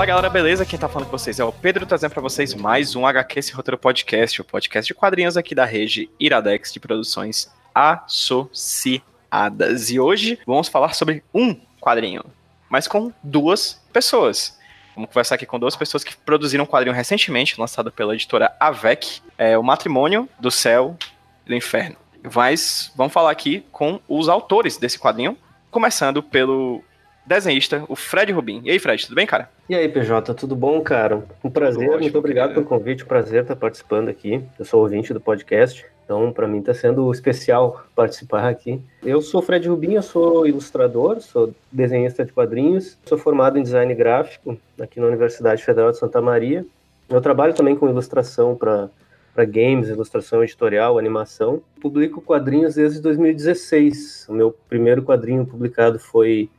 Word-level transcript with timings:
Fala 0.00 0.06
galera, 0.06 0.30
beleza? 0.30 0.64
Quem 0.64 0.78
tá 0.78 0.88
falando 0.88 1.10
com 1.10 1.18
vocês 1.18 1.38
é 1.38 1.44
o 1.44 1.52
Pedro 1.52 1.84
trazendo 1.84 2.12
para 2.12 2.22
vocês 2.22 2.54
mais 2.54 2.96
um 2.96 3.04
HQ 3.04 3.38
Esse 3.38 3.52
Roteiro 3.52 3.76
Podcast, 3.76 4.40
o 4.40 4.44
podcast 4.44 4.86
de 4.86 4.94
quadrinhos 4.94 5.36
aqui 5.36 5.54
da 5.54 5.66
rede 5.66 6.08
Iradex 6.18 6.72
de 6.72 6.80
produções 6.80 7.52
associadas. 7.74 9.02
E 9.90 10.00
hoje 10.00 10.38
vamos 10.46 10.68
falar 10.68 10.94
sobre 10.94 11.22
um 11.34 11.54
quadrinho, 11.78 12.24
mas 12.70 12.88
com 12.88 13.12
duas 13.22 13.78
pessoas. 13.92 14.58
Vamos 14.94 15.10
conversar 15.10 15.34
aqui 15.34 15.44
com 15.44 15.58
duas 15.58 15.76
pessoas 15.76 16.02
que 16.02 16.16
produziram 16.16 16.64
um 16.64 16.66
quadrinho 16.66 16.96
recentemente, 16.96 17.60
lançado 17.60 17.92
pela 17.92 18.14
editora 18.14 18.56
Avec, 18.58 19.20
é 19.36 19.58
O 19.58 19.62
Matrimônio 19.62 20.26
do 20.38 20.50
Céu 20.50 20.96
e 21.44 21.50
do 21.50 21.54
Inferno. 21.54 21.96
Mas 22.34 22.90
vamos 22.96 23.12
falar 23.12 23.32
aqui 23.32 23.66
com 23.70 24.00
os 24.08 24.30
autores 24.30 24.78
desse 24.78 24.98
quadrinho, 24.98 25.36
começando 25.70 26.22
pelo 26.22 26.82
desenhista, 27.26 27.84
o 27.88 27.96
Fred 27.96 28.32
Rubin. 28.32 28.60
E 28.64 28.70
aí, 28.70 28.78
Fred, 28.78 29.04
tudo 29.04 29.14
bem, 29.14 29.26
cara? 29.26 29.48
E 29.68 29.74
aí, 29.74 29.88
PJ, 29.88 30.34
tudo 30.34 30.56
bom, 30.56 30.80
cara? 30.80 31.24
Um 31.42 31.50
prazer, 31.50 31.88
ótimo, 31.88 32.00
muito 32.00 32.18
obrigado 32.18 32.54
pelo 32.54 32.66
convite, 32.66 33.04
um 33.04 33.06
prazer 33.06 33.42
estar 33.42 33.56
participando 33.56 34.08
aqui. 34.08 34.42
Eu 34.58 34.64
sou 34.64 34.82
ouvinte 34.82 35.12
do 35.12 35.20
podcast, 35.20 35.86
então 36.04 36.32
para 36.32 36.48
mim 36.48 36.58
está 36.58 36.74
sendo 36.74 37.10
especial 37.12 37.84
participar 37.94 38.48
aqui. 38.48 38.80
Eu 39.02 39.22
sou 39.22 39.40
Fred 39.40 39.68
Rubin, 39.68 39.94
eu 39.94 40.02
sou 40.02 40.46
ilustrador, 40.46 41.20
sou 41.20 41.54
desenhista 41.70 42.24
de 42.24 42.32
quadrinhos, 42.32 42.98
sou 43.04 43.16
formado 43.16 43.58
em 43.58 43.62
design 43.62 43.94
gráfico 43.94 44.58
aqui 44.80 44.98
na 44.98 45.06
Universidade 45.06 45.62
Federal 45.62 45.92
de 45.92 45.98
Santa 45.98 46.20
Maria. 46.20 46.64
Eu 47.08 47.20
trabalho 47.20 47.54
também 47.54 47.76
com 47.76 47.88
ilustração 47.88 48.56
para 48.56 48.88
para 49.34 49.44
games, 49.44 49.88
ilustração 49.88 50.42
editorial, 50.42 50.98
animação. 50.98 51.62
Publico 51.80 52.20
quadrinhos 52.20 52.74
desde 52.74 53.00
2016. 53.00 54.26
O 54.28 54.32
meu 54.32 54.50
primeiro 54.68 55.02
quadrinho 55.02 55.46
publicado 55.46 55.98
foi 55.98 56.50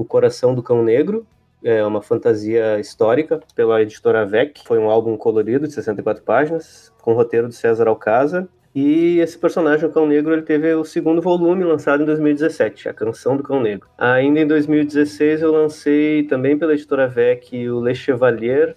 O 0.00 0.04
Coração 0.06 0.54
do 0.54 0.62
Cão 0.62 0.82
Negro, 0.82 1.26
é 1.62 1.84
uma 1.84 2.00
fantasia 2.00 2.80
histórica 2.80 3.38
pela 3.54 3.82
editora 3.82 4.24
VEC. 4.24 4.62
Foi 4.64 4.78
um 4.78 4.88
álbum 4.88 5.14
colorido 5.14 5.68
de 5.68 5.74
64 5.74 6.22
páginas, 6.22 6.90
com 7.02 7.12
roteiro 7.12 7.50
de 7.50 7.54
César 7.54 7.86
Alcázar. 7.86 8.48
E 8.74 9.18
esse 9.18 9.36
personagem, 9.36 9.86
o 9.86 9.92
Cão 9.92 10.06
Negro, 10.06 10.32
ele 10.32 10.40
teve 10.40 10.72
o 10.72 10.86
segundo 10.86 11.20
volume 11.20 11.64
lançado 11.64 12.02
em 12.02 12.06
2017, 12.06 12.88
A 12.88 12.94
Canção 12.94 13.36
do 13.36 13.42
Cão 13.42 13.60
Negro. 13.60 13.86
Ainda 13.98 14.40
em 14.40 14.46
2016 14.46 15.42
eu 15.42 15.52
lancei 15.52 16.22
também 16.22 16.56
pela 16.56 16.72
editora 16.72 17.06
VEC 17.06 17.68
o 17.68 17.84
Le 17.84 17.94
Chevalier 17.94 18.74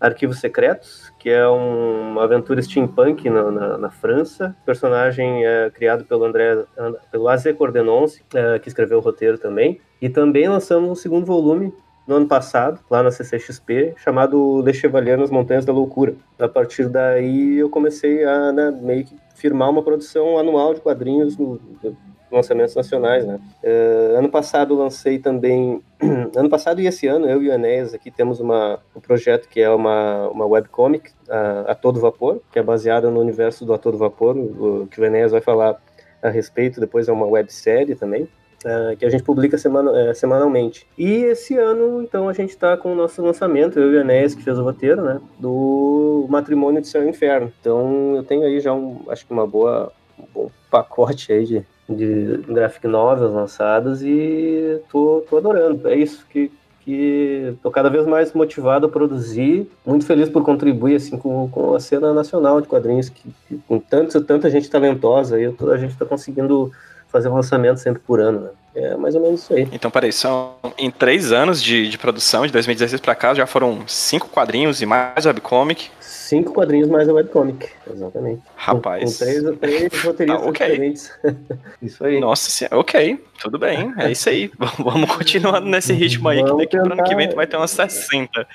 Arquivos 0.00 0.40
Secretos, 0.40 1.12
que 1.18 1.28
é 1.28 1.46
um, 1.46 2.12
uma 2.12 2.24
aventura 2.24 2.62
steampunk 2.62 3.28
na, 3.28 3.50
na, 3.50 3.78
na, 3.78 3.90
França. 3.90 4.56
O 4.62 4.64
personagem 4.64 5.44
é 5.44 5.70
criado 5.70 6.04
pelo 6.04 6.24
André, 6.24 6.64
pelo 7.12 7.28
Azé 7.28 7.52
Cordenonce, 7.52 8.22
é, 8.34 8.58
que 8.58 8.68
escreveu 8.68 8.98
o 8.98 9.02
roteiro 9.02 9.36
também. 9.36 9.78
E 10.00 10.08
também 10.08 10.48
lançamos 10.48 10.88
um 10.88 10.94
segundo 10.94 11.26
volume 11.26 11.72
no 12.06 12.16
ano 12.16 12.26
passado, 12.26 12.80
lá 12.90 13.02
na 13.02 13.10
CCXP, 13.10 13.94
chamado 13.98 14.62
Le 14.62 14.72
Chevalier 14.72 15.18
nas 15.18 15.30
Montanhas 15.30 15.66
da 15.66 15.72
Loucura. 15.72 16.14
A 16.38 16.48
partir 16.48 16.88
daí 16.88 17.58
eu 17.58 17.68
comecei 17.68 18.24
a 18.24 18.50
né, 18.50 18.70
meio 18.80 19.04
que 19.04 19.16
firmar 19.34 19.70
uma 19.70 19.82
produção 19.82 20.38
anual 20.38 20.74
de 20.74 20.80
quadrinhos 20.80 21.36
no, 21.36 21.60
lançamentos 22.30 22.74
nacionais, 22.74 23.26
né? 23.26 23.38
Uh, 23.62 24.18
ano 24.18 24.28
passado 24.28 24.74
lancei 24.74 25.18
também, 25.18 25.82
ano 26.36 26.48
passado 26.48 26.80
e 26.80 26.86
esse 26.86 27.06
ano, 27.06 27.28
eu 27.28 27.42
e 27.42 27.48
o 27.48 27.52
Enéas 27.52 27.94
aqui 27.94 28.10
temos 28.10 28.40
uma, 28.40 28.78
um 28.94 29.00
projeto 29.00 29.48
que 29.48 29.60
é 29.60 29.70
uma, 29.70 30.28
uma 30.28 30.46
webcomic, 30.46 31.10
a, 31.28 31.72
a 31.72 31.74
Todo 31.74 32.00
Vapor, 32.00 32.40
que 32.52 32.58
é 32.58 32.62
baseada 32.62 33.10
no 33.10 33.20
universo 33.20 33.64
do 33.64 33.74
A 33.74 33.78
Todo 33.78 33.98
Vapor, 33.98 34.36
o, 34.36 34.86
que 34.90 35.00
o 35.00 35.04
Enéas 35.04 35.32
vai 35.32 35.40
falar 35.40 35.80
a 36.22 36.28
respeito, 36.28 36.80
depois 36.80 37.08
é 37.08 37.12
uma 37.12 37.26
websérie 37.26 37.94
também. 37.94 38.28
Uh, 38.62 38.94
que 38.94 39.06
a 39.06 39.08
gente 39.08 39.22
publica 39.22 39.56
semana, 39.56 39.90
uh, 39.90 40.14
semanalmente. 40.14 40.86
E 40.98 41.24
esse 41.24 41.56
ano, 41.56 42.02
então, 42.02 42.28
a 42.28 42.32
gente 42.34 42.50
está 42.50 42.76
com 42.76 42.92
o 42.92 42.94
nosso 42.94 43.22
lançamento, 43.22 43.78
eu 43.78 43.90
e 43.90 43.96
o 43.96 44.00
Enéas, 44.00 44.34
que 44.34 44.42
fez 44.42 44.58
o 44.58 44.62
roteiro, 44.62 45.02
né, 45.02 45.18
do 45.38 46.26
Matrimônio 46.28 46.82
de 46.82 46.86
Céu 46.86 47.02
e 47.02 47.08
Inferno. 47.08 47.50
Então, 47.58 48.16
eu 48.16 48.22
tenho 48.22 48.42
aí 48.42 48.60
já, 48.60 48.74
um, 48.74 49.00
acho 49.08 49.26
que 49.26 49.32
uma 49.32 49.46
boa, 49.46 49.90
um 50.18 50.26
bom 50.34 50.50
pacote 50.70 51.32
aí 51.32 51.46
de, 51.46 51.66
de 51.94 52.38
graphic 52.48 52.86
novels 52.86 53.32
lançados 53.32 54.02
e 54.02 54.80
tô, 54.90 55.24
tô 55.28 55.36
adorando. 55.36 55.88
É 55.88 55.96
isso 55.96 56.24
que, 56.30 56.50
que 56.84 57.54
tô 57.62 57.70
cada 57.70 57.88
vez 57.88 58.06
mais 58.06 58.32
motivado 58.32 58.86
a 58.86 58.88
produzir, 58.88 59.70
muito 59.84 60.06
feliz 60.06 60.28
por 60.28 60.42
contribuir 60.42 60.96
assim 60.96 61.16
com, 61.16 61.48
com 61.48 61.74
a 61.74 61.80
cena 61.80 62.12
nacional 62.12 62.60
de 62.60 62.68
quadrinhos, 62.68 63.08
que, 63.08 63.28
que 63.48 63.60
com 63.66 63.78
tanto, 63.78 64.20
tanta 64.22 64.50
gente 64.50 64.70
talentosa 64.70 65.36
aí, 65.36 65.46
a 65.46 65.76
gente 65.76 65.92
está 65.92 66.04
conseguindo 66.04 66.70
fazer 67.08 67.28
um 67.28 67.34
lançamento 67.34 67.78
sempre 67.78 68.00
por 68.00 68.20
ano, 68.20 68.40
né? 68.40 68.50
É 68.72 68.96
mais 68.96 69.16
ou 69.16 69.20
menos 69.20 69.42
isso 69.42 69.52
aí. 69.52 69.68
Então, 69.72 69.90
peraí, 69.90 70.12
são 70.12 70.54
em 70.78 70.90
três 70.92 71.32
anos 71.32 71.60
de, 71.60 71.88
de 71.88 71.98
produção, 71.98 72.46
de 72.46 72.52
2016 72.52 73.00
para 73.00 73.16
cá, 73.16 73.34
já 73.34 73.46
foram 73.46 73.80
cinco 73.86 74.28
quadrinhos 74.28 74.80
e 74.80 74.86
mais 74.86 75.26
webcomic. 75.26 75.90
Cinco 76.30 76.52
quadrinhos 76.52 76.88
mais 76.88 77.08
a 77.08 77.12
webcomic, 77.12 77.68
exatamente. 77.92 78.40
Rapaz. 78.54 79.02
Com, 79.02 79.10
com 79.10 79.58
três, 79.58 79.58
três 79.58 79.98
roteiristas 80.04 80.46
ah, 80.46 80.48
okay. 80.48 80.66
diferentes. 80.68 81.12
isso 81.82 82.04
aí. 82.04 82.20
Nossa 82.20 82.48
senhora, 82.48 82.78
ok, 82.78 83.20
tudo 83.40 83.58
bem, 83.58 83.92
é 83.98 84.12
isso 84.12 84.28
aí. 84.28 84.48
Vamos 84.78 85.10
continuando 85.10 85.66
nesse 85.66 85.92
ritmo 85.92 86.28
aí, 86.28 86.40
Vamos 86.40 86.52
que 86.52 86.58
daqui 86.66 86.78
para 86.78 86.94
ano 86.94 87.02
que 87.02 87.16
vem 87.16 87.28
tu 87.28 87.34
vai 87.34 87.48
ter 87.48 87.56
umas 87.56 87.72
60. 87.72 88.46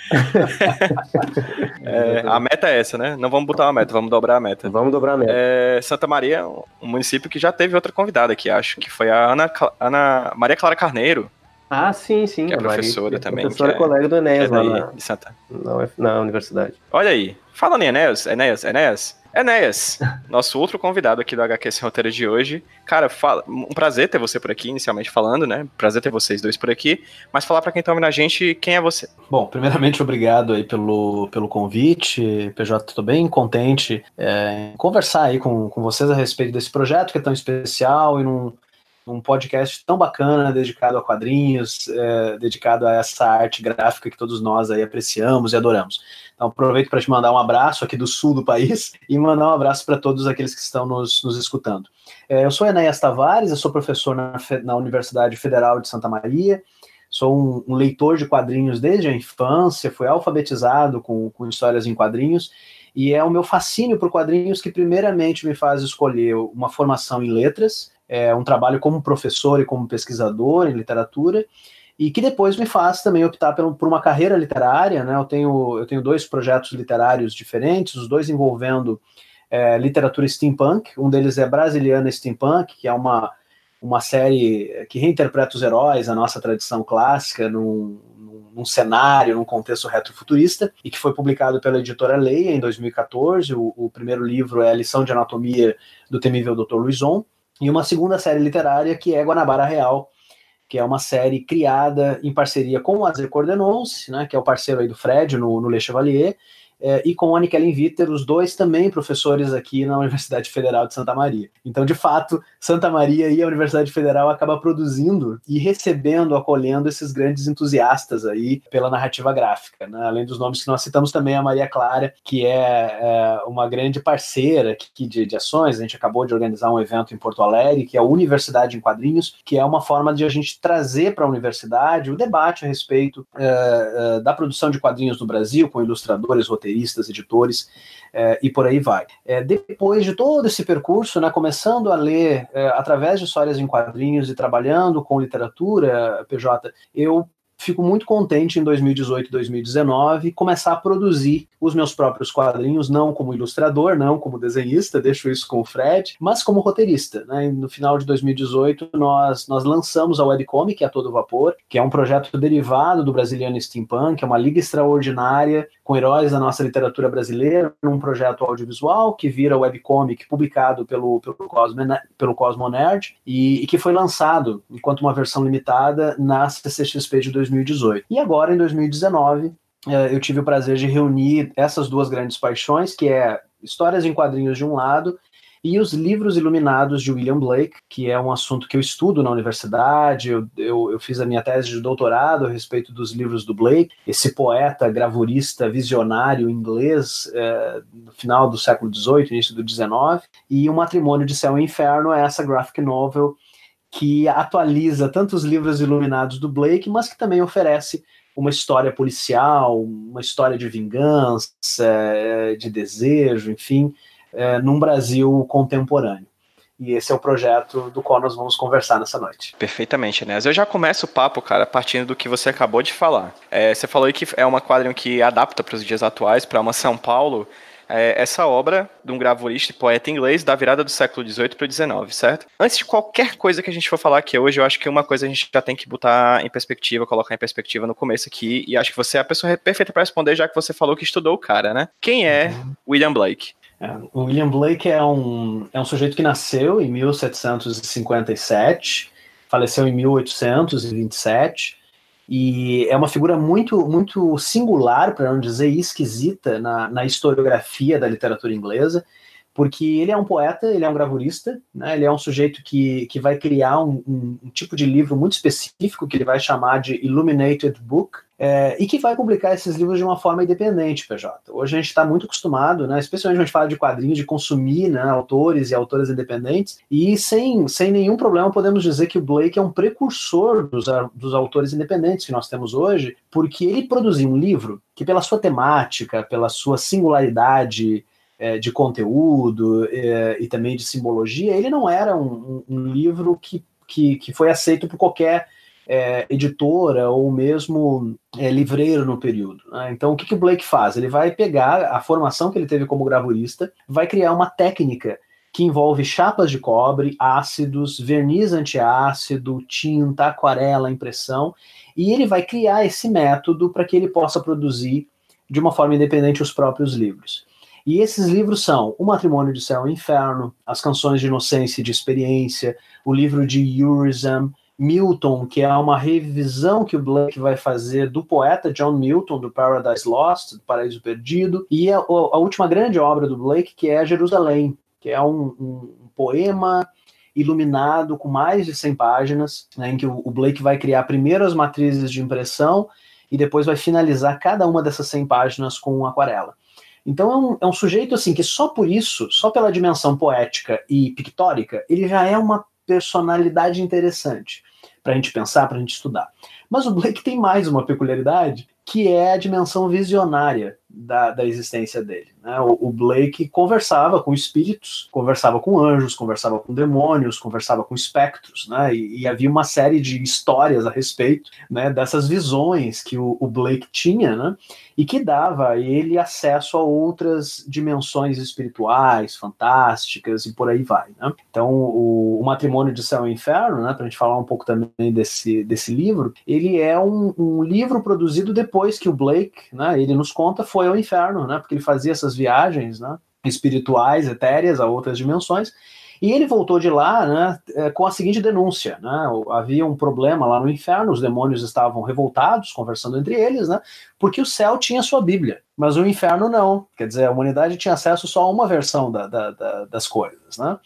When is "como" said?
68.79-69.02, 69.66-69.87, 153.12-153.34, 154.20-154.40, 156.44-156.59, 302.86-303.05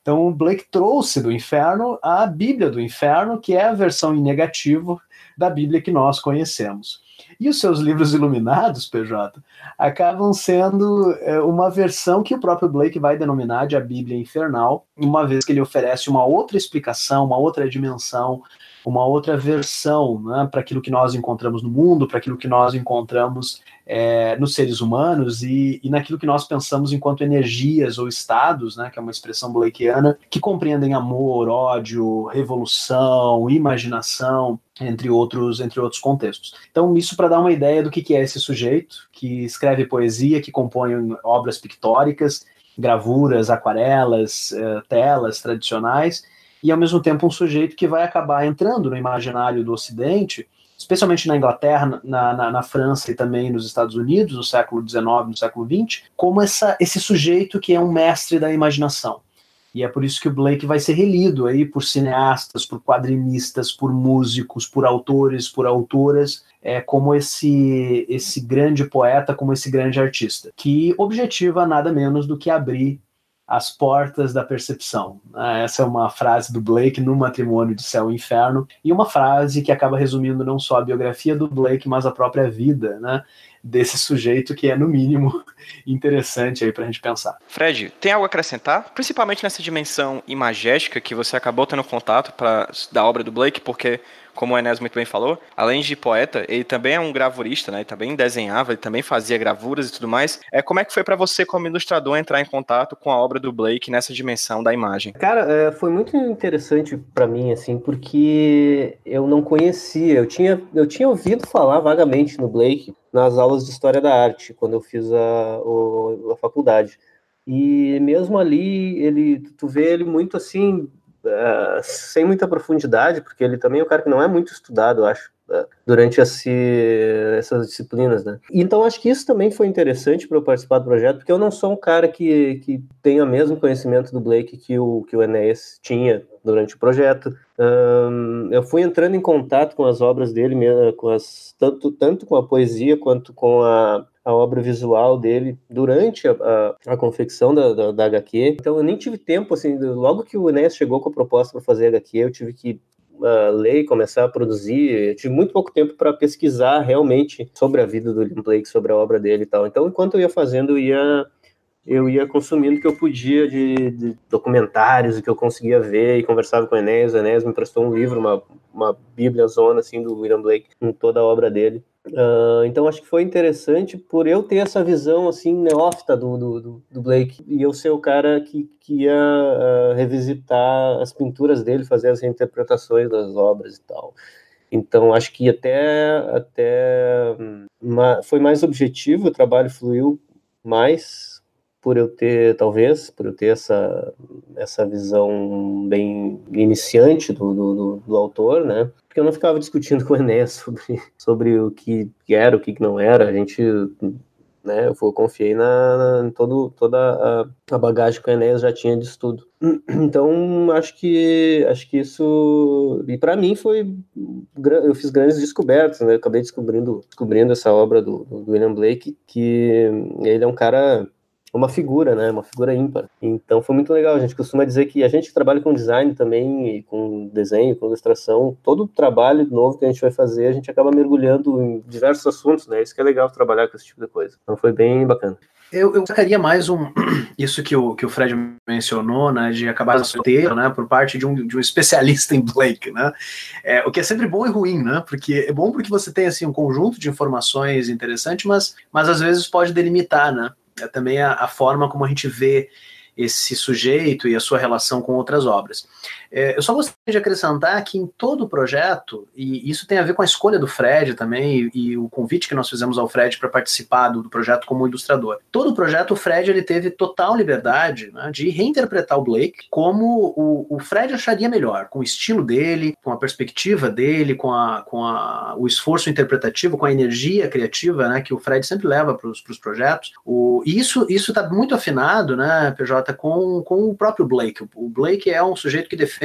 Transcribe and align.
Então, 0.00 0.32
Blake 0.32 0.64
trouxe 0.70 1.22
do 1.22 1.30
inferno 1.30 1.98
a 2.02 2.26
Bíblia 2.26 2.70
do 2.70 2.80
inferno, 2.80 3.38
que 3.38 3.54
é 3.54 3.66
a 3.66 3.74
versão 3.74 4.14
em 4.14 4.22
negativo 4.22 5.00
da 5.38 5.48
Bíblia 5.48 5.80
que 5.80 5.92
nós 5.92 6.18
conhecemos. 6.18 7.00
E 7.38 7.48
os 7.48 7.60
seus 7.60 7.78
livros 7.78 8.12
iluminados, 8.12 8.86
PJ, 8.86 9.40
acabam 9.78 10.32
sendo 10.32 11.12
é, 11.20 11.40
uma 11.40 11.70
versão 11.70 12.22
que 12.22 12.34
o 12.34 12.40
próprio 12.40 12.68
Blake 12.68 12.98
vai 12.98 13.16
denominar 13.16 13.66
de 13.66 13.76
a 13.76 13.80
Bíblia 13.80 14.18
Infernal, 14.18 14.84
uma 14.96 15.24
vez 15.24 15.44
que 15.44 15.52
ele 15.52 15.60
oferece 15.60 16.10
uma 16.10 16.24
outra 16.24 16.56
explicação, 16.56 17.24
uma 17.24 17.36
outra 17.38 17.68
dimensão, 17.68 18.42
uma 18.88 19.04
outra 19.04 19.36
versão 19.36 20.20
né, 20.22 20.48
para 20.50 20.60
aquilo 20.60 20.80
que 20.80 20.90
nós 20.90 21.14
encontramos 21.14 21.62
no 21.62 21.68
mundo, 21.68 22.08
para 22.08 22.16
aquilo 22.16 22.38
que 22.38 22.48
nós 22.48 22.74
encontramos 22.74 23.60
é, 23.86 24.34
nos 24.36 24.54
seres 24.54 24.80
humanos 24.80 25.42
e, 25.42 25.78
e, 25.82 25.90
naquilo 25.90 26.18
que 26.18 26.26
nós 26.26 26.46
pensamos 26.46 26.92
enquanto 26.92 27.22
energias 27.22 27.98
ou 27.98 28.08
estados, 28.08 28.76
né, 28.76 28.88
que 28.90 28.98
é 28.98 29.02
uma 29.02 29.10
expressão 29.10 29.52
blakeana, 29.52 30.18
que 30.30 30.40
compreendem 30.40 30.94
amor, 30.94 31.48
ódio, 31.48 32.24
revolução, 32.26 33.50
imaginação, 33.50 34.58
entre 34.80 35.10
outros, 35.10 35.60
entre 35.60 35.80
outros 35.80 36.00
contextos. 36.00 36.54
Então, 36.70 36.96
isso 36.96 37.14
para 37.14 37.28
dar 37.28 37.40
uma 37.40 37.52
ideia 37.52 37.82
do 37.82 37.90
que, 37.90 38.02
que 38.02 38.14
é 38.14 38.22
esse 38.22 38.40
sujeito, 38.40 39.08
que 39.12 39.44
escreve 39.44 39.84
poesia, 39.84 40.40
que 40.40 40.50
compõe 40.50 40.94
obras 41.22 41.58
pictóricas, 41.58 42.46
gravuras, 42.78 43.50
aquarelas, 43.50 44.52
eh, 44.52 44.82
telas 44.88 45.42
tradicionais, 45.42 46.22
e 46.62 46.72
ao 46.72 46.78
mesmo 46.78 47.00
tempo 47.00 47.26
um 47.26 47.30
sujeito 47.30 47.76
que 47.76 47.86
vai 47.86 48.02
acabar 48.02 48.46
entrando 48.46 48.90
no 48.90 48.96
imaginário 48.96 49.64
do 49.64 49.72
Ocidente, 49.72 50.46
especialmente 50.76 51.26
na 51.26 51.36
Inglaterra, 51.36 52.00
na, 52.04 52.32
na, 52.32 52.50
na, 52.50 52.62
França 52.62 53.10
e 53.10 53.14
também 53.14 53.50
nos 53.50 53.66
Estados 53.66 53.96
Unidos, 53.96 54.36
no 54.36 54.44
século 54.44 54.86
XIX, 54.88 55.04
no 55.26 55.36
século 55.36 55.66
XX, 55.66 56.04
como 56.16 56.40
essa, 56.40 56.76
esse 56.78 57.00
sujeito 57.00 57.58
que 57.58 57.74
é 57.74 57.80
um 57.80 57.90
mestre 57.90 58.38
da 58.38 58.52
imaginação. 58.52 59.20
E 59.74 59.82
é 59.82 59.88
por 59.88 60.04
isso 60.04 60.20
que 60.20 60.28
o 60.28 60.32
Blake 60.32 60.66
vai 60.66 60.78
ser 60.78 60.94
relido 60.94 61.46
aí 61.46 61.64
por 61.64 61.84
cineastas, 61.84 62.64
por 62.64 62.80
quadrinistas, 62.80 63.70
por 63.70 63.92
músicos, 63.92 64.66
por 64.66 64.86
autores, 64.86 65.48
por 65.48 65.66
autoras, 65.66 66.44
é, 66.62 66.80
como 66.80 67.14
esse, 67.14 68.06
esse 68.08 68.40
grande 68.40 68.84
poeta, 68.84 69.34
como 69.34 69.52
esse 69.52 69.70
grande 69.70 70.00
artista, 70.00 70.50
que 70.56 70.94
objetiva 70.96 71.66
nada 71.66 71.92
menos 71.92 72.26
do 72.26 72.38
que 72.38 72.50
abrir 72.50 73.00
as 73.48 73.70
portas 73.70 74.34
da 74.34 74.44
percepção. 74.44 75.20
Né? 75.32 75.64
Essa 75.64 75.82
é 75.82 75.86
uma 75.86 76.10
frase 76.10 76.52
do 76.52 76.60
Blake 76.60 77.00
no 77.00 77.16
Matrimônio 77.16 77.74
de 77.74 77.82
Céu 77.82 78.10
e 78.10 78.14
Inferno, 78.14 78.68
e 78.84 78.92
uma 78.92 79.06
frase 79.06 79.62
que 79.62 79.72
acaba 79.72 79.98
resumindo 79.98 80.44
não 80.44 80.58
só 80.58 80.76
a 80.76 80.84
biografia 80.84 81.34
do 81.34 81.48
Blake, 81.48 81.88
mas 81.88 82.04
a 82.04 82.10
própria 82.10 82.50
vida, 82.50 83.00
né? 83.00 83.24
Desse 83.68 83.98
sujeito 83.98 84.54
que 84.54 84.70
é, 84.70 84.76
no 84.76 84.88
mínimo, 84.88 85.44
interessante 85.86 86.64
aí 86.64 86.72
pra 86.72 86.86
gente 86.86 87.00
pensar. 87.00 87.36
Fred, 87.46 87.92
tem 88.00 88.12
algo 88.12 88.24
a 88.24 88.26
acrescentar? 88.26 88.92
Principalmente 88.94 89.42
nessa 89.42 89.62
dimensão 89.62 90.22
imagética 90.26 91.00
que 91.00 91.14
você 91.14 91.36
acabou 91.36 91.66
tendo 91.66 91.84
contato 91.84 92.32
pra, 92.32 92.70
da 92.90 93.04
obra 93.04 93.22
do 93.22 93.30
Blake, 93.30 93.60
porque 93.60 94.00
como 94.38 94.54
o 94.54 94.58
Enes 94.58 94.78
muito 94.78 94.94
bem 94.94 95.04
falou, 95.04 95.36
além 95.56 95.80
de 95.80 95.96
poeta, 95.96 96.44
ele 96.48 96.62
também 96.62 96.94
é 96.94 97.00
um 97.00 97.12
gravurista, 97.12 97.72
né? 97.72 97.78
Ele 97.78 97.84
também 97.84 98.14
desenhava, 98.14 98.70
ele 98.70 98.76
também 98.76 99.02
fazia 99.02 99.36
gravuras 99.36 99.88
e 99.88 99.92
tudo 99.92 100.06
mais. 100.06 100.38
É, 100.52 100.62
como 100.62 100.78
é 100.78 100.84
que 100.84 100.94
foi 100.94 101.02
para 101.02 101.16
você, 101.16 101.44
como 101.44 101.66
ilustrador, 101.66 102.16
entrar 102.16 102.40
em 102.40 102.44
contato 102.44 102.94
com 102.94 103.10
a 103.10 103.16
obra 103.16 103.40
do 103.40 103.50
Blake 103.50 103.90
nessa 103.90 104.14
dimensão 104.14 104.62
da 104.62 104.72
imagem? 104.72 105.12
Cara, 105.14 105.40
é, 105.40 105.72
foi 105.72 105.90
muito 105.90 106.16
interessante 106.16 106.96
para 107.12 107.26
mim, 107.26 107.50
assim, 107.50 107.80
porque 107.80 108.96
eu 109.04 109.26
não 109.26 109.42
conhecia, 109.42 110.14
eu 110.14 110.26
tinha, 110.26 110.62
eu 110.72 110.86
tinha 110.86 111.08
ouvido 111.08 111.44
falar 111.44 111.80
vagamente 111.80 112.38
no 112.38 112.46
Blake 112.46 112.94
nas 113.12 113.38
aulas 113.38 113.64
de 113.64 113.70
História 113.70 114.00
da 114.00 114.14
Arte, 114.14 114.54
quando 114.54 114.74
eu 114.74 114.80
fiz 114.80 115.10
a, 115.12 115.60
a 116.32 116.36
faculdade. 116.36 116.98
E 117.46 117.98
mesmo 118.00 118.38
ali, 118.38 119.02
ele, 119.02 119.40
tu 119.56 119.66
vê 119.66 119.92
ele 119.92 120.04
muito 120.04 120.36
assim, 120.36 120.90
uh, 121.24 121.80
sem 121.82 122.24
muita 122.24 122.46
profundidade, 122.46 123.22
porque 123.22 123.42
ele 123.42 123.56
também 123.56 123.80
é 123.80 123.84
um 123.84 123.88
cara 123.88 124.02
que 124.02 124.10
não 124.10 124.22
é 124.22 124.28
muito 124.28 124.52
estudado, 124.52 125.00
eu 125.00 125.06
acho, 125.06 125.32
durante 125.86 126.20
esse, 126.20 126.50
essas 127.38 127.68
disciplinas, 127.68 128.24
né? 128.24 128.38
Então 128.52 128.84
acho 128.84 129.00
que 129.00 129.08
isso 129.08 129.26
também 129.26 129.50
foi 129.50 129.66
interessante 129.66 130.28
para 130.28 130.36
eu 130.36 130.42
participar 130.42 130.78
do 130.78 130.84
projeto, 130.84 131.18
porque 131.18 131.32
eu 131.32 131.38
não 131.38 131.50
sou 131.50 131.72
um 131.72 131.76
cara 131.76 132.06
que, 132.08 132.56
que 132.56 132.84
tenha 133.02 133.24
o 133.24 133.26
mesmo 133.26 133.56
conhecimento 133.56 134.12
do 134.12 134.20
Blake 134.20 134.56
que 134.56 134.78
o, 134.78 135.04
que 135.08 135.16
o 135.16 135.22
Enéas 135.22 135.78
tinha 135.82 136.22
durante 136.44 136.74
o 136.74 136.78
projeto. 136.78 137.34
Um, 137.58 138.48
eu 138.52 138.62
fui 138.62 138.82
entrando 138.82 139.14
em 139.14 139.20
contato 139.20 139.74
com 139.74 139.84
as 139.84 140.00
obras 140.00 140.32
dele, 140.32 140.54
com 140.92 141.08
as, 141.08 141.54
tanto, 141.58 141.90
tanto 141.90 142.26
com 142.26 142.36
a 142.36 142.46
poesia 142.46 142.96
quanto 142.96 143.32
com 143.32 143.62
a, 143.62 144.06
a 144.24 144.34
obra 144.34 144.60
visual 144.60 145.18
dele 145.18 145.58
durante 145.70 146.28
a, 146.28 146.32
a, 146.32 146.92
a 146.92 146.96
confecção 146.96 147.54
da, 147.54 147.72
da, 147.72 147.92
da, 147.92 148.04
HQ. 148.04 148.56
Então 148.60 148.76
eu 148.76 148.82
nem 148.82 148.96
tive 148.96 149.16
tempo, 149.16 149.54
assim, 149.54 149.78
logo 149.78 150.22
que 150.22 150.36
o 150.36 150.48
Enéas 150.48 150.76
chegou 150.76 151.00
com 151.00 151.08
a 151.08 151.12
proposta 151.12 151.52
para 151.52 151.62
fazer 151.62 151.88
HQ, 151.88 152.18
eu 152.18 152.30
tive 152.30 152.52
que 152.52 152.80
uh, 153.18 153.52
ler 153.52 153.80
e 153.80 153.84
começar 153.84 154.24
a 154.24 154.28
produzir. 154.28 155.10
Eu 155.10 155.16
tive 155.16 155.32
muito 155.32 155.52
pouco 155.52 155.72
tempo 155.72 155.94
para 155.94 156.12
pesquisar 156.12 156.80
realmente 156.80 157.50
sobre 157.54 157.80
a 157.80 157.86
vida 157.86 158.12
do 158.12 158.20
William 158.20 158.42
Blake, 158.42 158.68
sobre 158.68 158.92
a 158.92 158.96
obra 158.96 159.18
dele 159.18 159.44
e 159.44 159.46
tal. 159.46 159.66
Então, 159.66 159.86
enquanto 159.86 160.14
eu 160.14 160.20
ia 160.20 160.28
fazendo, 160.28 160.72
eu 160.72 160.78
ia 160.78 161.26
eu 161.88 162.06
ia 162.06 162.26
consumindo 162.26 162.76
o 162.76 162.80
que 162.82 162.86
eu 162.86 162.94
podia 162.94 163.48
de, 163.48 163.90
de 163.92 164.18
documentários, 164.28 165.16
o 165.16 165.22
que 165.22 165.30
eu 165.30 165.34
conseguia 165.34 165.80
ver, 165.80 166.18
e 166.18 166.22
conversava 166.22 166.66
com 166.66 166.74
o 166.74 166.78
Enéas. 166.78 167.14
O 167.14 167.16
Enéas 167.16 167.44
me 167.44 167.52
prestou 167.54 167.82
um 167.86 167.94
livro, 167.94 168.20
uma, 168.20 168.42
uma 168.74 168.94
bíblia 169.16 169.46
zona, 169.46 169.80
assim, 169.80 170.02
do 170.02 170.14
William 170.14 170.42
Blake, 170.42 170.68
com 170.78 170.92
toda 170.92 171.20
a 171.20 171.24
obra 171.24 171.50
dele. 171.50 171.82
Uh, 172.12 172.64
então 172.64 172.88
acho 172.88 173.02
que 173.02 173.06
foi 173.06 173.22
interessante 173.22 173.96
por 173.96 174.26
eu 174.26 174.42
ter 174.42 174.56
essa 174.56 174.82
visão 174.82 175.28
assim 175.28 175.54
neófita 175.54 176.16
do, 176.16 176.36
do, 176.36 176.82
do 176.90 177.02
Blake 177.02 177.44
e 177.46 177.62
eu 177.62 177.72
ser 177.72 177.90
o 177.90 177.98
cara 177.98 178.40
que, 178.40 178.70
que 178.80 179.02
ia 179.02 179.14
uh, 179.14 179.94
revisitar 179.94 181.00
as 181.00 181.12
pinturas 181.12 181.62
dele, 181.62 181.84
fazer 181.84 182.10
as 182.10 182.20
reinterpretações 182.20 183.08
das 183.08 183.34
obras 183.36 183.76
e 183.76 183.80
tal. 183.82 184.14
Então 184.70 185.14
acho 185.14 185.32
que 185.32 185.48
até 185.48 186.18
até 186.32 187.36
uma, 187.80 188.22
foi 188.22 188.38
mais 188.38 188.62
objetivo, 188.62 189.28
o 189.28 189.32
trabalho 189.32 189.70
fluiu 189.70 190.20
mais 190.62 191.42
por 191.80 191.96
eu 191.96 192.08
ter 192.08 192.56
talvez 192.56 193.10
por 193.10 193.26
eu 193.26 193.34
ter 193.34 193.46
essa 193.46 194.12
essa 194.58 194.86
visão 194.86 195.86
bem 195.88 196.40
iniciante 196.52 197.32
do, 197.32 197.54
do, 197.54 198.02
do 198.06 198.16
autor, 198.16 198.64
né? 198.64 198.90
porque 199.18 199.20
eu 199.20 199.24
não 199.24 199.32
ficava 199.32 199.58
discutindo 199.58 200.04
com 200.04 200.14
o 200.14 200.16
Enéas 200.16 200.52
sobre, 200.64 201.02
sobre 201.16 201.58
o 201.58 201.70
que 201.70 202.10
era, 202.28 202.56
o 202.56 202.60
que 202.60 202.80
não 202.80 203.00
era. 203.00 203.28
A 203.28 203.32
gente, 203.32 203.60
né, 204.62 204.86
eu 204.86 204.94
confiei 205.12 205.54
na, 205.54 206.22
na 206.22 206.30
todo, 206.30 206.70
toda 206.76 206.96
a, 206.98 207.48
a, 207.74 207.78
bagagem 207.78 208.22
que 208.22 208.30
o 208.30 208.32
Enéas 208.32 208.60
já 208.60 208.72
tinha 208.72 208.96
de 208.96 209.04
estudo. 209.04 209.46
Então, 209.90 210.70
acho 210.70 210.96
que 210.96 211.66
acho 211.68 211.90
que 211.90 211.98
isso 211.98 213.04
e 213.08 213.18
para 213.18 213.36
mim 213.36 213.56
foi 213.56 213.96
eu 214.56 214.94
fiz 214.94 215.10
grandes 215.10 215.38
descobertas, 215.40 216.00
né? 216.00 216.12
Eu 216.12 216.18
acabei 216.18 216.40
descobrindo 216.40 217.00
descobrindo 217.08 217.52
essa 217.52 217.72
obra 217.72 218.00
do, 218.00 218.24
do 218.24 218.50
William 218.52 218.72
Blake, 218.72 219.18
que 219.26 219.90
ele 220.22 220.44
é 220.44 220.46
um 220.46 220.54
cara 220.54 221.08
uma 221.52 221.68
figura, 221.68 222.14
né? 222.14 222.30
Uma 222.30 222.42
figura 222.42 222.74
ímpar. 222.74 223.08
Então 223.20 223.62
foi 223.62 223.74
muito 223.74 223.92
legal. 223.92 224.14
A 224.14 224.18
gente 224.18 224.36
costuma 224.36 224.64
dizer 224.64 224.86
que 224.86 225.02
a 225.02 225.08
gente 225.08 225.28
que 225.28 225.34
trabalha 225.34 225.60
com 225.60 225.72
design 225.72 226.14
também, 226.14 226.84
com 226.88 227.28
desenho, 227.32 227.76
com 227.76 227.86
ilustração, 227.86 228.56
todo 228.62 228.86
trabalho 228.86 229.46
novo 229.50 229.78
que 229.78 229.84
a 229.84 229.88
gente 229.88 230.00
vai 230.00 230.10
fazer, 230.10 230.46
a 230.46 230.52
gente 230.52 230.70
acaba 230.70 230.90
mergulhando 230.90 231.60
em 231.62 231.82
diversos 231.86 232.26
assuntos, 232.26 232.66
né? 232.66 232.82
Isso 232.82 232.94
que 232.94 233.00
é 233.00 233.04
legal 233.04 233.30
trabalhar 233.30 233.68
com 233.68 233.76
esse 233.76 233.86
tipo 233.86 234.00
de 234.00 234.08
coisa. 234.08 234.36
Então 234.42 234.56
foi 234.56 234.72
bem 234.72 235.06
bacana. 235.06 235.38
Eu, 235.70 235.94
eu 235.94 236.06
sacaria 236.06 236.38
mais 236.38 236.70
um 236.70 236.90
isso 237.36 237.62
que 237.62 237.76
o, 237.76 237.94
que 237.94 238.06
o 238.06 238.08
Fred 238.08 238.34
mencionou, 238.66 239.30
né, 239.30 239.50
de 239.50 239.68
acabar 239.68 240.02
solteiro, 240.02 240.54
né, 240.54 240.70
por 240.70 240.88
parte 240.88 241.18
de 241.18 241.26
um, 241.26 241.46
de 241.46 241.56
um 241.56 241.60
especialista 241.60 242.34
em 242.34 242.40
Blake, 242.40 242.90
né, 242.90 243.12
é, 243.62 243.84
o 243.86 243.90
que 243.90 244.00
é 244.00 244.02
sempre 244.02 244.26
bom 244.26 244.46
e 244.46 244.50
ruim, 244.50 244.82
né, 244.82 245.04
porque 245.06 245.46
é 245.46 245.52
bom 245.52 245.70
porque 245.70 245.90
você 245.90 246.10
tem, 246.10 246.26
assim, 246.26 246.46
um 246.46 246.52
conjunto 246.54 246.98
de 246.98 247.10
informações 247.10 247.90
interessantes, 247.90 248.46
mas, 248.46 248.76
mas 248.90 249.10
às 249.10 249.20
vezes 249.20 249.46
pode 249.46 249.74
delimitar, 249.74 250.34
né, 250.34 250.50
é 250.80 250.88
também 250.88 251.20
a, 251.20 251.32
a 251.32 251.48
forma 251.48 251.88
como 251.88 252.04
a 252.04 252.08
gente 252.08 252.28
vê 252.28 252.70
esse 253.16 253.56
sujeito 253.56 254.28
e 254.28 254.36
a 254.36 254.40
sua 254.40 254.58
relação 254.58 255.02
com 255.02 255.14
outras 255.14 255.44
obras. 255.44 255.88
É, 256.30 256.56
eu 256.56 256.62
só 256.62 256.74
gostaria 256.74 256.98
de 257.08 257.18
acrescentar 257.18 257.82
que 257.84 257.98
em 257.98 258.06
todo 258.06 258.44
o 258.44 258.48
projeto, 258.48 259.26
e 259.34 259.68
isso 259.68 259.86
tem 259.86 259.98
a 259.98 260.02
ver 260.02 260.14
com 260.14 260.22
a 260.22 260.24
escolha 260.24 260.58
do 260.58 260.66
Fred 260.66 261.14
também, 261.14 261.70
e, 261.74 261.90
e 261.90 261.96
o 261.96 262.08
convite 262.08 262.48
que 262.48 262.54
nós 262.54 262.68
fizemos 262.68 262.98
ao 262.98 263.08
Fred 263.08 263.38
para 263.38 263.48
participar 263.48 264.10
do, 264.10 264.22
do, 264.22 264.28
projeto 264.28 264.66
como 264.66 264.86
ilustrador. 264.86 265.38
Todo 265.50 265.70
o 265.70 265.74
projeto, 265.74 266.12
o 266.12 266.16
Fred 266.16 266.50
ele 266.50 266.62
teve 266.62 266.90
total 266.90 267.36
liberdade 267.36 268.10
né, 268.12 268.30
de 268.30 268.48
reinterpretar 268.50 269.18
o 269.18 269.22
Blake 269.22 269.66
como 269.70 270.34
o, 270.36 270.66
o, 270.68 270.78
Fred 270.78 271.14
acharia 271.14 271.48
melhor, 271.48 271.88
com 271.88 272.00
o 272.00 272.02
estilo 272.02 272.44
dele, 272.44 272.94
com 273.02 273.10
a 273.10 273.16
perspectiva 273.16 273.90
dele, 273.90 274.34
com, 274.34 274.52
a, 274.52 274.82
com 274.82 275.04
a, 275.04 275.54
o 275.56 275.66
esforço 275.66 276.10
interpretativo, 276.10 276.76
com 276.76 276.86
a 276.86 276.92
energia 276.92 277.48
criativa 277.48 278.08
né, 278.08 278.20
que 278.20 278.34
o 278.34 278.38
Fred 278.38 278.66
sempre 278.66 278.86
leva 278.86 279.14
para 279.14 279.28
os 279.30 279.58
projetos. 279.58 280.12
O, 280.24 280.62
e 280.66 280.78
isso 280.78 281.06
está 281.08 281.48
muito 281.48 281.74
afinado, 281.74 282.36
né, 282.36 282.74
PJ, 282.76 283.12
com, 283.14 283.62
com 283.62 283.88
o 283.88 283.94
próprio 283.94 284.26
Blake. 284.26 284.64
O 284.74 284.88
Blake 284.88 285.30
é 285.30 285.42
um 285.42 285.56
sujeito 285.56 285.88
que 285.88 285.96
defende 285.96 286.17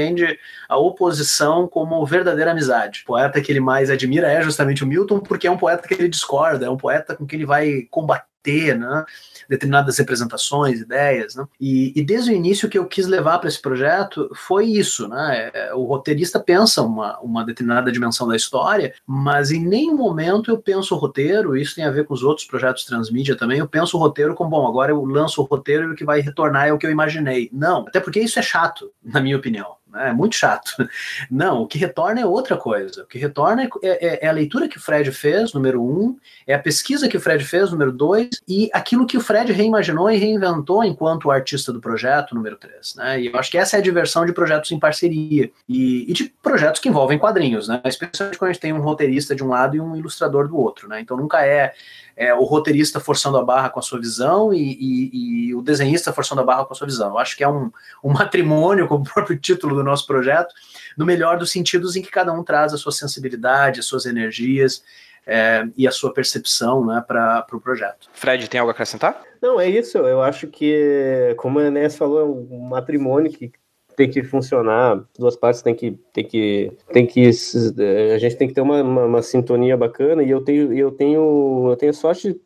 a 0.68 0.78
oposição 0.78 1.68
como 1.68 2.06
verdadeira 2.06 2.52
amizade. 2.52 3.02
O 3.02 3.06
poeta 3.06 3.42
que 3.42 3.52
ele 3.52 3.60
mais 3.60 3.90
admira 3.90 4.32
é 4.32 4.42
justamente 4.42 4.84
o 4.84 4.88
Milton, 4.88 5.20
porque 5.20 5.48
é 5.48 5.52
um 5.52 5.58
poeta 5.58 5.88
que 5.88 5.94
ele 5.94 6.10
discorda, 6.10 6.66
é 6.66 6.70
um 6.70 6.78
poeta 6.78 7.16
com 7.16 7.26
quem 7.26 7.38
ele 7.38 7.46
vai 7.46 7.88
combater, 7.90 8.78
né? 8.78 9.06
determinadas 9.50 9.98
representações, 9.98 10.82
ideias, 10.82 11.36
né? 11.36 11.46
E, 11.60 11.94
e 11.96 12.04
desde 12.04 12.32
o 12.32 12.36
início 12.36 12.70
que 12.70 12.78
eu 12.78 12.86
quis 12.86 13.08
levar 13.08 13.40
para 13.40 13.50
esse 13.50 13.62
projeto 13.62 14.30
foi 14.34 14.66
isso, 14.66 15.08
né? 15.08 15.52
É, 15.54 15.74
o 15.74 15.84
roteirista 15.84 16.40
pensa 16.40 16.82
uma, 16.82 17.20
uma 17.20 17.46
determinada 17.46 17.92
dimensão 17.92 18.28
da 18.28 18.36
história, 18.36 18.94
mas 19.06 19.52
em 19.52 19.66
nenhum 19.66 19.96
momento 19.96 20.52
eu 20.52 20.58
penso 20.58 20.96
o 20.96 20.98
roteiro, 20.98 21.56
isso 21.56 21.76
tem 21.76 21.86
a 21.86 21.92
ver 21.92 22.06
com 22.06 22.14
os 22.14 22.24
outros 22.24 22.48
projetos 22.48 22.86
transmídia 22.86 23.36
também, 23.36 23.60
eu 23.60 23.68
penso 23.68 23.98
o 23.98 24.00
roteiro 24.00 24.36
como, 24.36 24.50
bom, 24.50 24.68
agora 24.68 24.92
eu 24.92 25.04
lanço 25.06 25.42
o 25.42 25.46
roteiro 25.46 25.90
e 25.90 25.92
o 25.94 25.96
que 25.96 26.06
vai 26.06 26.20
retornar 26.22 26.68
é 26.68 26.74
o 26.74 26.78
que 26.78 26.86
eu 26.86 26.92
imaginei. 26.92 27.50
Não, 27.52 27.86
até 27.88 28.00
porque 28.00 28.20
isso 28.20 28.40
é 28.40 28.42
chato, 28.42 28.92
na 29.04 29.22
minha 29.22 29.38
opinião. 29.38 29.76
Né? 29.94 30.10
É 30.10 30.14
muito 30.14 30.36
chato. 30.36 30.74
Não, 31.30 31.62
o 31.62 31.68
que 31.68 31.78
retorna 31.78 32.20
é 32.20 32.26
outra 32.26 32.58
coisa. 32.58 33.04
O 33.04 33.06
que 33.06 33.20
retorna 33.20 33.64
é, 33.64 33.70
é, 33.84 34.26
é, 34.26 34.28
a 34.28 34.32
leitura 34.32 34.68
que 34.68 34.78
o 34.78 34.82
Fred 34.82 35.12
fez, 35.12 35.54
número 35.54 35.82
um, 35.82 36.18
é 36.48 36.56
a 36.56 36.60
pesquisa 36.60 37.08
que 37.08 37.16
o 37.16 37.20
Fred 37.20 37.46
fez, 37.46 37.72
número 37.72 37.92
dois, 37.92 38.30
e 38.48 38.70
aquilo 38.74 39.06
que 39.06 39.16
o 39.16 39.22
Fred 39.22 39.52
reimaginou 39.54 40.10
e 40.10 40.18
reinventou 40.18 40.84
enquanto 40.84 41.30
artista 41.30 41.72
do 41.72 41.80
projeto, 41.80 42.34
número 42.34 42.58
três. 42.58 42.96
Né? 42.96 43.22
E 43.22 43.28
eu 43.28 43.38
acho 43.38 43.52
que 43.52 43.58
essa 43.58 43.78
é 43.78 43.80
a 43.80 43.84
diversão 43.84 44.26
de 44.26 44.34
projetos 44.34 44.72
em 44.72 44.80
parceria 44.80 45.52
e, 45.70 46.10
e 46.10 46.14
de 46.14 46.34
projetos 46.42 46.82
que 46.82 46.90
envolvem 46.90 47.20
quadrinhos, 47.20 47.68
né? 47.68 47.80
especialmente 47.86 48.40
quando 48.40 48.50
a 48.50 48.54
gente 48.54 48.62
tem 48.62 48.74
um 48.74 48.82
roteirista 48.82 49.36
de 49.36 49.44
um 49.44 49.50
lado 49.50 49.76
e 49.76 49.82
um 49.82 49.96
ilustrador 49.96 50.48
do 50.48 50.58
outro. 50.58 50.90
Né? 50.90 51.00
Então 51.00 51.16
nunca 51.16 51.46
é 51.46 51.74
é, 52.16 52.34
o 52.34 52.44
roteirista 52.44 53.00
forçando 53.00 53.38
a 53.38 53.44
barra 53.44 53.70
com 53.70 53.80
a 53.80 53.84
sua 53.84 54.00
visão 54.00 54.54
e, 54.54 54.60
e, 54.60 55.48
e, 55.48 55.56
o 55.56 55.62
desenhista 55.62 56.14
forçando 56.14 56.42
a 56.42 56.44
barra 56.44 56.66
com 56.66 56.74
a 56.74 56.76
sua 56.76 56.88
visão. 56.88 57.10
Eu 57.10 57.18
acho 57.18 57.36
que 57.36 57.44
é 57.44 57.50
um, 57.50 57.72
um 58.04 58.12
matrimônio, 58.14 58.88
como 58.88 59.04
o 59.04 59.14
próprio 59.14 59.38
título 59.38 59.76
do 59.76 59.84
nosso 59.84 60.06
projeto, 60.06 60.54
no 60.98 61.06
melhor 61.06 61.38
dos 61.38 61.52
sentidos 61.52 61.96
em 61.96 62.02
que 62.02 62.12
cada 62.12 62.32
um 62.32 62.44
traz 62.44 62.74
a 62.74 62.78
sua 62.78 62.92
sensibilidade, 62.92 63.80
as 63.80 63.86
suas 63.86 64.06
energias 64.06 64.84
é, 65.26 65.66
e 65.76 65.88
a 65.88 65.92
sua 65.92 66.14
percepção 66.14 66.86
né, 66.86 67.04
para 67.08 67.40
o 67.40 67.44
pro 67.44 67.62
projeto. 67.62 68.10
Fred, 68.14 68.50
tem 68.50 68.60
algo 68.60 68.70
a 68.70 68.74
acrescentar? 68.74 69.22
Não, 69.42 69.60
é 69.60 69.70
isso. 69.70 69.98
Eu 69.98 70.22
acho 70.22 70.48
que, 70.48 71.34
como 71.38 71.60
a 71.60 71.66
Enéas 71.66 71.98
falou, 71.98 72.20
é 72.20 72.24
um 72.24 72.68
matrimônio 72.68 73.32
que 73.32 73.52
tem 73.96 74.10
que 74.10 74.24
funcionar, 74.24 75.04
duas 75.18 75.36
partes 75.36 75.62
tem 75.62 75.76
que 75.76 75.98
tem 76.14 76.26
que 76.26 76.72
tem 76.92 77.06
que 77.06 77.28
a 77.28 78.18
gente 78.18 78.36
tem 78.36 78.48
que 78.48 78.54
ter 78.54 78.62
uma, 78.62 78.82
uma, 78.82 79.06
uma 79.06 79.22
sintonia 79.22 79.78
bacana 79.78 80.24
e 80.24 80.30
eu 80.30 80.42
tenho 80.42 80.74
eu 80.74 80.92
tenho 80.92 81.68
eu 81.70 81.76
tenho 81.76 81.94
sorte 81.94 82.40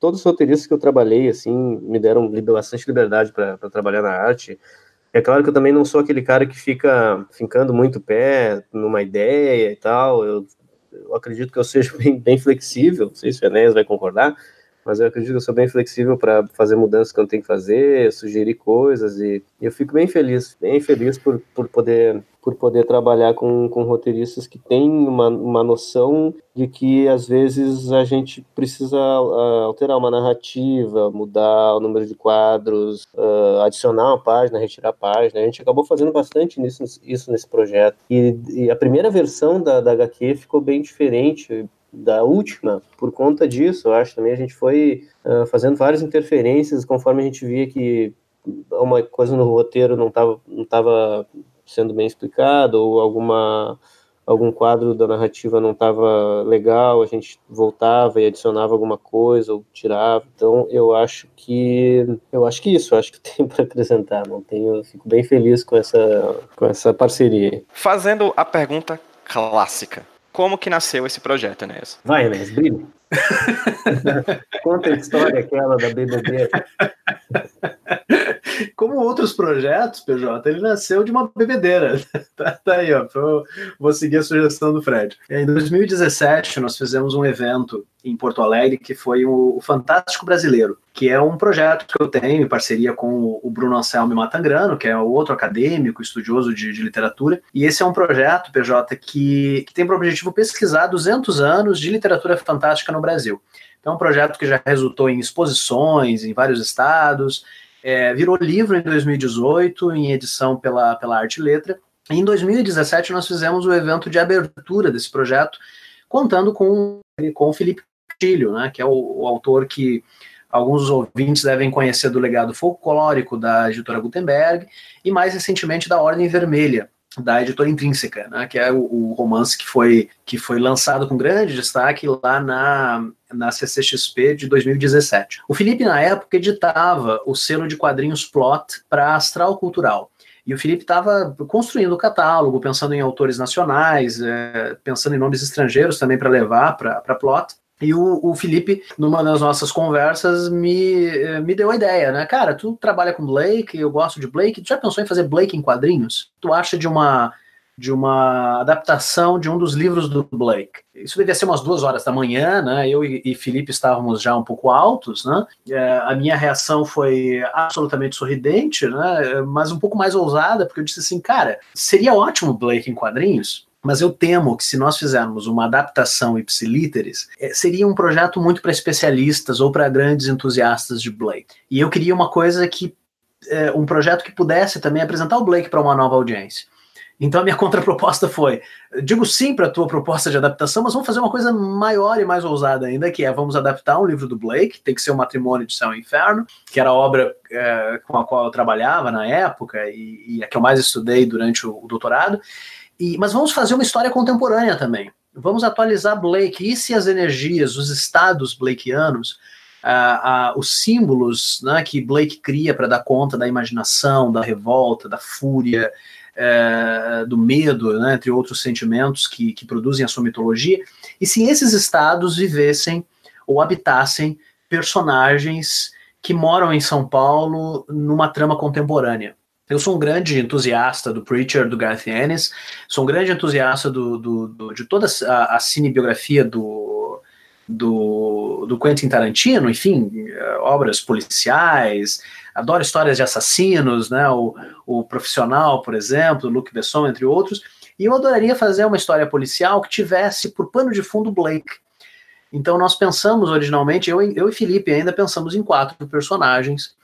todos 0.00 0.20
os 0.20 0.24
roteiristas 0.24 0.66
que 0.66 0.74
eu 0.74 0.78
trabalhei 0.78 1.28
assim 1.28 1.52
me 1.82 1.98
deram 1.98 2.30
bastante 2.42 2.86
liberdade 2.86 3.32
para 3.32 3.56
trabalhar 3.70 4.02
na 4.02 4.10
arte. 4.10 4.58
É 5.12 5.20
claro 5.20 5.42
que 5.42 5.48
eu 5.48 5.54
também 5.54 5.72
não 5.72 5.84
sou 5.84 6.00
aquele 6.00 6.22
cara 6.22 6.46
que 6.46 6.56
fica 6.56 7.26
ficando 7.32 7.74
muito 7.74 8.00
pé 8.00 8.64
numa 8.72 9.02
ideia 9.02 9.72
e 9.72 9.76
tal 9.76 10.24
eu, 10.24 10.46
eu 10.92 11.14
acredito 11.16 11.52
que 11.52 11.58
eu 11.58 11.64
seja 11.64 11.92
bem, 11.98 12.18
bem 12.18 12.38
flexível 12.38 13.06
não 13.06 13.14
sei 13.14 13.32
se 13.32 13.44
o 13.44 13.46
Enéas 13.46 13.74
vai 13.74 13.84
concordar 13.84 14.36
mas 14.84 15.00
eu 15.00 15.06
acredito 15.06 15.30
que 15.30 15.36
eu 15.36 15.40
sou 15.40 15.54
bem 15.54 15.68
flexível 15.68 16.16
para 16.16 16.46
fazer 16.48 16.76
mudanças 16.76 17.12
que 17.12 17.20
eu 17.20 17.26
tenho 17.26 17.42
que 17.42 17.46
fazer, 17.46 18.12
sugerir 18.12 18.54
coisas 18.54 19.18
e, 19.20 19.42
eu 19.60 19.70
fico 19.70 19.94
bem 19.94 20.06
feliz, 20.06 20.56
bem 20.60 20.80
feliz 20.80 21.18
por, 21.18 21.40
por 21.54 21.68
poder 21.68 22.22
por 22.42 22.54
poder 22.54 22.86
trabalhar 22.86 23.34
com, 23.34 23.68
com 23.68 23.82
roteiristas 23.82 24.46
que 24.46 24.58
têm 24.58 24.90
uma, 24.90 25.28
uma 25.28 25.62
noção 25.62 26.34
de 26.54 26.66
que 26.66 27.06
às 27.06 27.28
vezes 27.28 27.92
a 27.92 28.04
gente 28.04 28.44
precisa 28.54 28.96
uh, 28.96 29.64
alterar 29.64 29.96
uma 29.96 30.10
narrativa, 30.10 31.10
mudar 31.10 31.76
o 31.76 31.80
número 31.80 32.06
de 32.06 32.14
quadros, 32.14 33.04
uh, 33.14 33.60
adicionar 33.62 34.14
uma 34.14 34.18
página, 34.18 34.58
retirar 34.58 34.90
a 34.90 34.92
página. 34.92 35.40
A 35.40 35.44
gente 35.44 35.62
acabou 35.62 35.84
fazendo 35.84 36.12
bastante 36.12 36.60
nisso, 36.60 36.82
isso 37.02 37.30
nesse 37.30 37.46
projeto. 37.46 37.96
E, 38.08 38.36
e 38.48 38.70
a 38.70 38.76
primeira 38.76 39.10
versão 39.10 39.60
da, 39.60 39.80
da 39.80 39.92
HQ 39.92 40.36
ficou 40.36 40.60
bem 40.60 40.80
diferente 40.80 41.68
da 41.92 42.22
última, 42.22 42.82
por 42.96 43.10
conta 43.12 43.48
disso, 43.48 43.88
eu 43.88 43.94
acho 43.94 44.14
também 44.14 44.32
a 44.32 44.36
gente 44.36 44.54
foi 44.54 45.08
uh, 45.24 45.46
fazendo 45.46 45.76
várias 45.76 46.02
interferências 46.02 46.84
conforme 46.84 47.22
a 47.22 47.24
gente 47.24 47.44
via 47.44 47.66
que 47.66 48.14
uma 48.70 49.02
coisa 49.02 49.36
no 49.36 49.44
roteiro 49.44 49.96
não 49.96 50.08
estava 50.08 50.40
não 50.46 50.64
tava 50.64 51.26
sendo 51.66 51.92
bem 51.92 52.06
explicado 52.06 52.80
ou 52.80 53.00
alguma 53.00 53.78
algum 54.26 54.52
quadro 54.52 54.94
da 54.94 55.08
narrativa 55.08 55.60
não 55.60 55.72
estava 55.72 56.42
legal, 56.42 57.02
a 57.02 57.06
gente 57.06 57.40
voltava 57.48 58.20
e 58.20 58.26
adicionava 58.26 58.72
alguma 58.72 58.96
coisa 58.96 59.52
ou 59.52 59.64
tirava. 59.72 60.24
Então 60.36 60.68
eu 60.70 60.94
acho 60.94 61.26
que 61.34 62.06
eu 62.30 62.46
acho 62.46 62.62
que 62.62 62.72
isso, 62.72 62.94
acho 62.94 63.12
que 63.12 63.20
tenho 63.36 63.48
para 63.48 63.64
acrescentar, 63.64 64.26
não 64.28 64.40
tenho, 64.40 64.84
fico 64.84 65.08
bem 65.08 65.24
feliz 65.24 65.64
com 65.64 65.76
essa 65.76 66.36
com 66.54 66.66
essa 66.66 66.94
parceria. 66.94 67.62
Fazendo 67.72 68.32
a 68.36 68.44
pergunta 68.44 69.00
clássica 69.24 70.06
como 70.32 70.58
que 70.58 70.70
nasceu 70.70 71.06
esse 71.06 71.20
projeto, 71.20 71.62
Enéas? 71.62 71.98
Vai, 72.04 72.26
Enéas, 72.26 72.50
brilha. 72.50 72.80
Conta 74.62 74.90
a 74.90 74.96
história 74.96 75.40
aquela 75.40 75.76
da 75.76 75.88
BBB. 75.88 76.48
Como 78.76 78.96
outros 78.96 79.32
projetos, 79.32 80.00
PJ, 80.00 80.48
ele 80.48 80.60
nasceu 80.60 81.04
de 81.04 81.10
uma 81.10 81.30
bebedeira. 81.34 82.00
tá, 82.36 82.52
tá, 82.52 82.74
aí, 82.76 82.92
ó. 82.92 83.06
Vou 83.78 83.92
seguir 83.92 84.18
a 84.18 84.22
sugestão 84.22 84.72
do 84.72 84.82
Fred. 84.82 85.16
Em 85.28 85.46
2017, 85.46 86.60
nós 86.60 86.76
fizemos 86.76 87.14
um 87.14 87.24
evento 87.24 87.86
em 88.04 88.16
Porto 88.16 88.42
Alegre 88.42 88.78
que 88.78 88.94
foi 88.94 89.24
o 89.24 89.60
Fantástico 89.62 90.24
Brasileiro, 90.24 90.78
que 90.92 91.08
é 91.08 91.20
um 91.20 91.36
projeto 91.36 91.86
que 91.86 92.02
eu 92.02 92.08
tenho 92.08 92.42
em 92.42 92.48
parceria 92.48 92.92
com 92.92 93.38
o 93.42 93.50
Bruno 93.50 93.76
Anselmo 93.76 94.14
Matangrano, 94.14 94.78
que 94.78 94.88
é 94.88 94.96
outro 94.96 95.34
acadêmico, 95.34 96.02
estudioso 96.02 96.54
de, 96.54 96.72
de 96.72 96.82
literatura. 96.82 97.42
E 97.54 97.64
esse 97.64 97.82
é 97.82 97.86
um 97.86 97.92
projeto, 97.92 98.50
PJ, 98.52 98.96
que, 98.96 99.64
que 99.66 99.74
tem 99.74 99.86
por 99.86 99.96
objetivo 99.96 100.32
pesquisar 100.32 100.86
200 100.86 101.40
anos 101.40 101.78
de 101.78 101.90
literatura 101.90 102.36
fantástica 102.36 102.92
no 102.92 103.00
Brasil. 103.00 103.40
Então, 103.80 103.94
é 103.94 103.96
um 103.96 103.98
projeto 103.98 104.38
que 104.38 104.46
já 104.46 104.60
resultou 104.64 105.08
em 105.08 105.18
exposições 105.18 106.22
em 106.22 106.34
vários 106.34 106.60
estados, 106.60 107.44
é, 107.82 108.14
virou 108.14 108.36
livro 108.36 108.76
em 108.76 108.82
2018, 108.82 109.92
em 109.92 110.12
edição 110.12 110.56
pela, 110.56 110.94
pela 110.96 111.18
Arte 111.18 111.38
e 111.38 111.42
Letra. 111.42 111.78
E 112.10 112.14
em 112.14 112.24
2017, 112.24 113.12
nós 113.12 113.26
fizemos 113.26 113.66
o 113.66 113.72
evento 113.72 114.10
de 114.10 114.18
abertura 114.18 114.90
desse 114.90 115.10
projeto, 115.10 115.58
contando 116.08 116.52
com, 116.52 117.00
com 117.34 117.48
o 117.48 117.52
Felipe 117.52 117.82
Castilho, 118.08 118.52
né, 118.52 118.70
que 118.72 118.82
é 118.82 118.84
o, 118.84 119.22
o 119.22 119.26
autor 119.26 119.66
que 119.66 120.02
alguns 120.50 120.90
ouvintes 120.90 121.44
devem 121.44 121.70
conhecer 121.70 122.10
do 122.10 122.18
legado 122.18 122.52
folclórico 122.52 123.36
da 123.36 123.70
editora 123.70 124.00
Gutenberg, 124.00 124.66
e 125.04 125.10
mais 125.10 125.34
recentemente 125.34 125.88
da 125.88 126.02
Ordem 126.02 126.26
Vermelha, 126.26 126.90
da 127.18 127.42
editora 127.42 127.68
Intrínseca, 127.68 128.28
né, 128.28 128.46
que 128.46 128.58
é 128.58 128.70
o, 128.70 128.78
o, 128.78 129.14
romance 129.14 129.58
que 129.58 129.66
foi, 129.66 130.08
que 130.24 130.38
foi 130.38 130.60
lançado 130.60 131.08
com 131.08 131.16
grande 131.16 131.56
destaque 131.56 132.06
lá 132.06 132.40
na, 132.40 133.10
na 133.32 133.50
CCXP 133.50 134.36
de 134.36 134.48
2017. 134.48 135.42
O 135.48 135.54
Felipe, 135.54 135.84
na 135.84 136.00
época, 136.00 136.36
editava 136.36 137.20
o 137.26 137.34
selo 137.34 137.66
de 137.66 137.76
quadrinhos 137.76 138.24
Plot 138.24 138.82
para 138.88 139.16
Astral 139.16 139.58
Cultural. 139.58 140.10
E 140.46 140.54
o 140.54 140.58
Felipe 140.58 140.82
estava 140.82 141.36
construindo 141.48 141.92
o 141.92 141.98
catálogo, 141.98 142.60
pensando 142.60 142.94
em 142.94 143.00
autores 143.00 143.38
nacionais, 143.38 144.20
é, 144.20 144.76
pensando 144.82 145.14
em 145.14 145.18
nomes 145.18 145.42
estrangeiros 145.42 145.98
também 145.98 146.18
para 146.18 146.30
levar 146.30 146.76
para 146.76 147.14
Plot. 147.14 147.54
E 147.80 147.94
o, 147.94 148.20
o, 148.22 148.34
Felipe, 148.34 148.82
numa 148.98 149.22
das 149.24 149.40
nossas 149.40 149.72
conversas, 149.72 150.48
me, 150.48 151.40
me 151.40 151.54
deu 151.54 151.70
a 151.70 151.76
ideia, 151.76 152.12
né? 152.12 152.26
Cara, 152.26 152.54
tu 152.54 152.76
trabalha 152.80 153.12
com 153.12 153.24
Blake, 153.24 153.78
eu 153.78 153.90
gosto 153.90 154.20
de 154.20 154.26
Blake, 154.26 154.60
tu 154.60 154.68
já 154.68 154.76
pensou 154.76 155.02
em 155.02 155.06
fazer 155.06 155.24
Blake 155.24 155.56
em 155.56 155.62
quadrinhos? 155.62 156.30
Tu 156.40 156.52
acha 156.52 156.76
de 156.76 156.86
uma 156.86 157.32
de 157.80 157.90
uma 157.90 158.60
adaptação 158.60 159.40
de 159.40 159.48
um 159.48 159.56
dos 159.56 159.72
livros 159.72 160.06
do 160.06 160.28
Blake. 160.30 160.80
Isso 160.94 161.16
devia 161.16 161.34
ser 161.34 161.46
umas 161.46 161.62
duas 161.62 161.82
horas 161.82 162.04
da 162.04 162.12
manhã, 162.12 162.60
né? 162.60 162.86
Eu 162.86 163.02
e, 163.02 163.22
e 163.24 163.34
Felipe 163.34 163.70
estávamos 163.70 164.20
já 164.20 164.36
um 164.36 164.44
pouco 164.44 164.70
altos, 164.70 165.24
né? 165.24 165.46
É, 165.70 165.98
a 166.04 166.14
minha 166.14 166.36
reação 166.36 166.84
foi 166.84 167.42
absolutamente 167.54 168.16
sorridente, 168.16 168.86
né? 168.86 169.40
Mas 169.46 169.72
um 169.72 169.78
pouco 169.78 169.96
mais 169.96 170.14
ousada, 170.14 170.66
porque 170.66 170.80
eu 170.80 170.84
disse 170.84 171.00
assim, 171.00 171.18
cara, 171.18 171.58
seria 171.74 172.12
ótimo 172.12 172.52
Blake 172.52 172.90
em 172.90 172.94
quadrinhos. 172.94 173.66
Mas 173.82 174.00
eu 174.00 174.10
temo 174.10 174.56
que 174.56 174.64
se 174.64 174.76
nós 174.76 174.98
fizermos 174.98 175.46
uma 175.46 175.64
adaptação 175.64 176.38
ipsilíteres, 176.38 177.28
é, 177.40 177.54
seria 177.54 177.86
um 177.86 177.94
projeto 177.94 178.40
muito 178.40 178.60
para 178.60 178.70
especialistas 178.70 179.60
ou 179.60 179.72
para 179.72 179.88
grandes 179.88 180.28
entusiastas 180.28 181.00
de 181.00 181.10
Blake. 181.10 181.54
E 181.70 181.80
eu 181.80 181.88
queria 181.88 182.14
uma 182.14 182.30
coisa 182.30 182.68
que 182.68 182.94
é, 183.48 183.70
um 183.72 183.86
projeto 183.86 184.22
que 184.22 184.32
pudesse 184.32 184.80
também 184.80 185.02
apresentar 185.02 185.38
o 185.38 185.44
Blake 185.44 185.70
para 185.70 185.80
uma 185.80 185.94
nova 185.94 186.14
audiência. 186.14 186.66
Então 187.20 187.42
a 187.42 187.44
minha 187.44 187.56
contraproposta 187.56 188.28
foi: 188.28 188.62
digo 189.02 189.26
sim 189.26 189.54
para 189.54 189.66
a 189.66 189.70
tua 189.70 189.86
proposta 189.86 190.30
de 190.30 190.38
adaptação, 190.38 190.82
mas 190.82 190.94
vamos 190.94 191.06
fazer 191.06 191.20
uma 191.20 191.30
coisa 191.30 191.52
maior 191.52 192.18
e 192.18 192.24
mais 192.24 192.44
ousada 192.44 192.86
ainda, 192.86 193.10
que 193.10 193.24
é 193.24 193.32
vamos 193.32 193.54
adaptar 193.54 194.00
um 194.00 194.06
livro 194.06 194.26
do 194.26 194.36
Blake, 194.36 194.80
tem 194.80 194.94
que 194.94 195.02
ser 195.02 195.10
o 195.10 195.16
Matrimônio 195.16 195.66
de 195.66 195.74
Céu 195.74 195.94
e 195.94 196.00
Inferno, 196.00 196.46
que 196.72 196.80
era 196.80 196.88
a 196.88 196.94
obra 196.94 197.34
é, 197.50 198.00
com 198.06 198.16
a 198.16 198.24
qual 198.24 198.46
eu 198.46 198.50
trabalhava 198.50 199.12
na 199.12 199.26
época 199.26 199.88
e, 199.90 200.24
e 200.26 200.44
a 200.44 200.48
que 200.48 200.56
eu 200.56 200.60
mais 200.62 200.80
estudei 200.80 201.26
durante 201.26 201.66
o, 201.66 201.84
o 201.84 201.86
doutorado. 201.86 202.40
E, 203.00 203.16
mas 203.16 203.32
vamos 203.32 203.50
fazer 203.50 203.74
uma 203.74 203.82
história 203.82 204.10
contemporânea 204.10 204.76
também. 204.76 205.10
Vamos 205.34 205.64
atualizar 205.64 206.20
Blake. 206.20 206.70
E 206.70 206.76
se 206.76 206.94
as 206.94 207.06
energias, 207.06 207.76
os 207.76 207.88
estados 207.88 208.54
blakeanos 208.54 209.38
uh, 209.84 210.54
uh, 210.54 210.58
os 210.58 210.82
símbolos 210.82 211.60
né, 211.62 211.82
que 211.82 212.00
Blake 212.00 212.38
cria 212.38 212.74
para 212.74 212.86
dar 212.86 213.02
conta 213.02 213.36
da 213.36 213.48
imaginação, 213.48 214.30
da 214.30 214.42
revolta, 214.42 215.08
da 215.08 215.18
fúria, 215.18 215.90
uh, 216.36 217.26
do 217.26 217.36
medo, 217.36 217.98
né, 217.98 218.14
entre 218.14 218.30
outros 218.30 218.60
sentimentos 218.60 219.26
que, 219.26 219.52
que 219.52 219.66
produzem 219.66 220.04
a 220.04 220.08
sua 220.08 220.22
mitologia, 220.22 220.78
e 221.20 221.26
se 221.26 221.44
esses 221.44 221.72
estados 221.72 222.36
vivessem 222.36 223.04
ou 223.46 223.60
habitassem 223.60 224.38
personagens 224.68 225.92
que 226.22 226.34
moram 226.34 226.72
em 226.72 226.80
São 226.80 227.06
Paulo 227.08 227.84
numa 227.88 228.28
trama 228.28 228.56
contemporânea. 228.56 229.34
Eu 229.70 229.78
sou 229.78 229.94
um 229.94 230.00
grande 230.00 230.40
entusiasta 230.40 231.12
do 231.12 231.22
Preacher, 231.22 231.68
do 231.68 231.76
Garth 231.76 232.08
Ennis, 232.08 232.50
sou 232.88 233.04
um 233.04 233.06
grande 233.06 233.30
entusiasta 233.30 233.88
do, 233.88 234.18
do, 234.18 234.48
do 234.48 234.74
de 234.74 234.84
toda 234.84 235.06
a, 235.28 235.54
a 235.54 235.60
cinebiografia 235.60 236.44
do, 236.44 237.22
do, 237.68 238.66
do 238.66 238.76
Quentin 238.76 239.08
Tarantino, 239.08 239.70
enfim, 239.70 240.10
obras 240.58 241.00
policiais, 241.00 242.20
adoro 242.52 242.82
histórias 242.82 243.16
de 243.16 243.22
assassinos, 243.22 244.10
né, 244.10 244.28
o, 244.28 244.56
o 244.84 245.04
Profissional, 245.04 245.82
por 245.82 245.94
exemplo, 245.94 246.50
Luc 246.50 246.74
Besson, 246.74 247.06
entre 247.06 247.24
outros, 247.24 247.62
e 247.96 248.06
eu 248.06 248.14
adoraria 248.14 248.56
fazer 248.56 248.84
uma 248.86 248.96
história 248.96 249.26
policial 249.26 249.80
que 249.80 249.88
tivesse 249.88 250.50
por 250.50 250.72
pano 250.72 250.90
de 250.90 251.02
fundo 251.04 251.30
Blake. 251.30 251.76
Então 252.52 252.76
nós 252.76 252.96
pensamos 252.96 253.48
originalmente, 253.48 254.10
eu, 254.10 254.20
eu 254.20 254.48
e 254.48 254.52
Felipe 254.52 254.92
ainda 254.92 255.12
pensamos 255.12 255.54
em 255.54 255.62
quatro 255.62 256.08
personagens, 256.08 256.98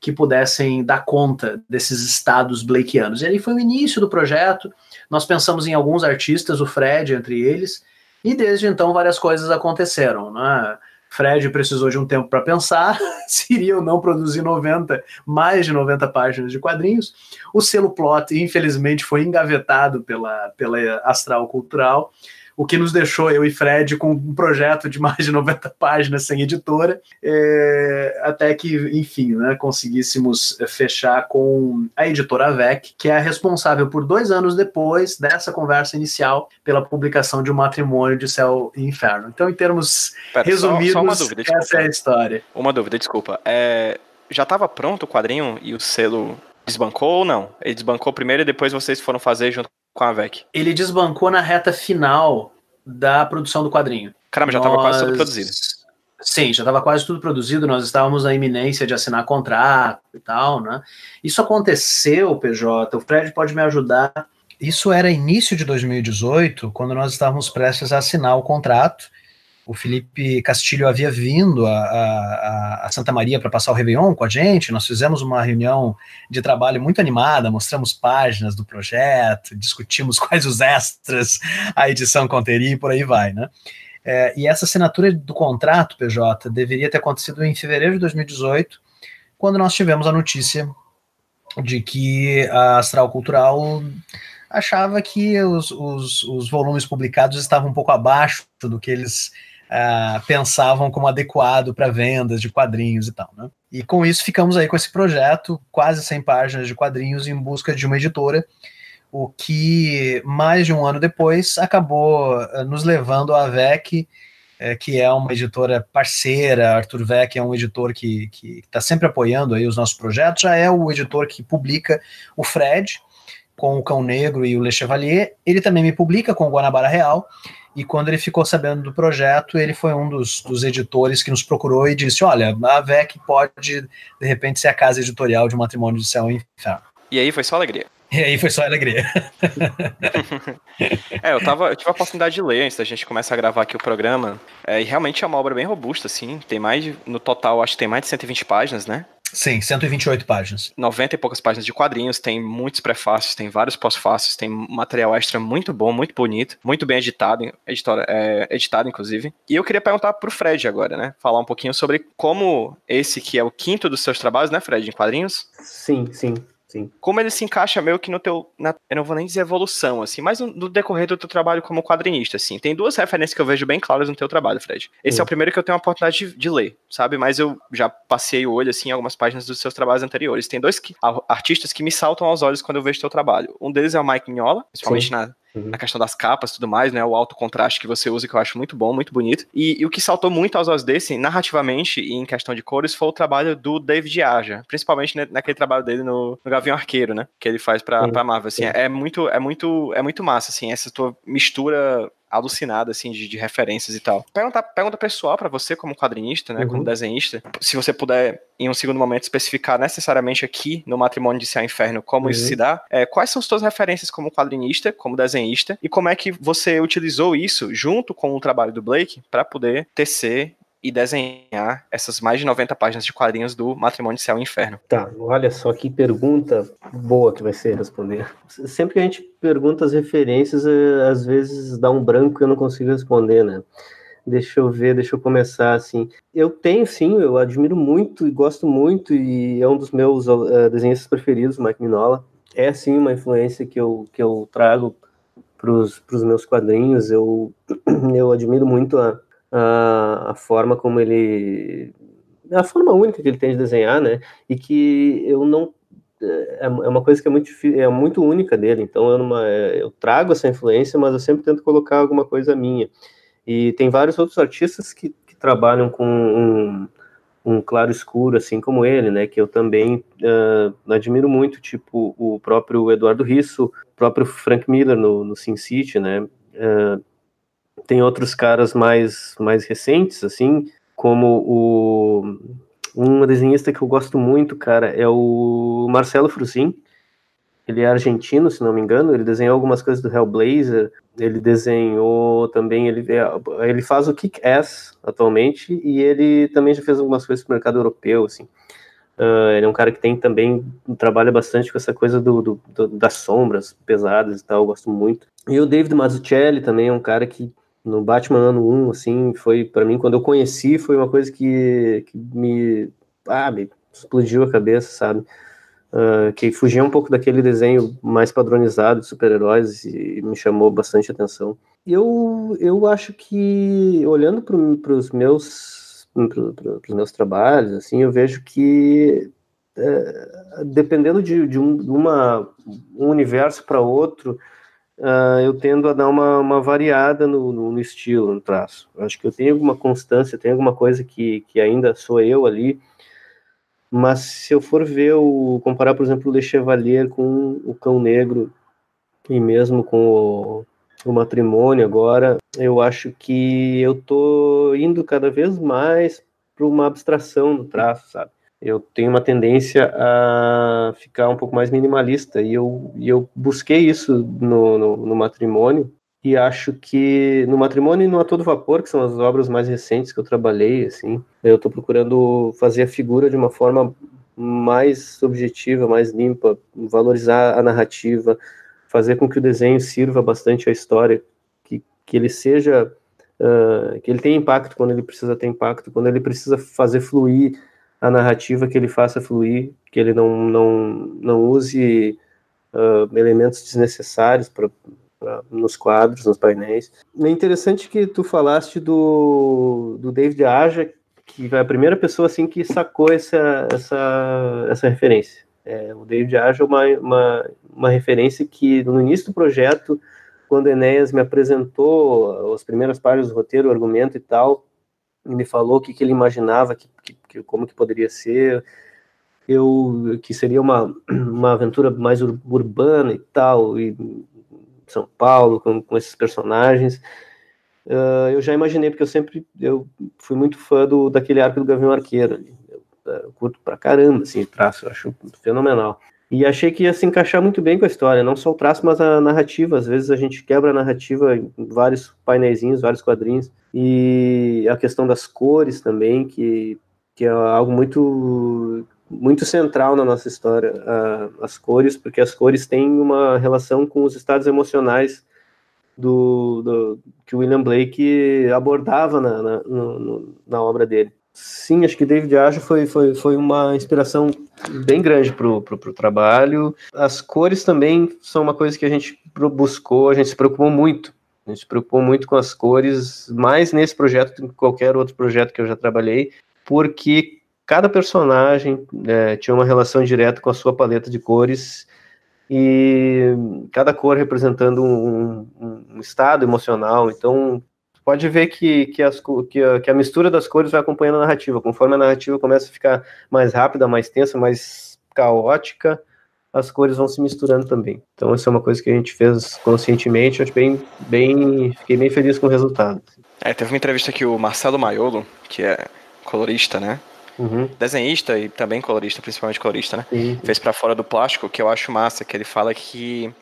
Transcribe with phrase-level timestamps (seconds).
[0.00, 3.20] que pudessem dar conta desses estados blakeanos.
[3.20, 4.72] E aí foi o início do projeto,
[5.10, 7.84] nós pensamos em alguns artistas, o Fred entre eles,
[8.24, 10.32] e desde então várias coisas aconteceram.
[10.32, 10.78] Né?
[11.10, 15.72] Fred precisou de um tempo para pensar se iria ou não produzir 90, mais de
[15.72, 17.12] 90 páginas de quadrinhos.
[17.52, 22.12] O selo Plot, infelizmente, foi engavetado pela, pela Astral Cultural
[22.60, 26.26] o que nos deixou, eu e Fred, com um projeto de mais de 90 páginas
[26.26, 33.16] sem editora, é, até que, enfim, né, conseguíssemos fechar com a editora AVEC, que é
[33.16, 38.28] a responsável por dois anos depois dessa conversa inicial pela publicação de um matrimônio de
[38.28, 39.30] céu e inferno.
[39.34, 42.42] Então, em termos Pera, resumidos, só, só dúvida, essa é a história.
[42.54, 43.40] Uma dúvida, desculpa.
[43.42, 47.48] É, já estava pronto o quadrinho e o selo desbancou ou não?
[47.62, 50.44] Ele desbancou primeiro e depois vocês foram fazer junto com a VEC.
[50.52, 52.52] Ele desbancou na reta final
[52.84, 54.14] da produção do quadrinho.
[54.30, 54.84] Caramba, já estava Nós...
[54.84, 55.50] quase tudo produzido.
[56.22, 60.60] Sim, já estava quase tudo produzido, nós estávamos na iminência de assinar contrato e tal,
[60.60, 60.82] né?
[61.24, 64.28] Isso aconteceu, PJ, o Fred pode me ajudar.
[64.60, 69.06] Isso era início de 2018, quando nós estávamos prestes a assinar o contrato,
[69.70, 74.24] o Felipe Castilho havia vindo a, a, a Santa Maria para passar o Réveillon com
[74.24, 74.72] a gente.
[74.72, 75.94] Nós fizemos uma reunião
[76.28, 81.38] de trabalho muito animada, mostramos páginas do projeto, discutimos quais os extras
[81.76, 83.48] a edição conteria e por aí vai, né?
[84.04, 88.76] É, e essa assinatura do contrato, PJ, deveria ter acontecido em fevereiro de 2018,
[89.38, 90.68] quando nós tivemos a notícia
[91.62, 93.84] de que a Astral Cultural
[94.50, 99.30] achava que os, os, os volumes publicados estavam um pouco abaixo do que eles
[99.70, 103.48] uh, pensavam como adequado para vendas de quadrinhos e tal, né?
[103.70, 107.74] E com isso ficamos aí com esse projeto, quase 100 páginas de quadrinhos em busca
[107.74, 108.44] de uma editora,
[109.12, 114.08] o que mais de um ano depois acabou uh, nos levando à VEC,
[114.60, 119.54] uh, que é uma editora parceira, Arthur Vec é um editor que está sempre apoiando
[119.54, 122.00] aí os nossos projetos, já é o editor que publica
[122.36, 123.00] o Fred,
[123.56, 126.88] com o Cão Negro e o Le Chevalier, ele também me publica com o Guanabara
[126.88, 127.28] Real,
[127.74, 131.42] e quando ele ficou sabendo do projeto, ele foi um dos, dos editores que nos
[131.42, 136.00] procurou e disse: Olha, a VEC pode, de repente, ser a casa editorial de Matrimônio
[136.00, 136.82] de Céu e Inferno.
[137.10, 137.86] E aí foi só alegria.
[138.12, 139.04] E aí foi só alegria.
[141.22, 143.62] é, eu, tava, eu tive a oportunidade de ler antes da gente começar a gravar
[143.62, 144.40] aqui o programa.
[144.66, 146.40] É, e realmente é uma obra bem robusta, assim.
[146.48, 149.06] Tem mais, de, no total, acho que tem mais de 120 páginas, né?
[149.32, 150.72] Sim, 128 páginas.
[150.76, 155.38] 90 e poucas páginas de quadrinhos, tem muitos prefácios, tem vários pós-fácios, tem material extra
[155.38, 159.32] muito bom, muito bonito, muito bem editado, editora, é, editado inclusive.
[159.48, 161.14] E eu queria perguntar pro Fred agora, né?
[161.18, 164.88] Falar um pouquinho sobre como esse que é o quinto dos seus trabalhos, né, Fred,
[164.88, 165.48] em quadrinhos?
[165.60, 166.34] Sim, sim.
[166.70, 166.88] Sim.
[167.00, 168.48] Como ele se encaixa meio que no teu.
[168.56, 171.60] Na, eu não vou nem dizer evolução, assim, mas no, no, decorrer do teu trabalho
[171.60, 172.60] como quadrinista, assim.
[172.60, 174.88] Tem duas referências que eu vejo bem claras no teu trabalho, Fred.
[175.02, 177.18] Esse é o primeiro que eu tenho a oportunidade de, de, ler, sabe?
[177.18, 180.46] Mas eu já passei o olho, assim, em algumas páginas dos seus trabalhos anteriores.
[180.46, 180.94] Tem dois que,
[181.28, 183.52] artistas que me saltam aos olhos quando eu vejo teu trabalho.
[183.60, 185.70] Um deles é o Mike Mignola, principalmente na, Uhum.
[185.72, 187.04] A questão das capas e tudo mais, né?
[187.04, 189.46] O alto contraste que você usa, que eu acho muito bom, muito bonito.
[189.54, 192.94] E, e, o que saltou muito aos olhos desse, narrativamente e em questão de cores,
[192.94, 194.62] foi o trabalho do David Aja.
[194.68, 197.26] Principalmente naquele trabalho dele no, no Gavião Arqueiro, né?
[197.38, 198.12] Que ele faz pra, uhum.
[198.12, 198.48] pra Marvel.
[198.48, 203.10] Assim, é, é, muito, é, muito, é muito massa, assim, essa tua mistura alucinada, assim,
[203.10, 204.24] de, de referências e tal.
[204.32, 206.68] Pergunta, pergunta pessoal para você, como quadrinista, né, uhum.
[206.68, 211.46] como desenhista, se você puder, em um segundo momento, especificar necessariamente aqui no Matrimônio de
[211.46, 212.30] Céu Inferno como uhum.
[212.30, 216.08] isso se dá, é, quais são as suas referências como quadrinista, como desenhista, e como
[216.08, 220.90] é que você utilizou isso junto com o trabalho do Blake para poder tecer e
[220.90, 224.78] desenhar essas mais de 90 páginas de quadrinhos do Matrimônio Céu e Inferno.
[224.88, 228.26] Tá, olha só que pergunta boa que vai ser responder.
[228.48, 232.48] Sempre que a gente pergunta as referências, é, às vezes dá um branco e eu
[232.48, 233.62] não consigo responder, né?
[234.26, 236.08] Deixa eu ver, deixa eu começar assim.
[236.34, 240.70] Eu tenho sim, eu admiro muito e gosto muito, e é um dos meus uh,
[240.70, 242.24] desenhistas preferidos, Mike Minola.
[242.54, 244.94] É sim uma influência que eu, que eu trago
[245.56, 247.10] para os meus quadrinhos.
[247.10, 247.52] Eu,
[248.14, 249.18] eu admiro muito a,
[249.50, 251.92] a, a forma como ele
[252.50, 254.20] é a forma única que ele tem de desenhar, né?
[254.48, 255.72] E que eu não
[256.22, 258.82] é, é uma coisa que é muito é muito única dele.
[258.82, 262.88] Então eu, numa, eu trago essa influência, mas eu sempre tento colocar alguma coisa minha.
[263.46, 266.88] E tem vários outros artistas que, que trabalham com um,
[267.44, 269.26] um claro escuro, assim como ele, né?
[269.26, 274.96] Que eu também uh, admiro muito, tipo o próprio Eduardo Risso, o próprio Frank Miller
[274.96, 276.20] no, no Sin City, né?
[276.20, 277.02] Uh,
[277.86, 282.38] tem outros caras mais, mais recentes, assim, como o
[282.94, 286.74] um desenhista que eu gosto muito, cara, é o Marcelo Frusin.
[287.66, 289.14] Ele é argentino, se não me engano.
[289.14, 290.92] Ele desenhou algumas coisas do Hellblazer.
[291.18, 292.88] Ele desenhou também.
[292.88, 295.80] Ele, é, ele faz o Kick-Ass atualmente.
[295.84, 298.44] E ele também já fez algumas coisas para o mercado europeu, assim.
[299.16, 300.64] Uh, ele é um cara que tem também.
[300.98, 304.62] trabalha bastante com essa coisa do, do, do, das sombras pesadas e tal.
[304.62, 305.28] Eu gosto muito.
[305.48, 307.52] E o David Mazzucchelli também é um cara que
[307.84, 312.04] no Batman ano 1, assim, foi para mim, quando eu conheci, foi uma coisa que,
[312.06, 312.90] que me,
[313.26, 315.24] ah, me explodiu a cabeça, sabe?
[315.92, 321.10] Uh, que fugia um pouco daquele desenho mais padronizado de super-heróis e me chamou bastante
[321.10, 321.58] atenção.
[321.84, 326.06] Eu, eu acho que, olhando para os meus,
[326.88, 329.32] meus trabalhos, assim, eu vejo que,
[329.76, 332.48] é, dependendo de, de, um, de uma,
[332.94, 334.38] um universo para outro,
[335.00, 338.88] uh, eu tendo a dar uma, uma variada no, no, no, estilo, no traço.
[338.94, 342.46] Eu acho que eu tenho alguma constância, tenho alguma coisa que, que ainda sou eu
[342.46, 342.80] ali,
[343.90, 348.00] mas se eu for ver, o, comparar, por exemplo, o Le Chevalier com o Cão
[348.00, 348.52] Negro,
[349.28, 350.66] e mesmo com o,
[351.04, 356.22] o matrimônio agora, eu acho que eu tô indo cada vez mais
[356.54, 358.30] para uma abstração no traço, sabe?
[358.60, 363.78] Eu tenho uma tendência a ficar um pouco mais minimalista e eu, e eu busquei
[363.78, 365.90] isso no, no, no, matrimônio
[366.22, 369.66] e acho que no matrimônio e no A Todo Vapor, que são as obras mais
[369.66, 373.94] recentes que eu trabalhei, assim, eu estou procurando fazer a figura de uma forma
[374.36, 378.38] mais objetiva, mais limpa, valorizar a narrativa,
[378.88, 381.22] fazer com que o desenho sirva bastante à história,
[381.64, 382.92] que, que ele seja,
[383.40, 387.58] uh, que ele tenha impacto quando ele precisa ter impacto, quando ele precisa fazer fluir
[388.00, 390.72] a narrativa que ele faça fluir, que ele não, não,
[391.20, 392.18] não use
[392.72, 394.70] uh, elementos desnecessários pra,
[395.50, 396.90] nos quadros, nos painéis.
[397.20, 400.90] É interessante que tu falaste do, do David Aja,
[401.26, 405.44] que foi a primeira pessoa assim que sacou essa, essa, essa referência.
[405.64, 410.00] É, o David Aja é uma, uma, uma referência que no início do projeto,
[410.48, 414.64] quando Enéas me apresentou as primeiras páginas do roteiro, o argumento e tal,
[415.24, 416.88] me falou o que, que ele imaginava, que,
[417.28, 418.64] que, como que poderia ser,
[419.48, 423.96] eu que seria uma, uma aventura mais ur, urbana e tal, e
[424.86, 427.00] São Paulo, com, com esses personagens.
[427.86, 431.66] Uh, eu já imaginei, porque eu sempre eu fui muito fã do, daquele arco do
[431.66, 432.44] Gavião Arqueiro.
[432.68, 436.00] Eu, eu curto pra caramba, assim, traço, eu acho fenomenal.
[436.30, 438.86] E achei que ia se encaixar muito bem com a história, não só o traço,
[438.86, 439.78] mas a narrativa.
[439.78, 443.50] Às vezes a gente quebra a narrativa em vários painéis, vários quadrinhos.
[443.74, 446.78] E a questão das cores também, que,
[447.16, 450.72] que é algo muito muito central na nossa história,
[451.40, 455.26] as cores, porque as cores têm uma relação com os estados emocionais
[455.98, 461.12] do, do que William Blake abordava na, na, no, na obra dele.
[461.32, 464.30] Sim, acho que David Aja foi, foi, foi uma inspiração
[464.68, 466.74] bem grande para o trabalho.
[466.92, 471.12] As cores também são uma coisa que a gente buscou, a gente se preocupou muito.
[471.46, 475.14] A gente se preocupou muito com as cores, mais nesse projeto do que qualquer outro
[475.14, 476.32] projeto que eu já trabalhei,
[476.64, 481.86] porque cada personagem é, tinha uma relação direta com a sua paleta de cores
[482.48, 483.32] e
[483.72, 487.10] cada cor representando um, um, um estado emocional.
[487.10, 487.62] Então,
[488.10, 491.20] pode ver que, que, as, que, a, que a mistura das cores vai acompanhando a
[491.20, 491.60] narrativa.
[491.60, 496.02] Conforme a narrativa começa a ficar mais rápida, mais tensa, mais caótica,
[496.52, 498.02] as cores vão se misturando também.
[498.14, 500.40] Então, isso é uma coisa que a gente fez conscientemente.
[500.40, 503.00] Eu bem, bem, fiquei bem feliz com o resultado.
[503.40, 505.86] É, teve uma entrevista que o Marcelo Maiolo, que é
[506.24, 506.98] colorista, né?
[507.38, 507.70] Uhum.
[507.78, 510.06] Desenhista e também colorista, principalmente colorista, né?
[510.10, 510.36] Uhum.
[510.42, 513.32] Fez para fora do plástico, que eu acho massa, que ele fala que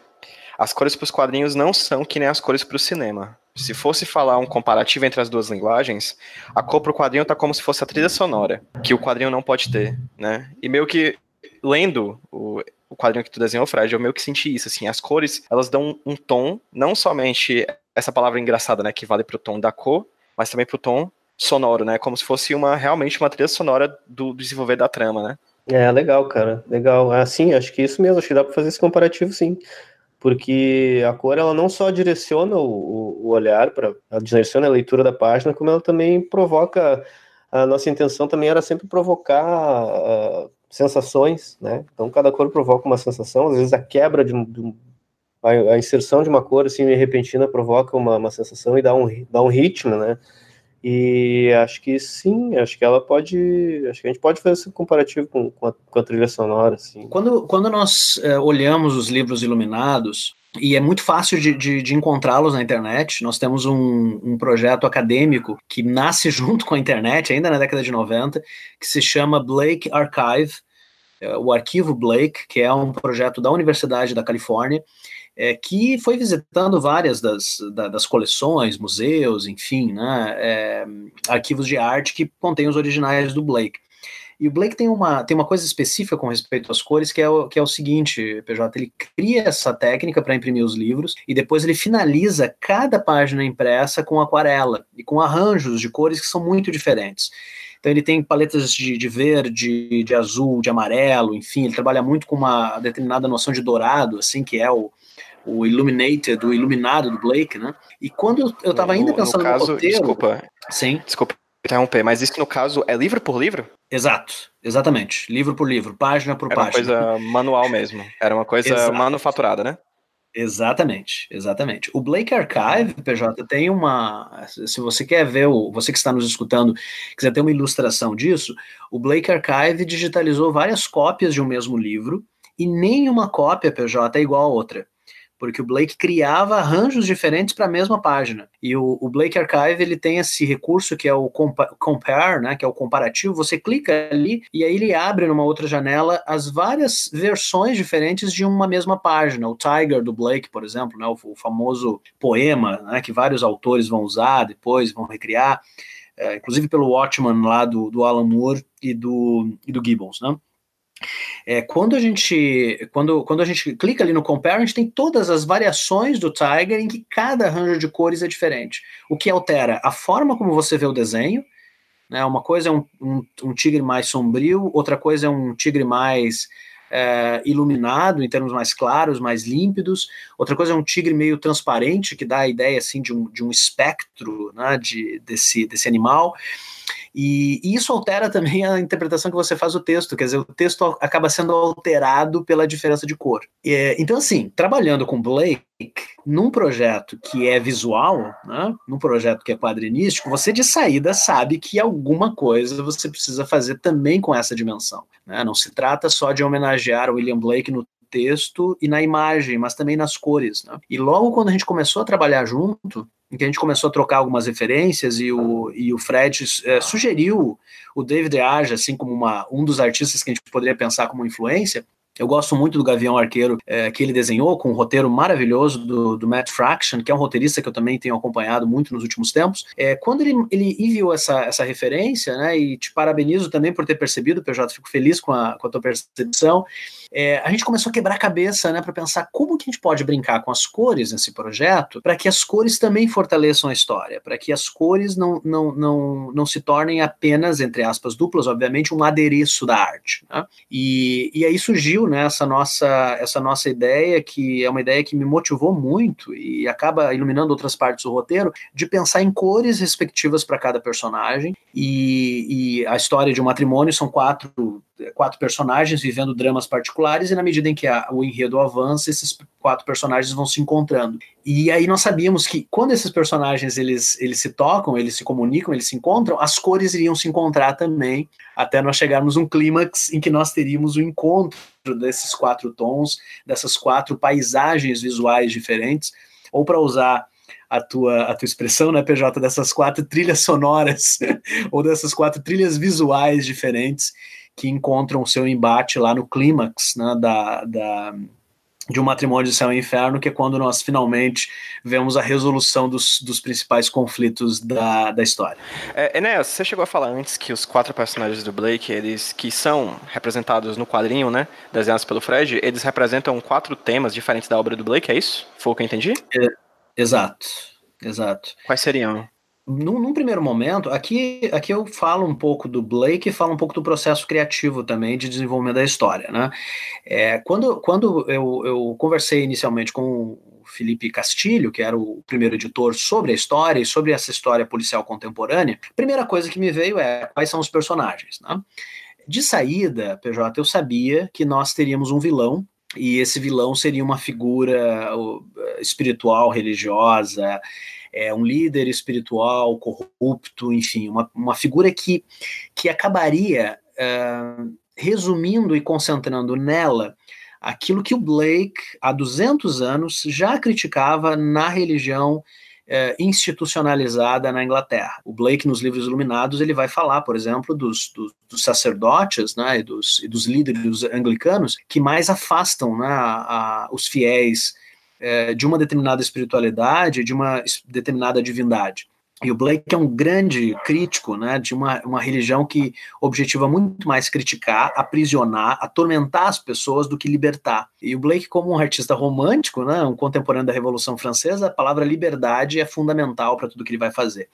[0.58, 3.38] as cores para os quadrinhos não são que nem as cores para o cinema.
[3.58, 6.16] Se fosse falar um comparativo entre as duas linguagens,
[6.54, 9.42] a cor pro quadrinho tá como se fosse a trilha sonora, que o quadrinho não
[9.42, 10.50] pode ter, né?
[10.62, 11.18] E meio que
[11.62, 15.00] lendo o, o quadrinho que tu desenhou, Fred, eu meio que senti isso, assim, as
[15.00, 19.58] cores, elas dão um, tom, não somente essa palavra engraçada, né, que vale pro tom
[19.58, 23.48] da cor, mas também pro tom sonoro, né, como se fosse uma, realmente uma trilha
[23.48, 25.38] sonora do, do desenvolver da trama, né.
[25.70, 27.12] É, legal, cara, legal.
[27.12, 29.58] Assim, acho que isso mesmo, acho que dá pra fazer esse comparativo, sim
[30.18, 35.12] porque a cor ela não só direciona o, o olhar para direciona a leitura da
[35.12, 37.04] página, como ela também provoca
[37.50, 41.84] a nossa intenção também era sempre provocar uh, sensações, né?
[41.94, 44.74] Então cada cor provoca uma sensação, às vezes a quebra de, de
[45.42, 49.26] a, a, inserção de uma cor assim repentina provoca uma, uma sensação e dá um,
[49.30, 50.18] dá um ritmo, né?
[50.90, 53.36] E acho que sim, acho que ela pode.
[53.90, 56.76] Acho que a gente pode fazer esse comparativo com, com, a, com a trilha sonora.
[56.76, 57.06] Assim.
[57.08, 61.94] Quando, quando nós é, olhamos os livros iluminados, e é muito fácil de, de, de
[61.94, 63.22] encontrá-los na internet.
[63.22, 67.82] Nós temos um, um, projeto acadêmico que nasce junto com a internet, ainda na década
[67.82, 68.40] de 90,
[68.80, 70.54] que se chama Blake Archive,
[71.20, 74.82] é, o Arquivo Blake, que é um projeto da Universidade da Califórnia,
[75.38, 80.86] é, que foi visitando várias das, das coleções, museus, enfim, né, é,
[81.28, 83.78] arquivos de arte que contêm os originais do Blake.
[84.40, 87.28] E o Blake tem uma, tem uma coisa específica com respeito às cores, que é
[87.28, 91.34] o, que é o seguinte, PJ, ele cria essa técnica para imprimir os livros e
[91.34, 96.44] depois ele finaliza cada página impressa com aquarela e com arranjos de cores que são
[96.44, 97.30] muito diferentes.
[97.78, 102.26] Então ele tem paletas de, de, verde, de azul, de amarelo, enfim, ele trabalha muito
[102.26, 104.92] com uma determinada noção de dourado, assim, que é o,
[105.44, 107.74] o Illuminated, o iluminado do Blake, né?
[108.00, 109.98] E quando eu estava ainda pensando no, caso, no roteiro...
[109.98, 110.42] Desculpa.
[110.70, 111.00] Sim.
[111.04, 113.68] Desculpa interromper, mas isso no caso é livro por livro?
[113.90, 115.30] Exato, exatamente.
[115.32, 116.92] Livro por livro, página por Era página.
[116.92, 118.04] Era uma coisa manual mesmo.
[118.20, 118.94] Era uma coisa Exato.
[118.94, 119.78] manufaturada, né?
[120.34, 121.90] Exatamente, exatamente.
[121.94, 124.46] O Blake Archive, PJ, tem uma.
[124.46, 126.74] Se você quer ver, o, você que está nos escutando,
[127.16, 128.54] quiser ter uma ilustração disso,
[128.90, 132.22] o Blake Archive digitalizou várias cópias de um mesmo livro
[132.58, 134.86] e nenhuma cópia, PJ, é igual a outra
[135.38, 138.48] porque o Blake criava arranjos diferentes para a mesma página.
[138.62, 142.56] E o, o, Blake Archive ele tem esse recurso que é o compa compare, né,
[142.56, 143.34] que é o comparativo.
[143.34, 148.44] Você clica ali e aí ele abre numa outra janela as várias versões diferentes de
[148.44, 149.48] uma mesma página.
[149.48, 153.88] O Tiger do Blake, por exemplo, né, o, o famoso poema, né, que vários autores
[153.88, 155.60] vão usar depois, vão recriar.
[156.16, 160.36] É, inclusive pelo Watchman lá do, do Alan Moore e do, e do Gibbons, né?
[161.50, 164.86] É, quando a gente quando, quando a gente clica ali no compare, a gente tem
[164.86, 168.82] todas as variações do Tiger em que cada arranjo de cores é diferente.
[169.08, 171.42] O que altera a forma como você vê o desenho.
[172.06, 172.22] Né?
[172.22, 176.48] Uma coisa é um, um, um tigre mais sombrio, outra coisa é um tigre mais
[176.90, 180.06] é, iluminado, em termos mais claros, mais límpidos.
[180.36, 183.42] Outra coisa é um tigre meio transparente, que dá a ideia assim de um, de
[183.42, 186.34] um espectro né, de, desse, desse animal.
[187.14, 190.44] E, e, isso altera também a interpretação que você faz do texto, quer dizer, o
[190.44, 193.40] texto acaba sendo alterado pela diferença de cor.
[193.98, 195.62] Então, assim, trabalhando com Blake,
[196.26, 201.58] num projeto que é visual, né, num projeto que é quadrinístico, você de saída sabe
[201.58, 205.04] que alguma coisa você precisa fazer também com essa dimensão.
[205.26, 205.44] Né?
[205.44, 209.96] Não se trata só de homenagear William Blake no texto e na imagem, mas também
[209.96, 210.64] nas cores.
[210.64, 210.78] Né?
[210.88, 213.92] E logo quando a gente começou a trabalhar junto, em que a gente começou a
[213.92, 217.58] trocar algumas referências e o, e o Fred é, sugeriu
[217.94, 221.26] o David Aja assim como uma, um dos artistas que a gente poderia pensar como
[221.26, 221.84] influência,
[222.18, 226.16] eu gosto muito do Gavião Arqueiro é, que ele desenhou, com um roteiro maravilhoso do,
[226.16, 229.32] do, Matt Fraction, que é um roteirista que eu também tenho acompanhado muito nos últimos
[229.32, 229.66] tempos.
[229.76, 233.94] É, quando ele, ele enviou essa, essa referência, né, e te parabenizo também por ter
[233.94, 236.64] percebido, PJ, fico feliz com a, com a tua percepção,
[237.10, 239.80] é, a gente começou a quebrar a cabeça né, para pensar como que a gente
[239.80, 244.20] pode brincar com as cores nesse projeto para que as cores também fortaleçam a história,
[244.20, 248.94] para que as cores não, não, não, não se tornem apenas, entre aspas, duplas, obviamente,
[248.94, 250.24] um adereço da arte.
[250.28, 250.44] Né?
[250.70, 255.16] E, e aí surgiu né, essa, nossa, essa nossa ideia, que é uma ideia que
[255.16, 260.44] me motivou muito e acaba iluminando outras partes do roteiro, de pensar em cores respectivas
[260.44, 261.54] para cada personagem.
[261.74, 264.82] E, e a história de um matrimônio são quatro
[265.14, 269.36] quatro personagens vivendo dramas particulares, e na medida em que a, o enredo avança, esses
[269.58, 271.18] quatro personagens vão se encontrando.
[271.44, 275.72] E aí nós sabíamos que quando esses personagens eles, eles se tocam, eles se comunicam,
[275.72, 280.20] eles se encontram, as cores iriam se encontrar também, até nós chegarmos um clímax em
[280.20, 281.58] que nós teríamos o encontro
[281.98, 286.12] desses quatro tons, dessas quatro paisagens visuais diferentes,
[286.52, 287.26] ou para usar
[287.68, 291.18] a tua, a tua expressão, né, PJ, dessas quatro trilhas sonoras,
[291.70, 294.12] ou dessas quatro trilhas visuais diferentes,
[294.58, 298.14] que encontram seu embate lá no clímax né, da, da,
[298.90, 301.48] de um matrimônio de céu e inferno, que é quando nós finalmente
[301.84, 305.58] vemos a resolução dos, dos principais conflitos da, da história.
[305.94, 309.48] É, Enéas, você chegou a falar antes que os quatro personagens do Blake, eles que
[309.50, 314.74] são representados no quadrinho, né, desenhados pelo Fred, eles representam quatro temas diferentes da obra
[314.74, 315.46] do Blake, é isso?
[315.56, 316.14] Foi o que eu entendi?
[316.34, 316.48] É,
[316.96, 317.46] exato,
[318.02, 318.56] exato.
[318.66, 319.28] Quais seriam?
[319.68, 323.56] Num, num, primeiro momento, aqui, aqui eu falo um pouco do Blake e falo um
[323.56, 326.50] pouco do processo criativo também de desenvolvimento da história, né?
[327.04, 332.54] É, quando quando eu, eu conversei inicialmente com o Felipe Castilho, que era o primeiro
[332.54, 336.70] editor sobre a história e sobre essa história policial contemporânea, a primeira coisa que me
[336.70, 338.40] veio é quais são os personagens.
[338.40, 338.58] Né?
[339.26, 342.66] De saída, PJ, eu sabia que nós teríamos um vilão
[342.96, 345.10] e esse vilão seria uma figura
[345.78, 347.60] espiritual, religiosa,
[348.12, 352.24] é, um líder espiritual corrupto, enfim, uma, uma figura que,
[352.74, 357.16] que acabaria uh, resumindo e concentrando nela
[357.60, 362.42] aquilo que o Blake, há 200 anos, já criticava na religião
[362.88, 365.20] é, institucionalizada na Inglaterra.
[365.24, 369.80] O Blake, nos livros iluminados, ele vai falar, por exemplo, dos, dos, dos sacerdotes né,
[369.80, 374.72] e, dos, e dos líderes anglicanos que mais afastam né, a, a, os fiéis
[375.20, 379.08] é, de uma determinada espiritualidade, de uma determinada divindade.
[379.40, 384.08] E o Blake é um grande crítico né, de uma, uma religião que objetiva muito
[384.08, 387.88] mais criticar, aprisionar, atormentar as pessoas do que libertar.
[388.02, 392.04] E o Blake, como um artista romântico, né, um contemporâneo da Revolução Francesa, a palavra
[392.04, 394.48] liberdade é fundamental para tudo que ele vai fazer.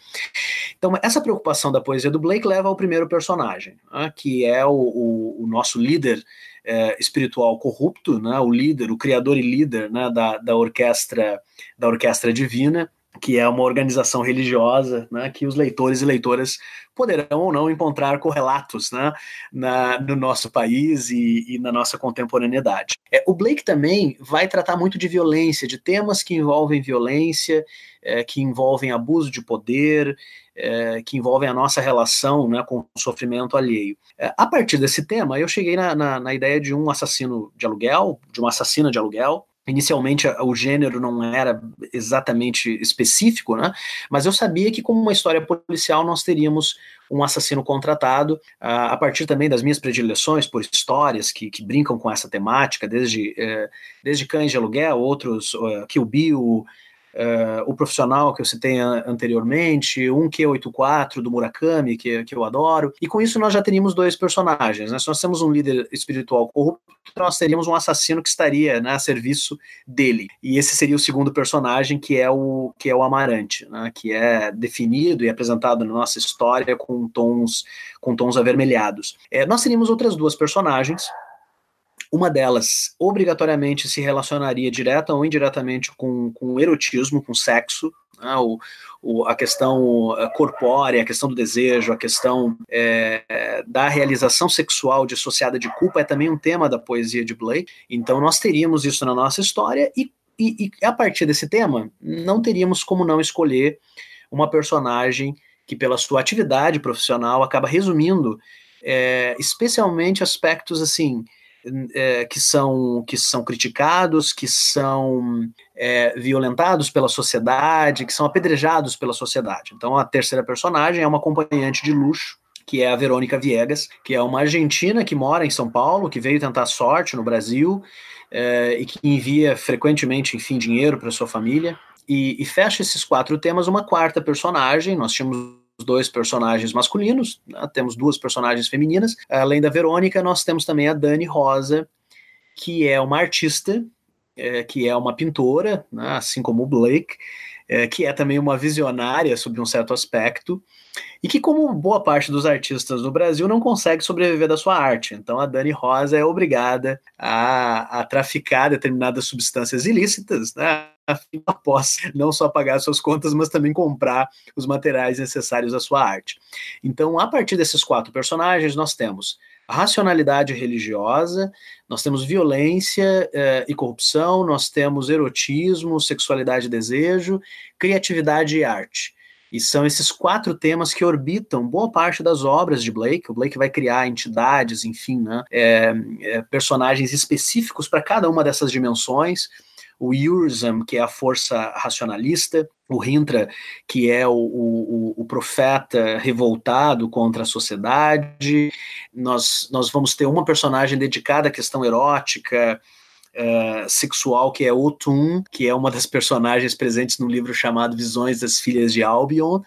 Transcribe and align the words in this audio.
Então, 0.76 0.92
essa 1.02 1.20
preocupação 1.20 1.72
da 1.72 1.80
poesia 1.80 2.10
do 2.10 2.18
Blake 2.18 2.46
leva 2.46 2.68
ao 2.68 2.76
primeiro 2.76 3.08
personagem, 3.08 3.78
né, 3.90 4.12
que 4.14 4.44
é 4.44 4.66
o, 4.66 4.72
o, 4.72 5.44
o 5.44 5.46
nosso 5.46 5.80
líder 5.80 6.22
é, 6.64 6.96
espiritual 6.98 7.58
corrupto, 7.58 8.18
né, 8.18 8.38
o 8.40 8.50
líder, 8.50 8.90
o 8.90 8.96
criador 8.96 9.36
e 9.36 9.42
líder 9.42 9.90
né, 9.90 10.10
da, 10.10 10.38
da 10.38 10.56
orquestra 10.56 11.40
da 11.78 11.88
orquestra 11.88 12.32
divina, 12.32 12.90
que 13.20 13.38
é 13.38 13.48
uma 13.48 13.62
organização 13.62 14.22
religiosa, 14.22 15.08
né, 15.10 15.30
que 15.30 15.46
os 15.46 15.54
leitores 15.54 16.02
e 16.02 16.04
leitoras 16.04 16.58
poderão 16.94 17.40
ou 17.40 17.52
não 17.52 17.70
encontrar 17.70 18.18
correlatos 18.18 18.90
né, 18.92 19.12
na, 19.52 20.00
no 20.00 20.14
nosso 20.14 20.50
país 20.50 21.10
e, 21.10 21.44
e 21.54 21.58
na 21.58 21.72
nossa 21.72 21.98
contemporaneidade. 21.98 22.94
É, 23.10 23.22
o 23.26 23.34
Blake 23.34 23.64
também 23.64 24.16
vai 24.20 24.46
tratar 24.46 24.76
muito 24.76 24.96
de 24.96 25.08
violência, 25.08 25.66
de 25.66 25.78
temas 25.78 26.22
que 26.22 26.34
envolvem 26.34 26.80
violência, 26.80 27.64
é, 28.02 28.22
que 28.22 28.40
envolvem 28.40 28.92
abuso 28.92 29.30
de 29.30 29.42
poder, 29.42 30.16
é, 30.56 31.02
que 31.02 31.16
envolvem 31.16 31.48
a 31.48 31.54
nossa 31.54 31.80
relação 31.80 32.48
né, 32.48 32.62
com 32.66 32.80
o 32.80 32.98
sofrimento 32.98 33.56
alheio. 33.56 33.96
É, 34.16 34.32
a 34.36 34.46
partir 34.46 34.78
desse 34.78 35.04
tema, 35.04 35.38
eu 35.38 35.48
cheguei 35.48 35.76
na, 35.76 35.94
na, 35.94 36.20
na 36.20 36.34
ideia 36.34 36.60
de 36.60 36.72
um 36.72 36.90
assassino 36.90 37.52
de 37.56 37.66
aluguel, 37.66 38.20
de 38.32 38.40
uma 38.40 38.50
assassina 38.50 38.90
de 38.90 38.98
aluguel, 38.98 39.46
Inicialmente 39.66 40.28
o 40.28 40.54
gênero 40.54 41.00
não 41.00 41.22
era 41.22 41.62
exatamente 41.92 42.70
específico, 42.82 43.56
né? 43.56 43.72
Mas 44.10 44.26
eu 44.26 44.32
sabia 44.32 44.70
que, 44.70 44.82
como 44.82 45.00
uma 45.00 45.12
história 45.12 45.40
policial, 45.40 46.04
nós 46.04 46.22
teríamos 46.22 46.76
um 47.10 47.22
assassino 47.22 47.62
contratado, 47.62 48.34
uh, 48.34 48.90
a 48.90 48.96
partir 48.96 49.24
também 49.26 49.48
das 49.48 49.62
minhas 49.62 49.78
predileções 49.78 50.46
por 50.46 50.60
histórias 50.60 51.32
que, 51.32 51.50
que 51.50 51.64
brincam 51.64 51.98
com 51.98 52.10
essa 52.10 52.28
temática, 52.28 52.86
desde, 52.86 53.30
uh, 53.30 53.70
desde 54.02 54.26
Cães 54.26 54.50
de 54.50 54.56
Aluguel, 54.56 54.98
outros, 54.98 55.54
uh, 55.54 55.86
Kill 55.88 56.04
Bill, 56.04 56.66
Uh, 57.14 57.62
o 57.70 57.74
profissional 57.74 58.34
que 58.34 58.42
eu 58.42 58.44
citei 58.44 58.78
anteriormente, 58.78 60.10
um 60.10 60.28
Q84 60.28 61.22
do 61.22 61.30
Murakami, 61.30 61.96
que, 61.96 62.24
que 62.24 62.34
eu 62.34 62.42
adoro, 62.42 62.92
e 63.00 63.06
com 63.06 63.20
isso 63.22 63.38
nós 63.38 63.52
já 63.52 63.62
teríamos 63.62 63.94
dois 63.94 64.16
personagens. 64.16 64.90
Né? 64.90 64.98
Se 64.98 65.06
nós 65.06 65.20
temos 65.20 65.40
um 65.40 65.50
líder 65.50 65.88
espiritual 65.92 66.48
corrupto, 66.48 66.82
nós 67.16 67.38
teríamos 67.38 67.68
um 67.68 67.74
assassino 67.74 68.22
que 68.22 68.28
estaria 68.28 68.80
né, 68.80 68.90
a 68.90 68.98
serviço 68.98 69.58
dele. 69.86 70.26
E 70.42 70.58
esse 70.58 70.74
seria 70.74 70.96
o 70.96 70.98
segundo 70.98 71.32
personagem, 71.32 71.98
que 71.98 72.16
é 72.16 72.28
o, 72.28 72.72
que 72.78 72.90
é 72.90 72.94
o 72.94 73.02
Amarante, 73.02 73.68
né? 73.70 73.92
que 73.94 74.12
é 74.12 74.50
definido 74.50 75.24
e 75.24 75.28
apresentado 75.28 75.84
na 75.84 75.92
nossa 75.92 76.18
história 76.18 76.76
com 76.76 77.08
tons, 77.08 77.64
com 78.00 78.16
tons 78.16 78.36
avermelhados. 78.36 79.16
É, 79.30 79.46
nós 79.46 79.62
teríamos 79.62 79.88
outras 79.88 80.16
duas 80.16 80.34
personagens, 80.34 81.04
uma 82.14 82.30
delas 82.30 82.94
obrigatoriamente 82.96 83.88
se 83.88 84.00
relacionaria 84.00 84.70
direta 84.70 85.12
ou 85.12 85.24
indiretamente 85.24 85.90
com, 85.96 86.32
com 86.32 86.60
erotismo, 86.60 87.20
com 87.20 87.34
sexo, 87.34 87.92
né? 88.22 88.36
o, 88.36 88.56
o, 89.02 89.24
a 89.26 89.34
questão 89.34 90.16
eh, 90.16 90.30
corpórea, 90.36 91.02
a 91.02 91.04
questão 91.04 91.28
do 91.28 91.34
desejo, 91.34 91.92
a 91.92 91.96
questão 91.96 92.56
é, 92.70 93.64
da 93.66 93.88
realização 93.88 94.48
sexual 94.48 95.04
dissociada 95.06 95.58
de 95.58 95.68
culpa 95.74 96.02
é 96.02 96.04
também 96.04 96.30
um 96.30 96.38
tema 96.38 96.68
da 96.68 96.78
poesia 96.78 97.24
de 97.24 97.34
Blake. 97.34 97.72
Então 97.90 98.20
nós 98.20 98.38
teríamos 98.38 98.84
isso 98.84 99.04
na 99.04 99.12
nossa 99.12 99.40
história 99.40 99.90
e, 99.96 100.12
e, 100.38 100.66
e 100.66 100.86
a 100.86 100.92
partir 100.92 101.26
desse 101.26 101.48
tema 101.48 101.90
não 102.00 102.40
teríamos 102.40 102.84
como 102.84 103.04
não 103.04 103.20
escolher 103.20 103.80
uma 104.30 104.48
personagem 104.48 105.34
que 105.66 105.74
pela 105.74 105.98
sua 105.98 106.20
atividade 106.20 106.78
profissional 106.78 107.42
acaba 107.42 107.66
resumindo 107.66 108.38
é, 108.84 109.34
especialmente 109.36 110.22
aspectos 110.22 110.80
assim 110.80 111.24
é, 111.94 112.24
que, 112.24 112.40
são, 112.40 113.04
que 113.06 113.16
são 113.16 113.44
criticados, 113.44 114.32
que 114.32 114.46
são 114.46 115.48
é, 115.76 116.18
violentados 116.18 116.90
pela 116.90 117.08
sociedade, 117.08 118.04
que 118.04 118.12
são 118.12 118.26
apedrejados 118.26 118.96
pela 118.96 119.12
sociedade. 119.12 119.72
Então, 119.74 119.96
a 119.96 120.04
terceira 120.04 120.44
personagem 120.44 121.02
é 121.02 121.06
uma 121.06 121.18
acompanhante 121.18 121.82
de 121.82 121.92
luxo, 121.92 122.38
que 122.66 122.82
é 122.82 122.90
a 122.90 122.96
Verônica 122.96 123.38
Viegas, 123.38 123.88
que 124.04 124.14
é 124.14 124.22
uma 124.22 124.40
argentina 124.40 125.04
que 125.04 125.14
mora 125.14 125.44
em 125.44 125.50
São 125.50 125.70
Paulo, 125.70 126.08
que 126.08 126.20
veio 126.20 126.40
tentar 126.40 126.66
sorte 126.66 127.16
no 127.16 127.22
Brasil 127.22 127.82
é, 128.30 128.78
e 128.78 128.86
que 128.86 128.98
envia 129.02 129.56
frequentemente, 129.56 130.36
enfim, 130.36 130.58
dinheiro 130.58 130.98
para 130.98 131.10
sua 131.10 131.26
família. 131.26 131.78
E, 132.08 132.40
e 132.40 132.44
fecha 132.44 132.82
esses 132.82 133.04
quatro 133.04 133.38
temas 133.38 133.68
uma 133.68 133.84
quarta 133.84 134.20
personagem. 134.20 134.96
Nós 134.96 135.12
tínhamos 135.12 135.63
dois 135.78 136.08
personagens 136.08 136.72
masculinos, 136.72 137.40
né? 137.46 137.68
temos 137.72 137.96
duas 137.96 138.16
personagens 138.16 138.68
femininas. 138.68 139.16
Além 139.28 139.60
da 139.60 139.68
Verônica, 139.68 140.22
nós 140.22 140.44
temos 140.44 140.64
também 140.64 140.88
a 140.88 140.94
Dani 140.94 141.24
Rosa, 141.24 141.88
que 142.56 142.86
é 142.86 143.00
uma 143.00 143.18
artista, 143.18 143.84
é, 144.36 144.62
que 144.62 144.88
é 144.88 144.96
uma 144.96 145.14
pintora, 145.14 145.86
né? 145.90 146.16
assim 146.16 146.42
como 146.42 146.62
o 146.62 146.66
Blake, 146.66 147.16
é, 147.68 147.86
que 147.86 148.04
é 148.04 148.12
também 148.12 148.38
uma 148.38 148.56
visionária 148.56 149.36
sobre 149.36 149.60
um 149.60 149.66
certo 149.66 149.92
aspecto, 149.92 150.62
e 151.22 151.28
que, 151.28 151.40
como 151.40 151.72
boa 151.72 152.02
parte 152.02 152.30
dos 152.30 152.46
artistas 152.46 153.02
do 153.02 153.10
Brasil, 153.10 153.48
não 153.48 153.58
consegue 153.58 154.04
sobreviver 154.04 154.46
da 154.46 154.56
sua 154.56 154.76
arte. 154.76 155.14
Então, 155.14 155.40
a 155.40 155.46
Dani 155.46 155.70
Rosa 155.70 156.16
é 156.16 156.24
obrigada 156.24 157.00
a, 157.18 158.00
a 158.00 158.04
traficar 158.04 158.70
determinadas 158.70 159.24
substâncias 159.24 159.86
ilícitas, 159.86 160.54
né? 160.54 160.86
após 161.46 161.98
não 162.14 162.32
só 162.32 162.48
pagar 162.48 162.78
suas 162.78 163.00
contas, 163.00 163.34
mas 163.34 163.48
também 163.48 163.72
comprar 163.72 164.28
os 164.56 164.66
materiais 164.66 165.18
necessários 165.18 165.74
à 165.74 165.80
sua 165.80 166.02
arte. 166.02 166.38
Então, 166.82 167.18
a 167.18 167.26
partir 167.26 167.56
desses 167.56 167.84
quatro 167.84 168.12
personagens, 168.12 168.74
nós 168.74 168.94
temos 168.94 169.38
racionalidade 169.68 170.52
religiosa, 170.52 171.52
nós 171.88 172.02
temos 172.02 172.24
violência 172.24 173.28
eh, 173.32 173.64
e 173.68 173.74
corrupção, 173.74 174.44
nós 174.44 174.68
temos 174.68 175.08
erotismo, 175.08 176.00
sexualidade 176.00 176.66
e 176.66 176.70
desejo, 176.70 177.40
criatividade 177.78 178.58
e 178.58 178.64
arte. 178.64 179.14
E 179.52 179.60
são 179.60 179.86
esses 179.86 180.10
quatro 180.10 180.52
temas 180.54 180.92
que 180.92 181.04
orbitam 181.04 181.64
boa 181.66 181.90
parte 181.90 182.22
das 182.22 182.44
obras 182.44 182.82
de 182.82 182.90
Blake. 182.90 183.30
O 183.30 183.34
Blake 183.34 183.56
vai 183.56 183.70
criar 183.70 184.08
entidades, 184.08 184.84
enfim, 184.84 185.20
né, 185.20 185.44
é, 185.50 185.94
é, 186.22 186.42
personagens 186.42 187.12
específicos 187.12 187.86
para 187.86 188.02
cada 188.02 188.28
uma 188.28 188.42
dessas 188.42 188.72
dimensões 188.72 189.48
o 189.98 190.12
Yurzam, 190.12 190.84
que 190.84 190.96
é 190.96 191.00
a 191.00 191.08
força 191.08 191.72
racionalista, 191.76 192.68
o 192.88 192.98
Rintra, 192.98 193.48
que 193.88 194.10
é 194.10 194.26
o, 194.26 194.32
o, 194.32 195.14
o, 195.16 195.24
profeta 195.24 196.18
revoltado 196.18 197.08
contra 197.08 197.42
a 197.42 197.46
sociedade. 197.46 198.70
Nós, 199.12 199.68
nós 199.72 199.90
vamos 199.90 200.14
ter 200.14 200.26
uma 200.26 200.44
personagem 200.44 200.98
dedicada 200.98 201.48
à 201.48 201.50
questão 201.50 201.84
erótica, 201.84 202.80
uh, 203.34 203.88
sexual, 203.88 204.52
que 204.52 204.64
é 204.64 204.72
Otum, 204.72 205.42
que 205.50 205.66
é 205.66 205.74
uma 205.74 205.90
das 205.90 206.06
personagens 206.06 206.74
presentes 206.74 207.18
no 207.18 207.26
livro 207.26 207.54
chamado 207.54 207.96
Visões 207.96 208.40
das 208.40 208.60
Filhas 208.60 208.92
de 208.92 209.02
Albion. 209.02 209.60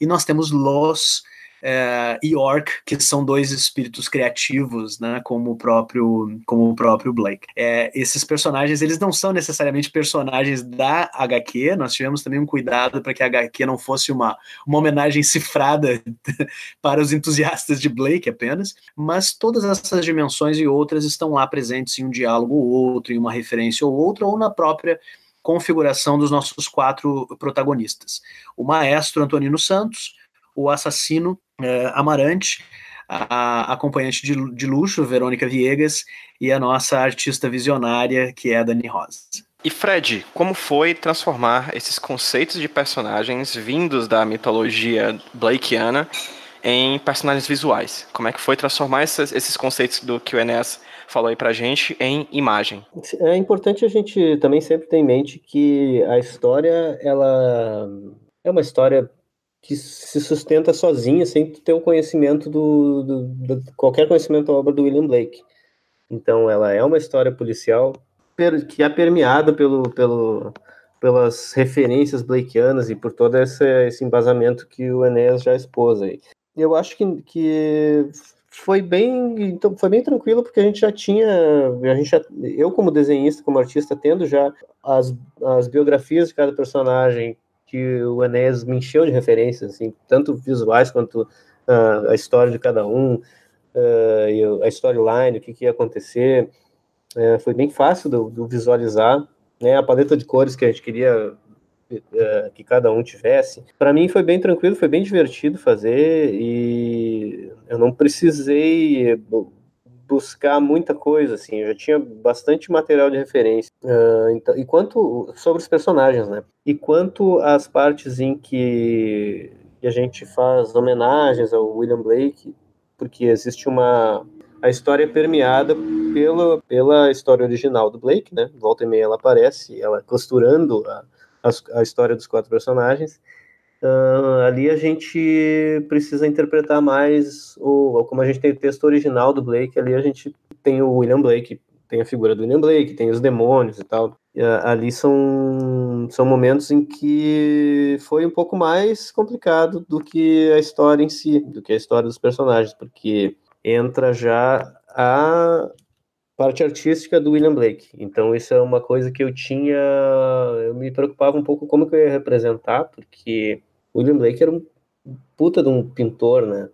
E 0.00 0.06
nós 0.06 0.24
temos 0.24 0.50
Los, 0.50 1.22
é, 1.62 2.18
e 2.22 2.36
Orc, 2.36 2.70
que 2.84 3.00
são 3.00 3.24
dois 3.24 3.50
espíritos 3.50 4.08
criativos, 4.08 4.98
né, 4.98 5.20
como 5.24 5.52
o 5.52 5.56
próprio, 5.56 6.40
como 6.46 6.70
o 6.70 6.74
próprio 6.74 7.12
Blake. 7.12 7.46
É, 7.56 7.90
esses 7.98 8.24
personagens, 8.24 8.82
eles 8.82 8.98
não 8.98 9.12
são 9.12 9.32
necessariamente 9.32 9.90
personagens 9.90 10.62
da 10.62 11.10
HQ, 11.14 11.76
nós 11.76 11.92
tivemos 11.92 12.22
também 12.22 12.40
um 12.40 12.46
cuidado 12.46 13.02
para 13.02 13.14
que 13.14 13.22
a 13.22 13.26
HQ 13.26 13.66
não 13.66 13.78
fosse 13.78 14.12
uma, 14.12 14.36
uma 14.66 14.78
homenagem 14.78 15.22
cifrada 15.22 16.02
para 16.80 17.00
os 17.00 17.12
entusiastas 17.12 17.80
de 17.80 17.88
Blake 17.88 18.28
apenas, 18.28 18.74
mas 18.96 19.32
todas 19.32 19.64
essas 19.64 20.04
dimensões 20.04 20.58
e 20.58 20.66
outras 20.66 21.04
estão 21.04 21.30
lá 21.30 21.46
presentes 21.46 21.98
em 21.98 22.04
um 22.04 22.10
diálogo 22.10 22.54
ou 22.54 22.92
outro, 22.92 23.12
em 23.12 23.18
uma 23.18 23.32
referência 23.32 23.86
ou 23.86 23.92
outra, 23.92 24.26
ou 24.26 24.38
na 24.38 24.50
própria 24.50 24.98
configuração 25.42 26.18
dos 26.18 26.30
nossos 26.30 26.68
quatro 26.68 27.26
protagonistas: 27.38 28.20
o 28.56 28.64
maestro 28.64 29.22
Antonino 29.22 29.58
Santos, 29.58 30.14
o 30.58 30.68
assassino 30.68 31.38
é, 31.62 31.92
Amarante, 31.94 32.64
a 33.08 33.72
acompanhante 33.72 34.26
de, 34.26 34.34
de 34.54 34.66
luxo, 34.66 35.04
Verônica 35.04 35.46
Viegas, 35.46 36.04
e 36.40 36.50
a 36.50 36.58
nossa 36.58 36.98
artista 36.98 37.48
visionária, 37.48 38.32
que 38.32 38.52
é 38.52 38.58
a 38.58 38.64
Dani 38.64 38.88
Rosa. 38.88 39.20
E 39.64 39.70
Fred, 39.70 40.26
como 40.34 40.54
foi 40.54 40.94
transformar 40.94 41.70
esses 41.74 41.98
conceitos 41.98 42.60
de 42.60 42.68
personagens 42.68 43.54
vindos 43.54 44.08
da 44.08 44.24
mitologia 44.24 45.18
blakeana 45.32 46.08
em 46.62 46.98
personagens 46.98 47.46
visuais? 47.46 48.06
Como 48.12 48.26
é 48.26 48.32
que 48.32 48.40
foi 48.40 48.56
transformar 48.56 49.04
esses, 49.04 49.32
esses 49.32 49.56
conceitos 49.56 50.00
do 50.00 50.18
que 50.18 50.34
o 50.34 50.40
Enéas 50.40 50.80
falou 51.06 51.28
aí 51.28 51.36
pra 51.36 51.52
gente 51.52 51.96
em 52.00 52.28
imagem? 52.32 52.84
É 53.20 53.36
importante 53.36 53.84
a 53.84 53.88
gente 53.88 54.36
também 54.38 54.60
sempre 54.60 54.88
ter 54.88 54.96
em 54.96 55.04
mente 55.04 55.38
que 55.38 56.02
a 56.04 56.18
história, 56.18 56.98
ela 57.00 57.88
é 58.44 58.50
uma 58.50 58.60
história 58.60 59.10
que 59.68 59.76
se 59.76 60.18
sustenta 60.18 60.72
sozinha, 60.72 61.26
sem 61.26 61.52
ter 61.52 61.74
o 61.74 61.80
conhecimento 61.82 62.48
do, 62.48 63.02
do, 63.02 63.22
do, 63.26 63.62
qualquer 63.76 64.08
conhecimento 64.08 64.46
da 64.46 64.54
obra 64.54 64.72
do 64.72 64.84
William 64.84 65.06
Blake. 65.06 65.42
Então, 66.10 66.48
ela 66.48 66.72
é 66.72 66.82
uma 66.82 66.96
história 66.96 67.30
policial 67.30 67.92
que 68.66 68.82
é 68.82 68.88
permeada 68.88 69.52
pelo, 69.52 69.82
pelo, 69.90 70.54
pelas 70.98 71.52
referências 71.52 72.22
blakeanas 72.22 72.88
e 72.88 72.94
por 72.94 73.12
todo 73.12 73.36
esse, 73.36 73.62
esse 73.86 74.02
embasamento 74.02 74.66
que 74.66 74.90
o 74.90 75.04
Enéas 75.04 75.42
já 75.42 75.54
expôs 75.54 76.00
aí. 76.00 76.18
Eu 76.56 76.74
acho 76.74 76.96
que, 76.96 77.22
que 77.26 78.08
foi 78.48 78.80
bem 78.80 79.50
então 79.50 79.76
foi 79.76 79.90
bem 79.90 80.02
tranquilo 80.02 80.42
porque 80.42 80.60
a 80.60 80.62
gente 80.62 80.80
já 80.80 80.90
tinha 80.90 81.28
a 81.82 81.94
gente 81.94 82.08
já, 82.08 82.20
eu 82.42 82.72
como 82.72 82.90
desenhista 82.90 83.42
como 83.42 83.58
artista 83.58 83.94
tendo 83.94 84.26
já 84.26 84.52
as, 84.82 85.14
as 85.44 85.68
biografias 85.68 86.28
de 86.28 86.34
cada 86.34 86.52
personagem 86.52 87.36
que 87.68 88.02
o 88.02 88.24
Enéas 88.24 88.64
me 88.64 88.78
encheu 88.78 89.04
de 89.04 89.12
referências, 89.12 89.74
assim, 89.74 89.94
tanto 90.08 90.34
visuais 90.34 90.90
quanto 90.90 91.22
uh, 91.22 92.08
a 92.08 92.14
história 92.14 92.50
de 92.50 92.58
cada 92.58 92.86
um, 92.86 93.14
uh, 93.14 94.62
a 94.62 94.68
storyline, 94.68 95.38
o 95.38 95.40
que, 95.40 95.52
que 95.52 95.64
ia 95.64 95.70
acontecer. 95.70 96.48
Uh, 97.14 97.38
foi 97.38 97.52
bem 97.54 97.70
fácil 97.70 98.08
do, 98.10 98.30
do, 98.30 98.46
visualizar, 98.46 99.26
né? 99.60 99.76
A 99.76 99.82
paleta 99.82 100.16
de 100.16 100.24
cores 100.24 100.56
que 100.56 100.64
a 100.64 100.68
gente 100.68 100.82
queria 100.82 101.34
uh, 101.92 102.50
que 102.54 102.64
cada 102.64 102.90
um 102.90 103.02
tivesse. 103.02 103.62
Para 103.78 103.92
mim 103.92 104.08
foi 104.08 104.22
bem 104.22 104.40
tranquilo, 104.40 104.74
foi 104.74 104.88
bem 104.88 105.02
divertido 105.02 105.58
fazer 105.58 106.34
e 106.34 107.52
eu 107.68 107.78
não 107.78 107.92
precisei 107.92 109.20
buscar 110.08 110.58
muita 110.58 110.94
coisa, 110.94 111.34
assim, 111.34 111.56
eu 111.56 111.68
já 111.68 111.74
tinha 111.74 111.98
bastante 111.98 112.72
material 112.72 113.10
de 113.10 113.18
referência. 113.18 113.70
Uh, 113.84 114.30
então, 114.30 114.56
e 114.56 114.64
quanto 114.64 115.32
sobre 115.36 115.60
os 115.60 115.68
personagens, 115.68 116.28
né? 116.28 116.42
E 116.64 116.74
quanto 116.74 117.38
às 117.40 117.68
partes 117.68 118.18
em 118.18 118.36
que, 118.36 119.52
a 119.84 119.90
gente 119.90 120.26
faz 120.26 120.74
homenagens 120.74 121.52
ao 121.52 121.76
William 121.76 122.02
Blake, 122.02 122.54
porque 122.96 123.26
existe 123.26 123.68
uma 123.68 124.26
a 124.60 124.68
história 124.68 125.04
é 125.04 125.06
permeada 125.06 125.72
pela, 126.12 126.60
pela 126.62 127.10
história 127.12 127.44
original 127.44 127.90
do 127.90 127.98
Blake, 127.98 128.34
né? 128.34 128.50
Volta 128.56 128.82
e 128.82 128.86
meia 128.88 129.04
ela 129.04 129.14
aparece, 129.14 129.80
ela 129.80 130.02
costurando 130.02 130.84
a, 130.88 131.04
a, 131.44 131.78
a 131.78 131.82
história 131.82 132.16
dos 132.16 132.26
quatro 132.26 132.50
personagens. 132.50 133.20
Uh, 133.82 134.42
ali 134.46 134.68
a 134.68 134.76
gente 134.76 135.84
precisa 135.88 136.26
interpretar 136.26 136.82
mais, 136.82 137.56
o, 137.58 138.04
como 138.08 138.20
a 138.20 138.26
gente 138.26 138.40
tem 138.40 138.50
o 138.50 138.56
texto 138.56 138.84
original 138.84 139.32
do 139.32 139.40
Blake, 139.40 139.78
ali 139.78 139.94
a 139.94 140.00
gente 140.00 140.34
tem 140.62 140.82
o 140.82 140.90
William 140.94 141.20
Blake, 141.22 141.60
tem 141.88 142.00
a 142.00 142.04
figura 142.04 142.34
do 142.34 142.42
William 142.42 142.60
Blake, 142.60 142.94
tem 142.94 143.08
os 143.08 143.20
demônios 143.20 143.78
e 143.78 143.84
tal. 143.84 144.16
Uh, 144.36 144.60
ali 144.64 144.90
são, 144.90 146.08
são 146.10 146.26
momentos 146.26 146.70
em 146.70 146.84
que 146.84 147.96
foi 148.00 148.26
um 148.26 148.30
pouco 148.30 148.56
mais 148.56 149.12
complicado 149.12 149.84
do 149.88 150.00
que 150.00 150.52
a 150.52 150.58
história 150.58 151.02
em 151.02 151.08
si, 151.08 151.38
do 151.40 151.62
que 151.62 151.72
a 151.72 151.76
história 151.76 152.06
dos 152.06 152.18
personagens, 152.18 152.74
porque 152.74 153.36
entra 153.64 154.12
já 154.12 154.74
a 154.88 155.70
parte 156.36 156.62
artística 156.62 157.20
do 157.20 157.32
William 157.32 157.54
Blake. 157.54 157.88
Então 157.98 158.34
isso 158.34 158.54
é 158.54 158.60
uma 158.60 158.80
coisa 158.80 159.10
que 159.10 159.22
eu 159.22 159.32
tinha, 159.32 159.76
eu 160.66 160.74
me 160.74 160.90
preocupava 160.90 161.36
um 161.36 161.42
pouco 161.42 161.66
como 161.66 161.88
que 161.88 161.94
eu 161.96 162.00
ia 162.00 162.10
representar, 162.10 162.84
porque 162.84 163.62
William 163.94 164.16
Blake 164.16 164.42
era 164.42 164.50
um 164.50 164.64
puta 165.36 165.62
de 165.62 165.68
um 165.68 165.88
pintor, 165.88 166.46
né? 166.46 166.68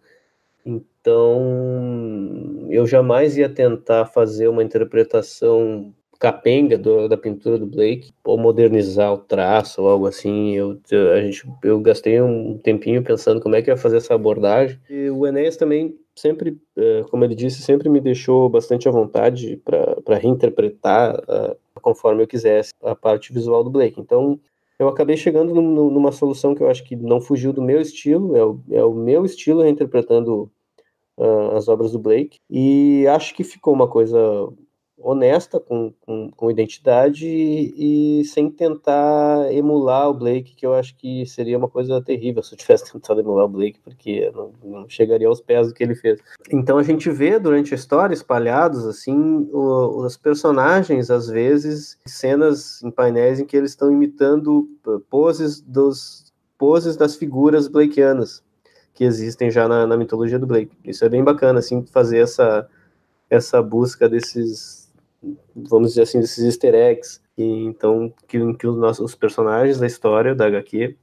Então, 0.64 2.66
eu 2.70 2.86
jamais 2.86 3.36
ia 3.36 3.48
tentar 3.48 4.06
fazer 4.06 4.48
uma 4.48 4.62
interpretação 4.62 5.92
capenga 6.18 6.78
do, 6.78 7.06
da 7.06 7.18
pintura 7.18 7.58
do 7.58 7.66
Blake, 7.66 8.12
ou 8.24 8.38
modernizar 8.38 9.12
o 9.12 9.18
traço, 9.18 9.82
ou 9.82 9.90
algo 9.90 10.06
assim. 10.06 10.54
Eu, 10.54 10.80
a 11.12 11.20
gente, 11.20 11.46
eu 11.62 11.78
gastei 11.80 12.22
um 12.22 12.56
tempinho 12.56 13.02
pensando 13.02 13.42
como 13.42 13.54
é 13.54 13.60
que 13.60 13.70
ia 13.70 13.76
fazer 13.76 13.98
essa 13.98 14.14
abordagem. 14.14 14.80
E 14.88 15.10
o 15.10 15.26
Enéas 15.26 15.56
também 15.56 15.98
sempre, 16.16 16.58
é, 16.76 17.02
como 17.10 17.24
ele 17.24 17.34
disse, 17.34 17.60
sempre 17.60 17.90
me 17.90 18.00
deixou 18.00 18.48
bastante 18.48 18.88
à 18.88 18.90
vontade 18.90 19.60
para 19.64 20.16
reinterpretar 20.16 21.18
uh, 21.18 21.56
conforme 21.82 22.22
eu 22.22 22.26
quisesse 22.26 22.72
a 22.82 22.94
parte 22.94 23.32
visual 23.32 23.62
do 23.62 23.70
Blake. 23.70 24.00
Então, 24.00 24.40
eu 24.78 24.88
acabei 24.88 25.16
chegando 25.16 25.54
numa 25.54 26.12
solução 26.12 26.54
que 26.54 26.62
eu 26.62 26.68
acho 26.68 26.84
que 26.84 26.96
não 26.96 27.20
fugiu 27.20 27.52
do 27.52 27.62
meu 27.62 27.80
estilo, 27.80 28.36
é 28.36 28.44
o, 28.44 28.60
é 28.70 28.84
o 28.84 28.92
meu 28.92 29.24
estilo 29.24 29.62
reinterpretando 29.62 30.50
uh, 31.16 31.56
as 31.56 31.68
obras 31.68 31.92
do 31.92 31.98
Blake, 31.98 32.38
e 32.50 33.06
acho 33.08 33.34
que 33.34 33.44
ficou 33.44 33.72
uma 33.72 33.88
coisa 33.88 34.18
honesta, 34.96 35.58
com, 35.58 35.92
com, 36.00 36.30
com 36.30 36.50
identidade 36.50 37.26
e, 37.26 38.20
e, 38.20 38.24
sem 38.24 38.48
tentar 38.50 39.52
emular 39.52 40.08
o 40.08 40.14
Blake, 40.14 40.54
que 40.54 40.64
eu 40.64 40.72
acho 40.72 40.96
que 40.96 41.26
seria 41.26 41.58
uma 41.58 41.68
coisa 41.68 42.00
terrível 42.00 42.42
se 42.42 42.54
eu 42.54 42.58
tivesse 42.58 42.90
tentado 42.92 43.20
emular 43.20 43.44
o 43.44 43.48
Blake, 43.48 43.80
porque 43.82 44.30
não, 44.34 44.52
não 44.62 44.88
chegaria 44.88 45.28
aos 45.28 45.40
pés 45.40 45.68
do 45.68 45.74
que 45.74 45.82
ele 45.82 45.94
fez. 45.94 46.20
Então 46.50 46.78
a 46.78 46.82
gente 46.82 47.10
vê 47.10 47.38
durante 47.38 47.74
a 47.74 47.76
história 47.76 48.14
espalhados 48.14 48.86
assim 48.86 49.48
o, 49.52 50.04
os 50.04 50.16
personagens 50.16 51.10
às 51.10 51.28
vezes 51.28 51.98
cenas 52.06 52.82
em 52.82 52.90
painéis 52.90 53.40
em 53.40 53.44
que 53.44 53.56
eles 53.56 53.70
estão 53.70 53.90
imitando 53.90 54.68
uh, 54.86 55.00
poses 55.00 55.60
dos 55.60 56.32
poses 56.56 56.96
das 56.96 57.16
figuras 57.16 57.66
blakeanas 57.66 58.42
que 58.94 59.02
existem 59.02 59.50
já 59.50 59.66
na, 59.66 59.86
na 59.86 59.96
mitologia 59.96 60.38
do 60.38 60.46
Blake. 60.46 60.76
Isso 60.84 61.04
é 61.04 61.08
bem 61.08 61.24
bacana 61.24 61.58
assim 61.58 61.84
fazer 61.84 62.18
essa 62.18 62.68
essa 63.28 63.60
busca 63.60 64.08
desses 64.08 64.83
vamos 65.54 65.90
dizer 65.90 66.02
assim, 66.02 66.20
desses 66.20 66.44
easter 66.44 66.74
eggs, 66.74 67.20
e, 67.36 67.64
então, 67.64 68.12
que, 68.28 68.54
que 68.54 68.66
os 68.66 68.76
nossos 68.76 69.14
personagens 69.14 69.78
da 69.78 69.86
história 69.86 70.34
da 70.34 70.46
HQ, 70.46 70.96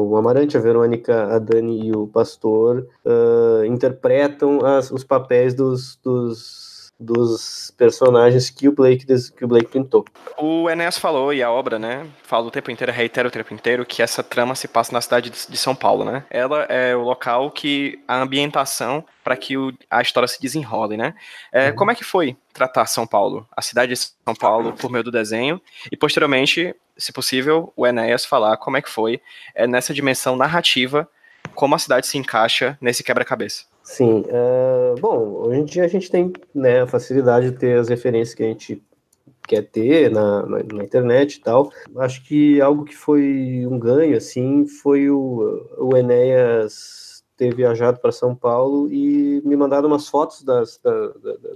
o 0.00 0.16
Amarante, 0.16 0.56
a 0.56 0.60
Verônica, 0.60 1.34
a 1.34 1.38
Dani 1.38 1.88
e 1.88 1.92
o 1.94 2.06
Pastor, 2.06 2.86
uh, 3.04 3.64
interpretam 3.66 4.64
as, 4.64 4.90
os 4.90 5.04
papéis 5.04 5.54
dos, 5.54 5.98
dos 6.02 6.73
dos 6.98 7.72
personagens 7.76 8.50
que 8.50 8.68
o 8.68 8.72
Blake 8.72 9.04
que 9.04 9.44
o 9.44 9.48
Blake 9.48 9.66
pintou. 9.66 10.04
O 10.38 10.70
Enéas 10.70 10.96
falou 10.96 11.32
e 11.32 11.42
a 11.42 11.50
obra, 11.50 11.78
né, 11.78 12.06
fala 12.22 12.46
o 12.46 12.50
tempo 12.50 12.70
inteiro, 12.70 12.92
reitera 12.92 13.28
o 13.28 13.30
tempo 13.30 13.52
inteiro 13.52 13.84
que 13.84 14.02
essa 14.02 14.22
trama 14.22 14.54
se 14.54 14.68
passa 14.68 14.92
na 14.92 15.00
cidade 15.00 15.30
de 15.30 15.56
São 15.56 15.74
Paulo, 15.74 16.04
né? 16.04 16.24
Ela 16.30 16.62
é 16.64 16.94
o 16.94 17.02
local 17.02 17.50
que 17.50 18.00
a 18.06 18.20
ambientação 18.20 19.04
para 19.22 19.36
que 19.36 19.56
o, 19.56 19.72
a 19.90 20.02
história 20.02 20.28
se 20.28 20.40
desenrole, 20.40 20.96
né? 20.96 21.14
É, 21.52 21.70
uhum. 21.70 21.76
Como 21.76 21.90
é 21.90 21.94
que 21.94 22.04
foi 22.04 22.36
tratar 22.52 22.86
São 22.86 23.06
Paulo, 23.06 23.46
a 23.56 23.60
cidade 23.60 23.92
de 23.92 23.98
São 23.98 24.34
Paulo, 24.38 24.72
por 24.72 24.90
meio 24.90 25.02
do 25.02 25.10
desenho 25.10 25.60
e 25.90 25.96
posteriormente, 25.96 26.74
se 26.96 27.12
possível, 27.12 27.72
o 27.76 27.86
Enéas 27.86 28.24
falar 28.24 28.56
como 28.56 28.76
é 28.76 28.82
que 28.82 28.90
foi 28.90 29.20
é, 29.54 29.66
nessa 29.66 29.92
dimensão 29.92 30.36
narrativa 30.36 31.08
como 31.54 31.74
a 31.74 31.78
cidade 31.78 32.06
se 32.06 32.18
encaixa 32.18 32.78
nesse 32.80 33.02
quebra-cabeça. 33.02 33.64
Sim, 33.84 34.20
uh, 34.22 34.98
bom, 34.98 35.46
hoje 35.46 35.60
em 35.60 35.64
dia 35.66 35.84
a 35.84 35.88
gente 35.88 36.10
tem 36.10 36.32
né, 36.54 36.80
a 36.80 36.86
facilidade 36.86 37.50
de 37.50 37.58
ter 37.58 37.78
as 37.78 37.88
referências 37.88 38.34
que 38.34 38.42
a 38.42 38.46
gente 38.46 38.82
quer 39.46 39.62
ter 39.62 40.10
na, 40.10 40.44
na, 40.46 40.62
na, 40.62 40.82
internet 40.82 41.34
e 41.34 41.40
tal. 41.40 41.70
Acho 41.98 42.24
que 42.24 42.62
algo 42.62 42.84
que 42.84 42.96
foi 42.96 43.66
um 43.70 43.78
ganho, 43.78 44.16
assim, 44.16 44.66
foi 44.66 45.10
o, 45.10 45.68
o 45.76 45.94
Enéas 45.94 47.22
ter 47.36 47.54
viajado 47.54 48.00
para 48.00 48.10
São 48.10 48.34
Paulo 48.34 48.90
e 48.90 49.42
me 49.44 49.54
mandado 49.54 49.86
umas 49.86 50.08
fotos 50.08 50.42
das, 50.42 50.80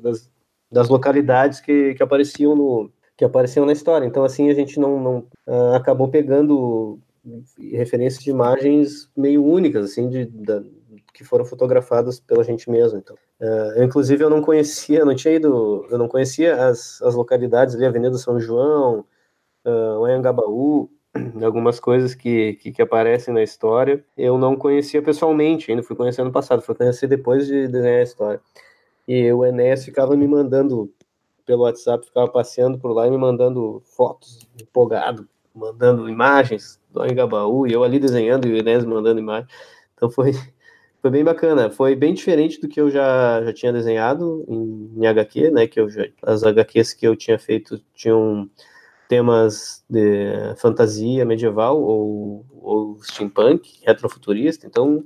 das, 0.03 0.31
das 0.71 0.89
localidades 0.91 1.61
que, 1.61 1.95
que 1.95 2.03
apareciam 2.03 2.55
no 2.55 2.91
que 3.17 3.25
apareciam 3.25 3.67
na 3.67 3.73
história. 3.73 4.07
Então, 4.07 4.23
assim, 4.23 4.49
a 4.49 4.55
gente 4.55 4.79
não, 4.79 5.01
não 5.01 5.19
uh, 5.47 5.75
acabou 5.75 6.09
pegando 6.09 7.01
referências 7.59 8.23
de 8.23 8.31
imagens 8.31 9.11
meio 9.17 9.45
únicas, 9.45 9.91
assim, 9.91 10.09
de, 10.09 10.27
de, 10.27 10.61
que 11.13 11.25
foram 11.25 11.45
fotografadas 11.45 12.21
pela 12.21 12.45
gente 12.45 12.71
mesmo. 12.71 12.99
Então, 12.99 13.17
uh, 13.41 13.83
inclusive 13.83 14.23
eu 14.23 14.31
não 14.31 14.41
conhecia, 14.41 15.05
não 15.05 15.15
tinha 15.15 15.35
ido, 15.35 15.87
eu 15.91 15.99
não 15.99 16.09
conhecia 16.09 16.67
as, 16.67 17.03
as 17.03 17.15
localidades 17.15 17.75
ali, 17.75 17.85
Avenida 17.85 18.17
São 18.19 18.39
João, 18.39 19.05
uh, 19.65 20.05
Anhangabaú, 20.05 20.91
algumas 21.43 21.81
coisas 21.81 22.15
que, 22.15 22.55
que, 22.55 22.73
que, 22.73 22.83
aparecem 22.83 23.33
na 23.33 23.43
história, 23.43 24.05
eu 24.17 24.39
não 24.39 24.57
conhecia 24.57 25.03
pessoalmente, 25.03 25.71
ainda 25.71 25.83
fui 25.83 25.97
conhecer 25.97 26.23
no 26.23 26.33
passado, 26.33 26.63
fui 26.63 26.75
conhecer 26.75 27.07
depois 27.07 27.47
de 27.47 27.69
desenhar 27.69 28.01
a 28.01 28.03
história. 28.03 28.41
E 29.07 29.33
o 29.33 29.45
Enéas 29.45 29.85
ficava 29.85 30.17
me 30.17 30.27
mandando 30.27 30.93
pelo 31.47 31.63
WhatsApp, 31.63 32.05
ficava 32.05 32.29
passeando 32.29 32.79
por 32.79 32.93
lá 32.93 33.07
e 33.07 33.11
me 33.11 33.17
mandando 33.17 33.83
fotos, 33.97 34.47
empolgado, 34.61 35.27
mandando 35.55 36.09
imagens 36.09 36.79
do 36.91 37.03
Angabaú, 37.03 37.67
e 37.67 37.73
eu 37.73 37.83
ali 37.83 37.99
desenhando 37.99 38.47
e 38.47 38.53
o 38.53 38.57
Inés 38.57 38.85
mandando 38.85 39.19
imagens. 39.19 39.51
Então 39.95 40.11
foi, 40.11 40.33
foi 41.01 41.11
bem 41.11 41.25
bacana, 41.25 41.71
foi 41.71 41.95
bem 41.95 42.13
diferente 42.13 42.61
do 42.61 42.69
que 42.69 42.81
eu 42.81 42.91
já, 42.91 43.43
já 43.45 43.53
tinha 43.53 43.73
desenhado 43.73 44.45
em, 44.49 44.93
em 44.97 45.07
HQ, 45.07 45.51
né? 45.51 45.67
Que 45.67 45.81
eu 45.81 45.89
já, 45.89 46.07
as 46.23 46.43
HQs 46.43 46.93
que 46.93 47.07
eu 47.07 47.17
tinha 47.17 47.39
feito 47.39 47.81
tinham 47.95 48.49
temas 49.09 49.85
de 49.89 50.55
fantasia 50.57 51.25
medieval 51.25 51.81
ou, 51.81 52.45
ou 52.61 52.99
steampunk, 53.03 53.81
retrofuturista, 53.87 54.67
então 54.67 55.05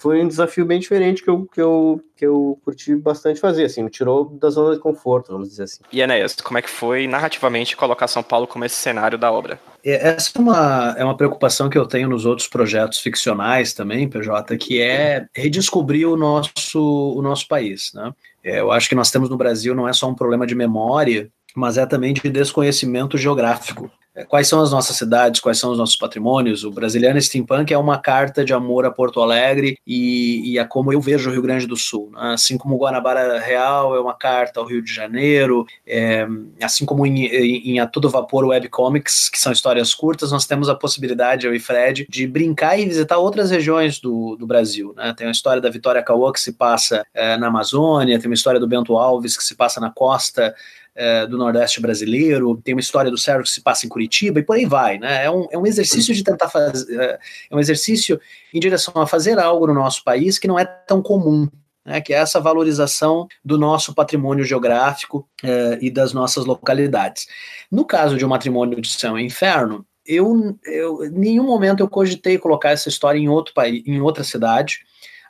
foi 0.00 0.22
um 0.24 0.28
desafio 0.28 0.64
bem 0.64 0.80
diferente 0.80 1.22
que 1.22 1.28
eu, 1.28 1.46
que 1.52 1.60
eu, 1.60 2.00
que 2.16 2.24
eu 2.24 2.58
curti 2.64 2.96
bastante 2.96 3.38
fazer, 3.38 3.64
assim, 3.64 3.82
me 3.82 3.90
tirou 3.90 4.30
da 4.30 4.48
zona 4.48 4.74
de 4.74 4.80
conforto, 4.80 5.30
vamos 5.30 5.50
dizer 5.50 5.64
assim. 5.64 5.82
E 5.92 6.00
Enéas, 6.00 6.34
como 6.36 6.58
é 6.58 6.62
que 6.62 6.70
foi 6.70 7.06
narrativamente 7.06 7.76
colocar 7.76 8.08
São 8.08 8.22
Paulo 8.22 8.46
como 8.46 8.64
esse 8.64 8.76
cenário 8.76 9.18
da 9.18 9.30
obra? 9.30 9.60
É, 9.84 10.08
essa 10.08 10.30
é 10.34 10.40
uma, 10.40 10.94
é 10.96 11.04
uma 11.04 11.16
preocupação 11.16 11.68
que 11.68 11.76
eu 11.76 11.86
tenho 11.86 12.08
nos 12.08 12.24
outros 12.24 12.48
projetos 12.48 12.98
ficcionais 12.98 13.74
também, 13.74 14.08
PJ, 14.08 14.56
que 14.56 14.80
é 14.80 15.26
redescobrir 15.34 16.08
o 16.08 16.16
nosso, 16.16 16.80
o 16.80 17.20
nosso 17.20 17.46
país, 17.46 17.90
né? 17.94 18.10
É, 18.42 18.60
eu 18.60 18.72
acho 18.72 18.88
que 18.88 18.94
nós 18.94 19.10
temos 19.10 19.28
no 19.28 19.36
Brasil 19.36 19.74
não 19.74 19.86
é 19.86 19.92
só 19.92 20.08
um 20.08 20.14
problema 20.14 20.46
de 20.46 20.54
memória, 20.54 21.30
mas 21.54 21.76
é 21.76 21.84
também 21.84 22.14
de 22.14 22.30
desconhecimento 22.30 23.18
geográfico. 23.18 23.90
É, 24.20 24.24
quais 24.24 24.48
são 24.48 24.60
as 24.60 24.70
nossas 24.70 24.96
cidades, 24.96 25.40
quais 25.40 25.58
são 25.58 25.72
os 25.72 25.78
nossos 25.78 25.96
patrimônios. 25.96 26.64
O 26.64 26.70
Brasiliano 26.70 27.20
Steampunk 27.20 27.72
é 27.72 27.78
uma 27.78 27.98
carta 27.98 28.44
de 28.44 28.52
amor 28.52 28.84
a 28.84 28.90
Porto 28.90 29.20
Alegre 29.20 29.78
e, 29.86 30.52
e 30.52 30.58
a 30.58 30.64
como 30.64 30.92
eu 30.92 31.00
vejo 31.00 31.30
o 31.30 31.32
Rio 31.32 31.42
Grande 31.42 31.66
do 31.66 31.76
Sul. 31.76 32.10
Né? 32.12 32.34
Assim 32.34 32.58
como 32.58 32.76
Guanabara 32.76 33.38
Real 33.40 33.94
é 33.94 34.00
uma 34.00 34.14
carta 34.14 34.60
ao 34.60 34.66
Rio 34.66 34.82
de 34.82 34.92
Janeiro, 34.92 35.66
é, 35.86 36.26
assim 36.62 36.84
como 36.84 37.06
em, 37.06 37.26
em, 37.26 37.70
em, 37.70 37.80
A 37.80 37.86
Todo 37.86 38.10
Vapor 38.10 38.44
Webcomics, 38.46 39.28
que 39.28 39.38
são 39.38 39.52
histórias 39.52 39.94
curtas, 39.94 40.32
nós 40.32 40.46
temos 40.46 40.68
a 40.68 40.74
possibilidade, 40.74 41.46
eu 41.46 41.54
e 41.54 41.58
Fred, 41.58 42.06
de 42.08 42.26
brincar 42.26 42.78
e 42.78 42.84
visitar 42.84 43.18
outras 43.18 43.50
regiões 43.50 43.98
do, 43.98 44.36
do 44.36 44.46
Brasil. 44.46 44.92
Né? 44.96 45.14
Tem 45.16 45.26
a 45.26 45.30
história 45.30 45.62
da 45.62 45.70
Vitória 45.70 46.02
Cauã, 46.02 46.32
que 46.32 46.40
se 46.40 46.52
passa 46.52 47.04
é, 47.14 47.36
na 47.36 47.46
Amazônia, 47.46 48.18
tem 48.18 48.28
uma 48.28 48.34
história 48.34 48.60
do 48.60 48.68
Bento 48.68 48.96
Alves, 48.96 49.36
que 49.36 49.44
se 49.44 49.54
passa 49.54 49.80
na 49.80 49.90
costa 49.90 50.54
é, 50.94 51.26
do 51.26 51.38
Nordeste 51.38 51.80
brasileiro, 51.80 52.60
tem 52.62 52.74
uma 52.74 52.80
história 52.80 53.10
do 53.10 53.18
Sérgio 53.18 53.44
que 53.44 53.50
se 53.50 53.62
passa 53.62 53.86
em 53.86 53.88
Curitiba 53.88 54.40
e 54.40 54.42
por 54.42 54.56
aí 54.56 54.66
vai, 54.66 54.98
né? 54.98 55.24
É 55.24 55.30
um, 55.30 55.46
é 55.50 55.58
um 55.58 55.66
exercício 55.66 56.14
de 56.14 56.22
tentar 56.22 56.48
fazer, 56.48 57.00
é, 57.00 57.18
é 57.50 57.56
um 57.56 57.60
exercício 57.60 58.20
em 58.52 58.60
direção 58.60 58.94
a 58.96 59.06
fazer 59.06 59.38
algo 59.38 59.66
no 59.66 59.74
nosso 59.74 60.02
país 60.04 60.38
que 60.38 60.48
não 60.48 60.58
é 60.58 60.64
tão 60.64 61.00
comum, 61.00 61.48
né, 61.84 62.00
que 62.00 62.12
é 62.12 62.16
essa 62.16 62.40
valorização 62.40 63.26
do 63.44 63.58
nosso 63.58 63.94
patrimônio 63.94 64.44
geográfico 64.44 65.28
é, 65.42 65.78
e 65.80 65.90
das 65.90 66.12
nossas 66.12 66.44
localidades. 66.44 67.26
No 67.70 67.84
caso 67.84 68.16
de 68.16 68.24
um 68.24 68.28
matrimônio 68.28 68.80
de 68.80 68.92
céu 68.92 69.18
e 69.18 69.24
inferno, 69.24 69.86
eu, 70.04 70.58
eu, 70.64 71.04
em 71.04 71.10
nenhum 71.10 71.44
momento 71.44 71.80
eu 71.80 71.88
cogitei 71.88 72.36
colocar 72.36 72.70
essa 72.70 72.88
história 72.88 73.18
em 73.18 73.28
outro 73.28 73.54
país, 73.54 73.82
em 73.86 74.00
outra 74.00 74.24
cidade 74.24 74.80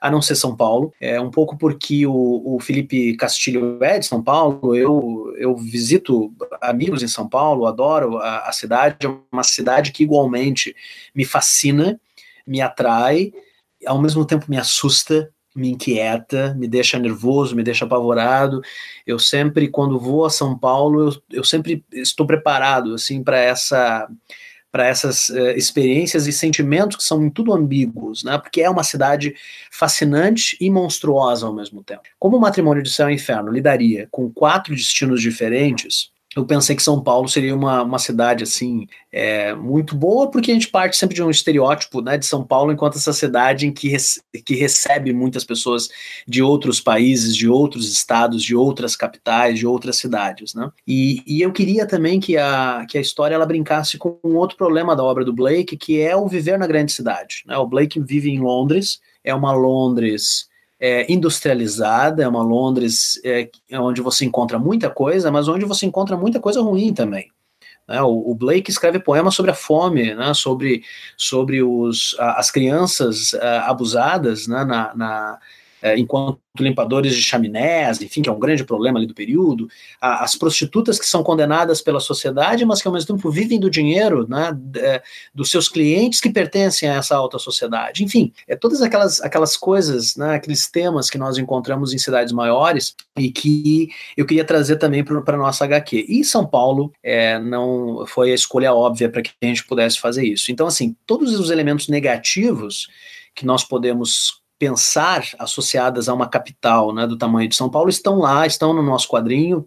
a 0.01 0.11
não 0.11 0.23
ser 0.23 0.35
São 0.35 0.57
Paulo. 0.57 0.93
É 1.01 1.21
um 1.21 1.31
pouco 1.31 1.57
porque 1.59 2.07
o, 2.07 2.57
o 2.57 2.61
Felipe 2.61 3.17
Castilho 3.17 3.79
é 3.83 3.99
de 3.99 4.07
São 4.07 4.23
Paulo, 4.23 4.75
eu, 4.75 5.35
eu 5.37 5.57
visito 5.57 6.33
amigos 6.61 7.03
em 7.03 7.09
São 7.09 7.29
Paulo, 7.29 7.67
adoro 7.67 8.17
a, 8.19 8.49
a 8.49 8.53
cidade, 8.53 9.07
é 9.07 9.11
uma 9.31 9.43
cidade 9.43 9.93
que 9.93 10.03
igualmente 10.03 10.75
me 11.15 11.25
fascina, 11.25 12.01
me 12.47 12.61
atrai, 12.61 13.33
ao 13.87 14.01
mesmo 14.01 14.25
tempo 14.25 14.47
me 14.49 14.57
assusta, 14.57 15.31
me 15.55 15.71
inquieta, 15.71 16.55
me 16.55 16.69
deixa 16.69 16.99
nervoso, 16.99 17.57
me 17.57 17.63
deixa 17.63 17.85
apavorado. 17.85 18.63
Eu 19.07 19.19
sempre, 19.19 19.69
quando 19.69 19.99
vou 19.99 20.25
a 20.25 20.31
São 20.31 20.57
Paulo, 20.57 21.09
eu, 21.09 21.23
eu 21.39 21.45
sempre 21.45 21.85
estou 21.93 22.27
preparado 22.27 22.95
assim 22.95 23.23
para 23.23 23.39
essa 23.39 24.09
para 24.71 24.87
essas 24.87 25.29
uh, 25.31 25.51
experiências 25.57 26.27
e 26.27 26.33
sentimentos 26.33 26.97
que 26.97 27.03
são 27.03 27.25
em 27.25 27.31
tudo 27.31 27.53
ambíguos, 27.53 28.23
né? 28.23 28.39
Porque 28.39 28.63
é 28.63 28.71
uma 28.71 28.85
cidade 28.85 29.35
fascinante 29.71 30.57
e 30.61 30.71
monstruosa 30.71 31.47
ao 31.47 31.55
mesmo 31.55 31.83
tempo. 31.83 32.03
Como 32.19 32.37
o 32.37 32.41
matrimônio 32.41 32.83
de 32.83 32.91
céu 32.91 33.11
e 33.11 33.15
inferno 33.15 33.51
lidaria 33.51 34.09
com 34.11 34.31
quatro 34.31 34.75
destinos 34.75 35.21
diferentes, 35.21 36.11
eu 36.37 36.47
pensei 36.47 36.77
que 36.77 36.83
São 36.83 37.03
Paulo 37.03 37.29
seria 37.29 37.55
uma, 37.55 37.83
uma 37.83 37.99
cidade 37.99 38.45
assim 38.45 38.87
é, 39.11 39.53
muito 39.53 39.97
boa, 39.97 40.31
porque 40.31 40.53
a 40.53 40.55
gente 40.55 40.69
parte 40.69 40.97
sempre 40.97 41.17
de 41.17 41.23
um 41.23 41.31
estereótipo 41.31 42.01
né, 42.01 42.17
de 42.17 42.25
São 42.25 42.45
Paulo 42.45 42.71
enquanto 42.71 42.97
essa 42.97 43.13
cidade 43.13 43.67
em 43.67 43.73
que, 43.73 43.89
rece 43.89 44.23
que 44.45 44.55
recebe 44.55 45.13
muitas 45.13 45.43
pessoas 45.43 45.89
de 46.29 46.41
outros 46.41 46.81
países, 46.81 47.35
de 47.35 47.49
outros 47.49 47.93
estados, 47.93 48.45
de 48.45 48.55
outras 48.55 48.95
capitais, 48.95 49.59
de 49.59 49.67
outras 49.67 49.97
cidades. 49.97 50.55
Né? 50.55 50.71
E, 50.87 51.21
e 51.27 51.43
eu 51.43 51.53
queria 51.53 51.85
também 51.85 52.21
que 52.21 52.37
a, 52.37 52.87
que 52.89 52.97
a 52.97 53.01
história 53.01 53.35
ela 53.35 53.47
brincasse 53.47 53.99
com 53.99 54.17
um 54.23 54.37
outro 54.37 54.57
problema 54.57 54.95
da 54.95 55.03
obra 55.03 55.25
do 55.25 55.33
Blake, 55.33 55.77
que 55.77 56.01
é 56.01 56.15
o 56.15 56.29
viver 56.29 56.59
na 56.61 56.67
grande 56.69 56.93
cidade. 56.93 57.43
Né? 57.45 57.57
O 57.57 57.67
Blake 57.67 57.99
vive 57.99 58.31
em 58.31 58.39
Londres, 58.39 59.01
é 59.25 59.35
uma 59.35 59.53
Londres 59.53 60.49
é, 60.81 61.13
industrializada, 61.13 62.23
é 62.23 62.29
uma 62.29 62.43
Londres 62.43 63.21
é, 63.23 63.51
onde 63.75 64.01
você 64.01 64.25
encontra 64.25 64.59
muita 64.59 64.89
coisa, 64.89 65.31
mas 65.31 65.47
onde 65.47 65.67
você 65.67 65.85
encontra 65.85 66.17
muita 66.17 66.41
coisa 66.41 66.63
ruim 66.63 66.95
também. 66.95 67.31
Né? 67.87 68.01
O, 68.03 68.31
o, 68.31 68.35
Blake 68.35 68.71
escreve 68.71 68.99
poemas 68.99 69.35
sobre 69.35 69.51
a 69.51 69.55
fome, 69.55 70.15
né? 70.15 70.33
sobre, 70.33 70.83
sobre 71.17 71.63
os, 71.63 72.17
as 72.19 72.51
crianças 72.51 73.35
uh, 73.35 73.65
abusadas 73.67 74.47
né? 74.47 74.65
na, 74.65 74.95
na 74.95 75.39
é, 75.83 75.99
enquanto 75.99 76.39
limpadores 76.59 77.15
de 77.15 77.23
chaminés, 77.23 78.01
enfim, 78.03 78.23
que 78.23 78.29
é 78.29 78.33
um 78.33 78.39
grande 78.39 78.65
problema 78.65 78.99
ali 78.99 79.07
do 79.07 79.15
período, 79.15 79.69
a, 80.01 80.25
as 80.25 80.35
prostitutas 80.35 80.99
que 80.99 81.07
são 81.07 81.23
condenadas 81.23 81.81
pela 81.81 82.01
sociedade, 82.01 82.65
mas 82.65 82.83
que 82.83 82.89
ao 82.89 82.95
mesmo 82.95 83.17
tempo 83.17 83.31
vivem 83.31 83.59
do 83.59 83.71
dinheiro 83.71 84.27
né, 84.29 84.57
é, 84.77 85.03
dos 85.35 85.51
seus 85.51 85.69
clientes 85.69 86.21
que 86.21 86.31
pertencem 86.31 86.89
a 86.89 86.97
essa 86.97 87.17
alta 87.17 87.39
sociedade. 87.39 88.03
Enfim, 88.03 88.33
é 88.49 88.57
todas 88.57 88.83
aquelas, 88.83 89.21
aquelas 89.21 89.57
coisas, 89.57 90.17
né, 90.17 90.35
aqueles 90.35 90.69
temas 90.69 91.09
que 91.09 91.19
nós 91.19 91.39
encontramos 91.39 91.95
em 91.95 91.99
cidades 91.99 92.33
maiores 92.33 92.95
e 93.17 93.31
que 93.31 93.89
eu 94.17 94.27
queria 94.27 94.45
trazer 94.45 94.77
também 94.77 95.05
para 95.05 95.35
a 95.35 95.39
nossa 95.39 95.65
HQ. 95.65 96.07
E 96.09 96.25
São 96.25 96.47
Paulo 96.47 96.93
é, 97.03 97.39
não 97.39 98.05
foi 98.07 98.33
a 98.33 98.35
escolha 98.35 98.75
óbvia 98.75 99.09
para 99.09 99.23
que 99.23 99.31
a 99.41 99.47
gente 99.47 99.65
pudesse 99.67 100.01
fazer 100.01 100.25
isso. 100.25 100.51
Então, 100.51 100.67
assim, 100.67 100.97
todos 101.07 101.39
os 101.39 101.51
elementos 101.51 101.89
negativos 101.89 102.89
que 103.35 103.47
nós 103.47 103.65
podemos 103.65 104.40
pensar 104.61 105.25
associadas 105.39 106.07
a 106.07 106.13
uma 106.13 106.29
capital 106.29 106.95
né, 106.95 107.07
do 107.07 107.17
tamanho 107.17 107.49
de 107.49 107.57
São 107.57 107.71
Paulo 107.71 107.89
estão 107.89 108.19
lá, 108.19 108.47
estão 108.47 108.75
no 108.75 108.83
nosso 108.83 109.09
quadrinho, 109.09 109.67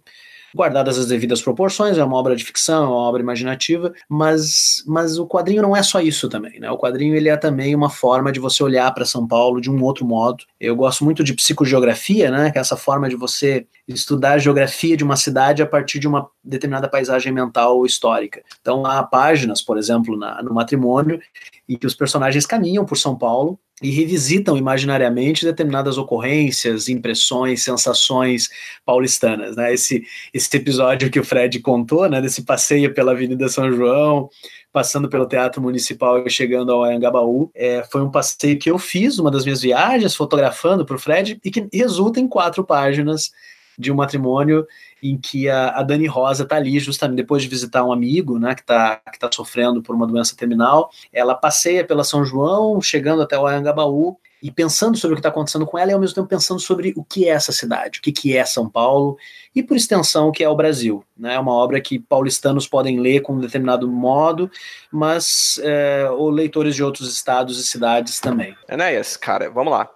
guardadas 0.56 1.00
as 1.00 1.08
devidas 1.08 1.42
proporções, 1.42 1.98
é 1.98 2.04
uma 2.04 2.16
obra 2.16 2.36
de 2.36 2.44
ficção, 2.44 2.84
é 2.84 2.88
uma 2.88 2.96
obra 2.96 3.24
imaginativa, 3.24 3.92
mas, 4.08 4.84
mas 4.86 5.18
o 5.18 5.26
quadrinho 5.26 5.64
não 5.64 5.76
é 5.76 5.82
só 5.82 6.00
isso 6.00 6.30
também, 6.30 6.60
né? 6.60 6.70
O 6.70 6.78
quadrinho 6.78 7.16
ele 7.16 7.28
é 7.28 7.36
também 7.36 7.74
uma 7.74 7.90
forma 7.90 8.32
de 8.32 8.40
você 8.40 8.64
olhar 8.64 8.94
para 8.94 9.04
São 9.04 9.28
Paulo 9.28 9.60
de 9.60 9.72
um 9.72 9.82
outro 9.82 10.06
modo. 10.06 10.44
Eu 10.60 10.76
gosto 10.76 11.04
muito 11.04 11.24
de 11.24 11.34
psicogeografia, 11.34 12.30
né? 12.30 12.52
Que 12.52 12.60
é 12.60 12.62
essa 12.62 12.78
forma 12.78 13.10
de 13.10 13.16
você 13.16 13.66
estudar 13.88 14.34
a 14.34 14.38
geografia 14.38 14.96
de 14.96 15.04
uma 15.04 15.16
cidade 15.16 15.64
a 15.64 15.66
partir 15.66 15.98
de 15.98 16.08
uma 16.08 16.30
determinada 16.44 16.88
paisagem 16.88 17.34
mental 17.34 17.84
histórica. 17.84 18.44
Então 18.62 18.86
há 18.86 19.02
páginas, 19.02 19.60
por 19.60 19.80
exemplo, 19.80 20.16
na, 20.16 20.44
no 20.44 20.54
matrimônio, 20.54 21.20
em 21.68 21.76
que 21.76 21.88
os 21.88 21.96
personagens 21.96 22.46
caminham 22.46 22.86
por 22.86 22.96
São 22.96 23.18
Paulo 23.18 23.58
e 23.84 23.92
revisitam 23.92 24.56
imaginariamente 24.56 25.44
determinadas 25.44 25.98
ocorrências, 25.98 26.88
impressões, 26.88 27.64
sensações 27.64 28.50
paulistanas. 28.86 29.58
Né? 29.58 29.74
Esse, 29.74 30.04
esse 30.34 30.56
episódio 30.56 31.12
que 31.12 31.20
o 31.20 31.24
Fred 31.24 31.60
contou, 31.60 32.10
né, 32.10 32.22
desse 32.22 32.44
passeio 32.44 32.94
pela 32.94 33.12
Avenida 33.12 33.50
São 33.50 33.70
João, 33.72 34.30
passando 34.72 35.10
pelo 35.10 35.28
Teatro 35.28 35.62
Municipal 35.62 36.26
e 36.26 36.30
chegando 36.30 36.72
ao 36.72 36.84
Anhangabaú, 36.84 37.52
é, 37.54 37.84
foi 37.92 38.02
um 38.02 38.10
passeio 38.10 38.58
que 38.58 38.72
eu 38.72 38.80
fiz, 38.80 39.20
uma 39.20 39.30
das 39.30 39.44
minhas 39.44 39.62
viagens, 39.62 40.16
fotografando 40.16 40.86
para 40.86 40.96
o 40.96 41.00
Fred, 41.00 41.40
e 41.44 41.52
que 41.52 41.68
resulta 41.74 42.22
em 42.22 42.28
quatro 42.28 42.64
páginas 42.64 43.32
de 43.78 43.92
um 43.92 43.96
matrimônio 43.96 44.66
em 45.04 45.18
que 45.18 45.50
a, 45.50 45.70
a 45.72 45.84
Dani 45.84 46.08
Rosa 46.08 46.44
está 46.44 46.56
ali 46.56 46.80
justamente 46.80 47.18
depois 47.18 47.44
de 47.44 47.50
visitar 47.50 47.84
um 47.84 47.92
amigo, 47.92 48.40
né, 48.40 48.56
que 48.56 48.62
está 48.62 48.96
que 49.12 49.20
tá 49.20 49.30
sofrendo 49.32 49.84
por 49.84 49.94
uma 49.94 50.08
doença 50.08 50.36
terminal. 50.36 50.90
Ela 51.12 51.36
passeia 51.36 51.84
pela 51.84 52.06
São 52.06 52.24
João, 52.24 52.82
chegando 52.82 53.22
até 53.22 53.38
o 53.38 53.46
Anhangabaú 53.46 54.18
e 54.42 54.50
pensando 54.50 54.98
sobre 54.98 55.14
o 55.14 55.16
que 55.16 55.20
está 55.20 55.30
acontecendo 55.30 55.66
com 55.66 55.78
ela 55.78 55.92
e 55.92 55.94
ao 55.94 56.00
mesmo 56.00 56.16
tempo 56.16 56.28
pensando 56.28 56.60
sobre 56.60 56.94
o 56.98 57.04
que 57.04 57.28
é 57.28 57.30
essa 57.30 57.52
cidade, 57.52 58.00
o 58.00 58.02
que, 58.02 58.12
que 58.12 58.36
é 58.36 58.46
São 58.46 58.70
Paulo 58.70 59.18
e 59.56 59.62
por 59.62 59.76
extensão 59.76 60.28
o 60.28 60.32
que 60.32 60.44
é 60.44 60.50
o 60.50 60.56
Brasil. 60.56 61.04
Né? 61.18 61.36
É 61.36 61.40
uma 61.40 61.54
obra 61.54 61.80
que 61.80 62.00
paulistanos 62.00 62.68
podem 62.68 63.00
ler 63.00 63.22
com 63.22 63.34
um 63.34 63.40
determinado 63.40 63.90
modo, 63.90 64.50
mas 64.92 65.60
é, 65.64 66.10
ou 66.12 66.30
leitores 66.30 66.76
de 66.76 66.84
outros 66.84 67.14
estados 67.14 67.60
e 67.60 67.64
cidades 67.64 68.20
também. 68.20 68.56
Enéas, 68.70 69.18
cara, 69.18 69.50
vamos 69.50 69.72
lá 69.72 69.90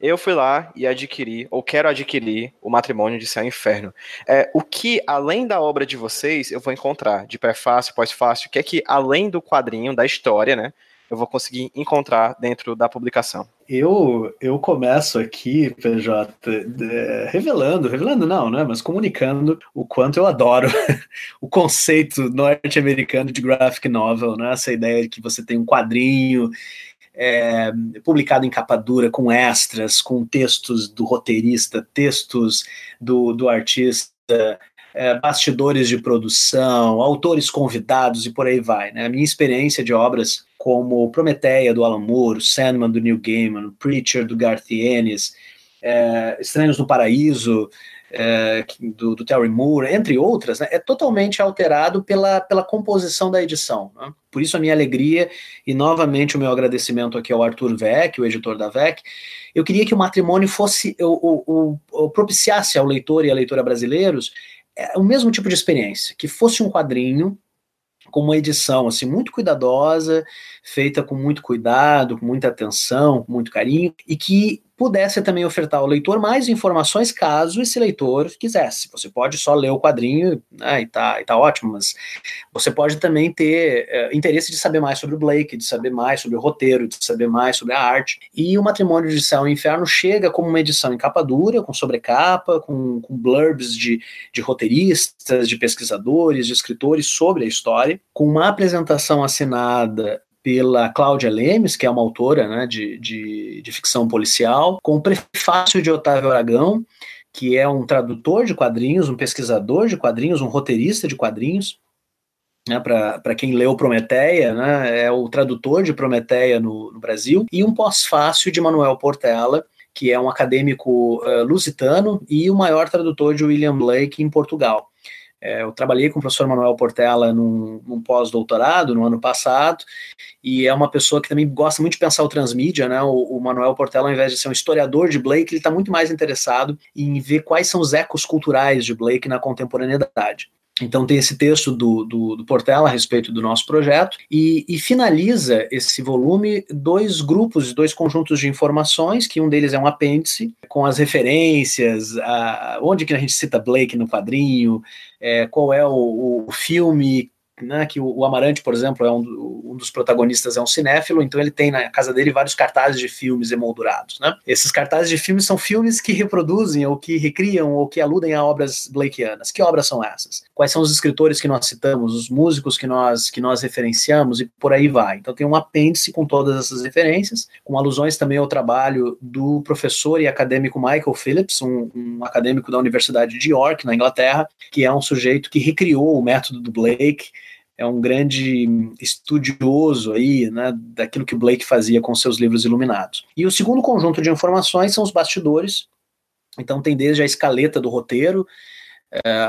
eu 0.00 0.18
fui 0.18 0.34
lá 0.34 0.72
e 0.74 0.86
adquiri, 0.86 1.46
ou 1.50 1.62
quero 1.62 1.88
adquirir, 1.88 2.52
o 2.60 2.70
Matrimônio 2.70 3.18
de 3.18 3.26
Céu 3.26 3.44
e 3.44 3.48
Inferno. 3.48 3.92
É, 4.26 4.50
o 4.54 4.60
que, 4.60 5.00
além 5.06 5.46
da 5.46 5.60
obra 5.60 5.86
de 5.86 5.96
vocês, 5.96 6.50
eu 6.50 6.60
vou 6.60 6.72
encontrar 6.72 7.26
de 7.26 7.38
prefácio, 7.38 7.94
pós-fácil, 7.94 8.50
que 8.50 8.58
é 8.58 8.62
que, 8.62 8.82
além 8.86 9.30
do 9.30 9.42
quadrinho, 9.42 9.94
da 9.94 10.04
história, 10.04 10.56
né? 10.56 10.72
eu 11.10 11.16
vou 11.16 11.26
conseguir 11.26 11.70
encontrar 11.74 12.36
dentro 12.40 12.74
da 12.74 12.88
publicação. 12.88 13.46
Eu, 13.68 14.34
eu 14.40 14.58
começo 14.58 15.18
aqui, 15.18 15.70
PJ, 15.80 16.34
é, 16.46 17.28
revelando, 17.30 17.88
revelando 17.88 18.26
não, 18.26 18.50
né, 18.50 18.64
mas 18.64 18.82
comunicando 18.82 19.58
o 19.74 19.86
quanto 19.86 20.18
eu 20.18 20.26
adoro 20.26 20.68
o 21.40 21.48
conceito 21.48 22.28
norte-americano 22.30 23.32
de 23.32 23.40
graphic 23.40 23.88
novel, 23.88 24.36
né, 24.36 24.52
essa 24.52 24.72
ideia 24.72 25.02
de 25.02 25.08
que 25.08 25.20
você 25.20 25.44
tem 25.44 25.58
um 25.58 25.64
quadrinho 25.64 26.50
é, 27.14 27.72
publicado 28.02 28.44
em 28.44 28.50
capa 28.50 28.76
dura, 28.76 29.10
com 29.10 29.30
extras, 29.30 30.02
com 30.02 30.26
textos 30.26 30.88
do 30.88 31.04
roteirista, 31.04 31.86
textos 31.94 32.64
do, 33.00 33.32
do 33.32 33.48
artista, 33.48 34.58
é, 34.92 35.18
bastidores 35.18 35.88
de 35.88 36.00
produção, 36.00 37.00
autores 37.00 37.50
convidados 37.50 38.26
e 38.26 38.30
por 38.30 38.46
aí 38.46 38.60
vai. 38.60 38.92
Né? 38.92 39.06
A 39.06 39.08
minha 39.08 39.24
experiência 39.24 39.84
de 39.84 39.92
obras 39.92 40.44
como 40.56 41.10
Prometeia, 41.10 41.74
do 41.74 41.84
Alan 41.84 42.00
Moore, 42.00 42.40
Sandman, 42.40 42.90
do 42.90 43.00
Neil 43.00 43.18
Gaiman, 43.18 43.70
Preacher, 43.78 44.26
do 44.26 44.36
Garth 44.36 44.70
Ennis, 44.70 45.34
é, 45.84 46.38
Estranhos 46.40 46.78
no 46.78 46.86
Paraíso, 46.86 47.68
é, 48.10 48.64
do, 48.80 49.14
do, 49.14 49.24
Terry 49.24 49.48
Moore, 49.48 49.92
entre 49.92 50.16
outras, 50.16 50.60
né, 50.60 50.68
é 50.70 50.78
totalmente 50.78 51.42
alterado 51.42 52.02
pela, 52.02 52.40
pela 52.40 52.62
composição 52.62 53.30
da 53.30 53.42
edição. 53.42 53.90
Né? 53.94 54.12
Por 54.30 54.40
isso 54.40 54.56
a 54.56 54.60
minha 54.60 54.72
alegria 54.72 55.28
e 55.66 55.74
novamente 55.74 56.36
o 56.36 56.38
meu 56.38 56.50
agradecimento 56.50 57.18
aqui 57.18 57.32
ao 57.32 57.42
Arthur 57.42 57.76
Vec, 57.76 58.18
o 58.18 58.24
editor 58.24 58.56
da 58.56 58.70
Vec. 58.70 59.02
Eu 59.54 59.62
queria 59.64 59.84
que 59.84 59.92
o 59.92 59.98
matrimônio 59.98 60.48
fosse, 60.48 60.96
o, 61.00 61.42
o, 61.46 61.78
o 61.92 62.10
propiciasse 62.10 62.78
ao 62.78 62.86
leitor 62.86 63.24
e 63.24 63.30
à 63.30 63.34
leitora 63.34 63.62
brasileiros 63.62 64.32
é, 64.76 64.96
o 64.96 65.02
mesmo 65.02 65.30
tipo 65.30 65.48
de 65.48 65.54
experiência, 65.54 66.14
que 66.16 66.26
fosse 66.26 66.62
um 66.62 66.70
quadrinho 66.70 67.36
com 68.10 68.20
uma 68.20 68.36
edição 68.36 68.86
assim 68.86 69.06
muito 69.06 69.32
cuidadosa, 69.32 70.24
feita 70.62 71.02
com 71.02 71.14
muito 71.14 71.42
cuidado, 71.42 72.16
com 72.16 72.24
muita 72.24 72.48
atenção, 72.48 73.24
com 73.24 73.32
muito 73.32 73.50
carinho, 73.50 73.94
e 74.06 74.16
que 74.16 74.62
pudesse 74.76 75.22
também 75.22 75.44
ofertar 75.44 75.80
ao 75.80 75.86
leitor 75.86 76.20
mais 76.20 76.48
informações 76.48 77.12
caso 77.12 77.62
esse 77.62 77.78
leitor 77.78 78.30
quisesse. 78.38 78.88
Você 78.90 79.08
pode 79.08 79.38
só 79.38 79.54
ler 79.54 79.70
o 79.70 79.80
quadrinho 79.80 80.42
né, 80.50 80.82
e, 80.82 80.86
tá, 80.86 81.20
e 81.20 81.24
tá 81.24 81.36
ótimo, 81.36 81.72
mas 81.72 81.94
você 82.52 82.70
pode 82.70 82.96
também 82.96 83.32
ter 83.32 83.86
é, 83.88 84.14
interesse 84.14 84.50
de 84.50 84.58
saber 84.58 84.80
mais 84.80 84.98
sobre 84.98 85.14
o 85.14 85.18
Blake, 85.18 85.56
de 85.56 85.64
saber 85.64 85.90
mais 85.90 86.20
sobre 86.20 86.36
o 86.36 86.40
roteiro, 86.40 86.88
de 86.88 86.96
saber 87.00 87.28
mais 87.28 87.56
sobre 87.56 87.74
a 87.74 87.80
arte. 87.80 88.18
E 88.34 88.58
o 88.58 88.62
Matrimônio 88.62 89.10
de 89.10 89.22
Céu 89.22 89.46
e 89.46 89.52
Inferno 89.52 89.86
chega 89.86 90.30
como 90.30 90.48
uma 90.48 90.60
edição 90.60 90.92
em 90.92 90.98
capa 90.98 91.22
dura, 91.22 91.62
com 91.62 91.72
sobrecapa, 91.72 92.60
com, 92.60 93.00
com 93.00 93.16
blurbs 93.16 93.76
de, 93.76 94.00
de 94.32 94.40
roteiristas, 94.40 95.48
de 95.48 95.56
pesquisadores, 95.56 96.46
de 96.46 96.52
escritores 96.52 97.06
sobre 97.06 97.44
a 97.44 97.48
história, 97.48 98.00
com 98.12 98.26
uma 98.26 98.48
apresentação 98.48 99.22
assinada 99.22 100.23
pela 100.44 100.90
Cláudia 100.90 101.30
Lemes, 101.30 101.74
que 101.74 101.86
é 101.86 101.90
uma 101.90 102.02
autora 102.02 102.46
né, 102.46 102.66
de, 102.66 102.98
de, 102.98 103.62
de 103.62 103.72
ficção 103.72 104.06
policial, 104.06 104.78
com 104.82 104.96
o 104.96 105.00
prefácio 105.00 105.80
de 105.80 105.90
Otávio 105.90 106.30
Aragão, 106.30 106.84
que 107.32 107.56
é 107.56 107.66
um 107.66 107.86
tradutor 107.86 108.44
de 108.44 108.54
quadrinhos, 108.54 109.08
um 109.08 109.16
pesquisador 109.16 109.88
de 109.88 109.96
quadrinhos, 109.96 110.42
um 110.42 110.46
roteirista 110.46 111.08
de 111.08 111.16
quadrinhos. 111.16 111.80
Né, 112.68 112.78
Para 112.78 113.34
quem 113.34 113.54
leu 113.54 113.74
Prometeia, 113.74 114.52
né, 114.52 115.04
é 115.04 115.10
o 115.10 115.30
tradutor 115.30 115.82
de 115.82 115.94
Prometeia 115.94 116.60
no, 116.60 116.92
no 116.92 117.00
Brasil, 117.00 117.46
e 117.50 117.64
um 117.64 117.72
pós-fácil 117.72 118.52
de 118.52 118.60
Manuel 118.60 118.98
Portela, 118.98 119.64
que 119.94 120.12
é 120.12 120.20
um 120.20 120.28
acadêmico 120.28 121.24
uh, 121.24 121.42
lusitano 121.42 122.22
e 122.28 122.50
o 122.50 122.54
maior 122.54 122.90
tradutor 122.90 123.34
de 123.34 123.44
William 123.44 123.76
Blake 123.78 124.22
em 124.22 124.28
Portugal. 124.28 124.90
É, 125.44 125.62
eu 125.62 125.70
trabalhei 125.72 126.08
com 126.08 126.18
o 126.18 126.22
professor 126.22 126.46
Manuel 126.46 126.74
Portela 126.74 127.30
num, 127.30 127.78
num 127.86 128.00
pós-doutorado 128.00 128.94
no 128.94 129.04
ano 129.04 129.20
passado, 129.20 129.84
e 130.42 130.66
é 130.66 130.72
uma 130.72 130.90
pessoa 130.90 131.20
que 131.20 131.28
também 131.28 131.46
gosta 131.46 131.82
muito 131.82 131.92
de 131.92 131.98
pensar 131.98 132.22
o 132.22 132.28
transmídia, 132.28 132.88
né? 132.88 133.02
O, 133.02 133.36
o 133.36 133.40
Manuel 133.42 133.74
Portela, 133.74 134.08
ao 134.08 134.14
invés 134.14 134.32
de 134.32 134.38
ser 134.38 134.48
um 134.48 134.52
historiador 134.52 135.10
de 135.10 135.18
Blake, 135.18 135.52
ele 135.52 135.58
está 135.58 135.70
muito 135.70 135.92
mais 135.92 136.10
interessado 136.10 136.78
em 136.96 137.20
ver 137.20 137.42
quais 137.42 137.68
são 137.68 137.78
os 137.78 137.92
ecos 137.92 138.24
culturais 138.24 138.86
de 138.86 138.94
Blake 138.94 139.28
na 139.28 139.38
contemporaneidade. 139.38 140.50
Então 140.80 141.06
tem 141.06 141.18
esse 141.18 141.38
texto 141.38 141.70
do, 141.70 142.04
do, 142.04 142.36
do, 142.36 142.44
Portela 142.44 142.88
a 142.88 142.92
respeito 142.92 143.30
do 143.30 143.40
nosso 143.40 143.64
projeto 143.64 144.18
e, 144.28 144.64
e, 144.68 144.76
finaliza 144.78 145.68
esse 145.70 146.02
volume 146.02 146.64
dois 146.68 147.20
grupos, 147.20 147.72
dois 147.72 147.94
conjuntos 147.94 148.40
de 148.40 148.48
informações, 148.48 149.28
que 149.28 149.40
um 149.40 149.48
deles 149.48 149.72
é 149.72 149.78
um 149.78 149.86
apêndice 149.86 150.52
com 150.68 150.84
as 150.84 150.98
referências, 150.98 152.18
a, 152.18 152.80
onde 152.82 153.04
que 153.04 153.14
a 153.14 153.18
gente 153.18 153.32
cita 153.32 153.58
Blake 153.58 153.96
no 153.96 154.08
quadrinho, 154.08 154.82
é, 155.20 155.46
qual 155.46 155.72
é 155.72 155.86
o, 155.86 156.44
o 156.48 156.52
filme 156.52 157.30
né, 157.62 157.86
que 157.86 158.00
o, 158.00 158.06
o, 158.06 158.24
Amarante, 158.24 158.62
por 158.62 158.74
exemplo, 158.74 159.06
é 159.06 159.12
um, 159.12 159.62
um, 159.64 159.76
dos 159.76 159.90
protagonistas, 159.90 160.56
é 160.56 160.60
um 160.60 160.66
cinéfilo, 160.66 161.22
então 161.22 161.40
ele 161.40 161.50
tem 161.50 161.70
na 161.70 161.88
casa 161.88 162.12
dele 162.12 162.32
vários 162.32 162.54
cartazes 162.54 162.98
de 162.98 163.08
filmes 163.08 163.52
emoldurados. 163.52 164.18
Né? 164.20 164.34
Esses 164.46 164.72
cartazes 164.72 165.08
de 165.08 165.18
filmes 165.18 165.46
são 165.46 165.56
filmes 165.56 166.00
que 166.00 166.12
reproduzem, 166.12 166.84
ou 166.86 166.96
que 166.96 167.16
recriam, 167.16 167.72
ou 167.72 167.86
que 167.86 168.00
aludem 168.00 168.34
a 168.34 168.44
obras 168.44 168.88
blakeanas. 168.90 169.52
Que 169.52 169.62
obras 169.62 169.86
são 169.86 170.02
essas? 170.02 170.42
Quais 170.54 170.72
são 170.72 170.82
os 170.82 170.90
escritores 170.90 171.40
que 171.40 171.48
nós 171.48 171.66
citamos, 171.66 172.14
os 172.14 172.28
músicos 172.28 172.76
que 172.76 172.86
nós, 172.86 173.30
que 173.30 173.40
nós 173.40 173.62
referenciamos, 173.62 174.40
e 174.40 174.46
por 174.58 174.72
aí 174.72 174.88
vai. 174.88 175.18
Então 175.18 175.34
tem 175.34 175.46
um 175.46 175.54
apêndice 175.54 176.12
com 176.12 176.26
todas 176.26 176.56
essas 176.58 176.82
referências, 176.82 177.48
com 177.62 177.78
alusões 177.78 178.16
também 178.16 178.38
ao 178.38 178.48
trabalho 178.48 179.16
do 179.20 179.62
professor 179.62 180.20
e 180.20 180.26
acadêmico 180.26 180.80
Michael 180.80 181.14
Phillips, 181.14 181.62
um, 181.62 181.90
um 181.94 182.24
acadêmico 182.24 182.70
da 182.70 182.78
Universidade 182.78 183.38
de 183.38 183.50
York, 183.50 183.86
na 183.86 183.94
Inglaterra, 183.94 184.48
que 184.70 184.84
é 184.84 184.92
um 184.92 185.00
sujeito 185.00 185.50
que 185.50 185.58
recriou 185.58 186.18
o 186.18 186.22
método 186.22 186.60
do 186.60 186.70
Blake, 186.70 187.30
é 187.76 187.84
um 187.84 188.00
grande 188.00 188.92
estudioso 189.00 190.12
aí, 190.12 190.50
né, 190.50 190.72
daquilo 190.76 191.26
que 191.26 191.34
Blake 191.34 191.64
fazia 191.64 192.00
com 192.00 192.14
seus 192.14 192.38
livros 192.38 192.64
iluminados. 192.64 193.26
E 193.36 193.44
o 193.44 193.50
segundo 193.50 193.82
conjunto 193.82 194.22
de 194.22 194.30
informações 194.30 194.94
são 194.94 195.02
os 195.02 195.10
bastidores. 195.10 195.88
Então 196.58 196.80
tem 196.80 196.96
desde 196.96 197.22
a 197.22 197.24
escaleta 197.24 197.80
do 197.80 197.88
roteiro, 197.88 198.46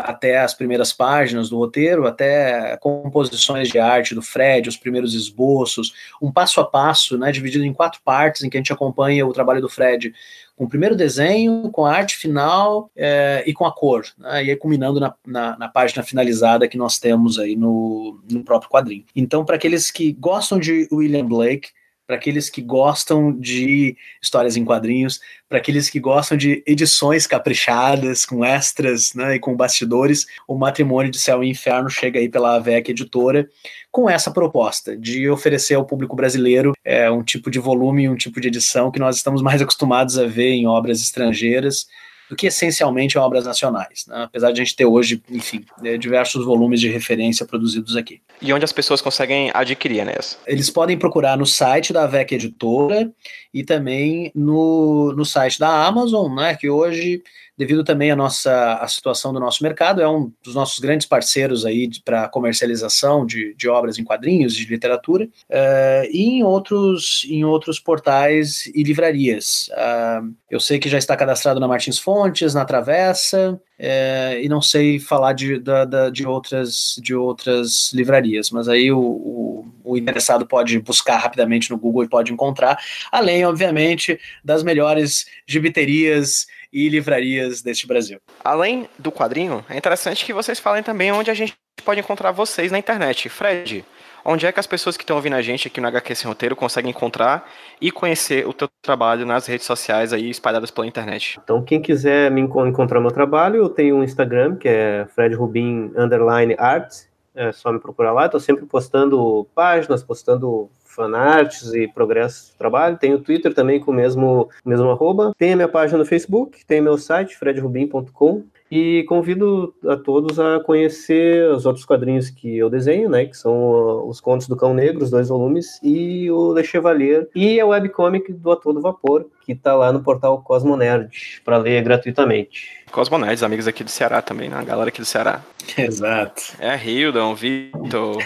até 0.03 0.39
as 0.39 0.53
primeiras 0.53 0.93
páginas 0.93 1.49
do 1.49 1.57
roteiro, 1.57 2.05
até 2.05 2.78
composições 2.78 3.70
de 3.70 3.80
arte 3.80 4.13
do 4.13 4.22
Fred, 4.22 4.70
os 4.70 4.78
primeiros 4.78 5.13
esboços, 5.13 5.93
um 6.22 6.32
passo 6.32 6.61
a 6.61 6.66
passo, 6.66 7.18
né, 7.18 7.32
dividido 7.32 7.66
em 7.66 7.74
quatro 7.74 7.99
partes, 8.03 8.43
em 8.43 8.49
que 8.49 8.57
a 8.57 8.59
gente 8.59 8.74
acompanha 8.74 9.26
o 9.26 9.34
trabalho 9.34 9.61
do 9.61 9.70
Fred 9.70 10.13
com 10.55 10.66
o 10.66 10.70
primeiro 10.70 10.95
desenho, 10.95 11.70
com 11.72 11.86
a 11.86 11.93
arte 11.93 12.16
final 12.16 12.89
é, 12.95 13.43
e 13.45 13.53
com 13.53 13.66
a 13.66 13.74
cor, 13.74 14.05
né, 14.18 14.45
e 14.45 14.49
aí 14.51 14.55
culminando 14.55 14.99
na, 14.99 15.13
na, 15.26 15.57
na, 15.57 15.68
página 15.68 16.03
finalizada 16.03 16.68
que 16.68 16.78
nós 16.78 16.99
temos 16.99 17.39
aí 17.39 17.55
no, 17.55 18.20
no 18.30 18.43
próprio 18.43 18.70
quadrinho. 18.70 19.03
Então, 19.16 19.43
para 19.43 19.55
aqueles 19.55 19.89
que 19.89 20.13
gostam 20.13 20.59
de 20.59 20.88
William 20.91 21.26
Blake, 21.26 21.70
para 22.06 22.16
aqueles 22.16 22.49
que 22.49 22.62
gostam 22.62 23.32
de 23.32 23.97
histórias 24.22 24.56
em 24.56 24.64
quadrinhos, 24.64 25.20
para 25.49 25.58
aqueles 25.58 25.89
que 25.89 25.99
gostam 25.99 26.38
de 26.38 26.64
edições 26.68 27.26
caprichadas, 27.26 28.26
com 28.26 28.43
extras 28.43 29.14
né, 29.14 29.36
e 29.36 29.39
com 29.39 29.56
bastidores, 29.56 30.26
o 30.47 30.56
Matrimônio 30.56 31.12
de 31.12 31.20
Céu 31.20 31.43
e 31.43 31.49
Inferno 31.49 31.89
chega 31.89 32.20
aí 32.20 32.30
pela 32.30 32.56
AVEC 32.56 32.89
Editora 32.89 33.47
com 33.91 34.10
essa 34.10 34.30
proposta 34.30 34.95
de 34.97 35.30
oferecer 35.30 35.76
ao 35.76 35.86
público 35.86 36.16
brasileiro 36.16 36.74
é, 36.84 37.10
um 37.10 37.24
tipo 37.24 37.49
de 37.49 37.60
volume, 37.60 38.10
um 38.10 38.16
tipo 38.16 38.41
de 38.41 38.49
edição 38.49 38.91
que 38.91 38.99
nós 38.99 39.16
estamos 39.16 39.41
mais 39.41 39.62
acostumados 39.62 40.18
a 40.18 40.28
ver 40.28 40.51
em 40.51 40.68
obras 40.68 41.01
estrangeiras, 41.01 41.88
do 42.30 42.36
que 42.36 42.47
essencialmente 42.47 43.17
obras 43.17 43.45
nacionais, 43.45 44.05
né? 44.07 44.23
apesar 44.23 44.51
de 44.51 44.61
a 44.61 44.63
gente 44.63 44.76
ter 44.76 44.86
hoje, 44.86 45.21
enfim, 45.30 45.63
né, 45.82 45.97
diversos 45.97 46.43
volumes 46.45 46.80
de 46.80 46.89
referência 46.89 47.45
produzidos 47.45 47.95
aqui. 47.95 48.21
E 48.41 48.51
onde 48.51 48.65
as 48.65 48.71
pessoas 48.71 49.01
conseguem 49.01 49.51
adquirir, 49.53 50.05
né? 50.05 50.15
Eles 50.47 50.69
podem 50.69 50.97
procurar 50.97 51.38
no 51.38 51.45
site 51.45 51.93
da 51.93 52.07
VEC 52.07 52.34
Editora 52.34 53.11
e 53.53 53.63
também 53.63 54.32
no, 54.34 55.13
no 55.15 55.26
site 55.26 55.59
da 55.59 55.86
Amazon, 55.86 56.34
né, 56.34 56.55
que 56.55 56.69
hoje 56.69 57.21
devido 57.58 57.84
também 57.84 58.12
à 58.12 58.16
nossa 58.16 58.76
à 58.76 58.88
situação 58.88 59.34
do 59.34 59.39
nosso 59.39 59.64
mercado, 59.64 60.01
é 60.01 60.08
um 60.08 60.32
dos 60.43 60.56
nossos 60.56 60.80
grandes 60.80 61.08
parceiros 61.08 61.66
aí 61.66 61.89
para 62.03 62.28
comercialização 62.28 63.26
de, 63.26 63.53
de 63.56 63.70
obras 63.70 63.97
em 63.97 64.03
quadrinhos, 64.03 64.56
de 64.56 64.66
literatura, 64.66 65.26
uh, 65.26 66.10
e 66.12 66.39
em 66.39 66.43
outros, 66.43 67.26
em 67.30 67.43
outros 67.45 67.80
portais 67.80 68.66
e 68.68 68.84
livrarias. 68.84 69.70
Uh, 69.72 70.34
eu 70.49 70.60
sei 70.60 70.80
que 70.80 70.89
já 70.89 70.97
está 70.97 71.16
cadastrado 71.16 71.60
na 71.60 71.68
Martins 71.68 71.99
Fontes, 71.99 72.53
na 72.53 72.66
Travessa, 72.66 73.60
uh, 73.80 74.39
e 74.41 74.49
não 74.49 74.62
sei 74.62 74.99
falar 74.99 75.34
de, 75.34 75.60
da, 75.60 75.86
da, 75.86 76.10
de, 76.10 76.26
outras, 76.26 76.95
de 77.01 77.16
outras 77.16 77.91
livrarias, 77.93 78.51
mas 78.51 78.68
aí 78.68 78.91
o, 78.91 78.99
o, 78.99 79.55
o 79.84 79.97
interessado 79.97 80.45
pode 80.45 80.80
buscar 80.80 81.18
rapidamente 81.18 81.70
no 81.72 81.78
Google 81.78 82.03
e 82.03 82.09
pode 82.09 82.32
encontrar, 82.32 82.78
além, 83.11 83.45
obviamente, 83.45 84.20
das 84.43 84.63
melhores 84.63 85.26
gibiterias 85.47 86.47
e 86.72 86.89
livrarias 86.89 87.61
deste 87.61 87.88
Brasil. 87.88 88.20
Além 88.43 88.89
do 88.99 89.11
quadrinho, 89.11 89.63
é 89.70 89.78
interessante 89.78 90.26
que 90.26 90.34
vocês 90.34 90.59
falem 90.59 90.84
também 90.84 91.11
onde 91.11 91.32
a 91.32 91.34
gente 91.34 91.55
pode 91.84 91.99
encontrar 91.99 92.32
vocês 92.32 92.72
na 92.72 92.80
internet. 92.80 93.30
Fred, 93.30 93.86
onde 94.26 94.45
é 94.45 94.51
que 94.51 94.59
as 94.59 94.68
pessoas 94.68 94.97
que 94.97 95.03
estão 95.03 95.16
ouvindo 95.16 95.36
a 95.36 95.41
gente 95.41 95.68
aqui 95.68 95.80
no 95.80 95.88
HQ 95.88 96.16
Sem 96.16 96.28
Roteiro 96.28 96.55
conseguem 96.55 96.89
encontrar 96.89 97.49
e 97.80 97.91
conhecer 97.91 98.47
o 98.47 98.51
teu 98.51 98.68
trabalho 98.82 99.26
nas 99.26 99.45
redes 99.45 99.66
sociais 99.66 100.11
aí 100.11 100.30
espalhadas 100.30 100.72
pela 100.72 100.88
internet? 100.88 101.39
Então, 101.41 101.63
quem 101.63 101.82
quiser 101.82 102.32
me 102.32 102.41
encontrar 102.41 102.99
meu 102.99 103.11
trabalho, 103.11 103.57
eu 103.57 103.70
tenho 103.70 103.97
um 103.97 104.03
Instagram, 104.03 104.55
que 104.55 104.68
é 104.68 105.07
Fred 105.13 105.36
Rubin 105.36 105.91
Underline 105.95 106.55
Art, 106.57 106.91
é 107.36 107.51
só 107.51 107.71
me 107.71 107.79
procurar 107.79 108.13
lá, 108.13 108.25
estou 108.25 108.39
sempre 108.39 108.65
postando 108.65 109.45
páginas, 109.53 110.03
postando 110.03 110.69
fanarts 110.95 111.73
e 111.73 111.88
progresso 111.88 112.53
do 112.53 112.57
trabalho. 112.57 112.97
Tem 112.97 113.13
o 113.13 113.19
Twitter 113.19 113.53
também 113.53 113.79
com 113.79 113.91
o 113.91 113.93
mesmo, 113.93 114.49
mesmo 114.65 114.89
arroba. 114.89 115.33
Tem 115.38 115.53
a 115.53 115.55
minha 115.55 115.67
página 115.67 115.99
no 115.99 116.05
Facebook, 116.05 116.65
tem 116.65 116.81
meu 116.81 116.97
site, 116.97 117.38
fredrubin.com. 117.38 118.43
E 118.71 119.03
convido 119.03 119.75
a 119.88 119.95
todos 119.95 120.39
a 120.39 120.59
conhecer 120.59 121.47
os 121.51 121.67
outros 121.67 121.86
quadrinhos 121.86 122.31
que 122.31 122.57
eu 122.57 122.67
desenho, 122.67 123.09
né? 123.09 123.25
Que 123.25 123.38
são 123.38 124.07
os 124.07 124.19
Contos 124.19 124.47
do 124.47 124.55
Cão 124.55 124.73
Negro, 124.73 125.03
os 125.03 125.11
dois 125.11 125.29
volumes, 125.29 125.79
e 125.83 126.31
o 126.31 126.51
Le 126.51 126.63
Chevalier, 126.63 127.27
e 127.36 127.59
a 127.59 127.65
webcomic 127.65 128.33
do 128.33 128.51
Ator 128.51 128.73
do 128.73 128.81
Vapor, 128.81 129.27
que 129.45 129.51
está 129.51 129.75
lá 129.75 129.93
no 129.93 130.01
portal 130.01 130.41
Cosmo 130.41 130.75
Nerd, 130.75 131.41
para 131.45 131.57
ler 131.57 131.83
gratuitamente. 131.83 132.84
Cosmo 132.96 133.18
Nerds, 133.18 133.43
amigos 133.43 133.68
aqui 133.68 133.84
do 133.84 133.91
Ceará 133.91 134.22
também, 134.22 134.48
né? 134.48 134.56
A 134.56 134.64
galera 134.64 134.88
aqui 134.88 135.02
do 135.02 135.06
Ceará. 135.06 135.43
Exato. 135.78 136.41
É, 136.60 136.78
Hildon, 136.78 137.36
Vitor, 137.36 138.18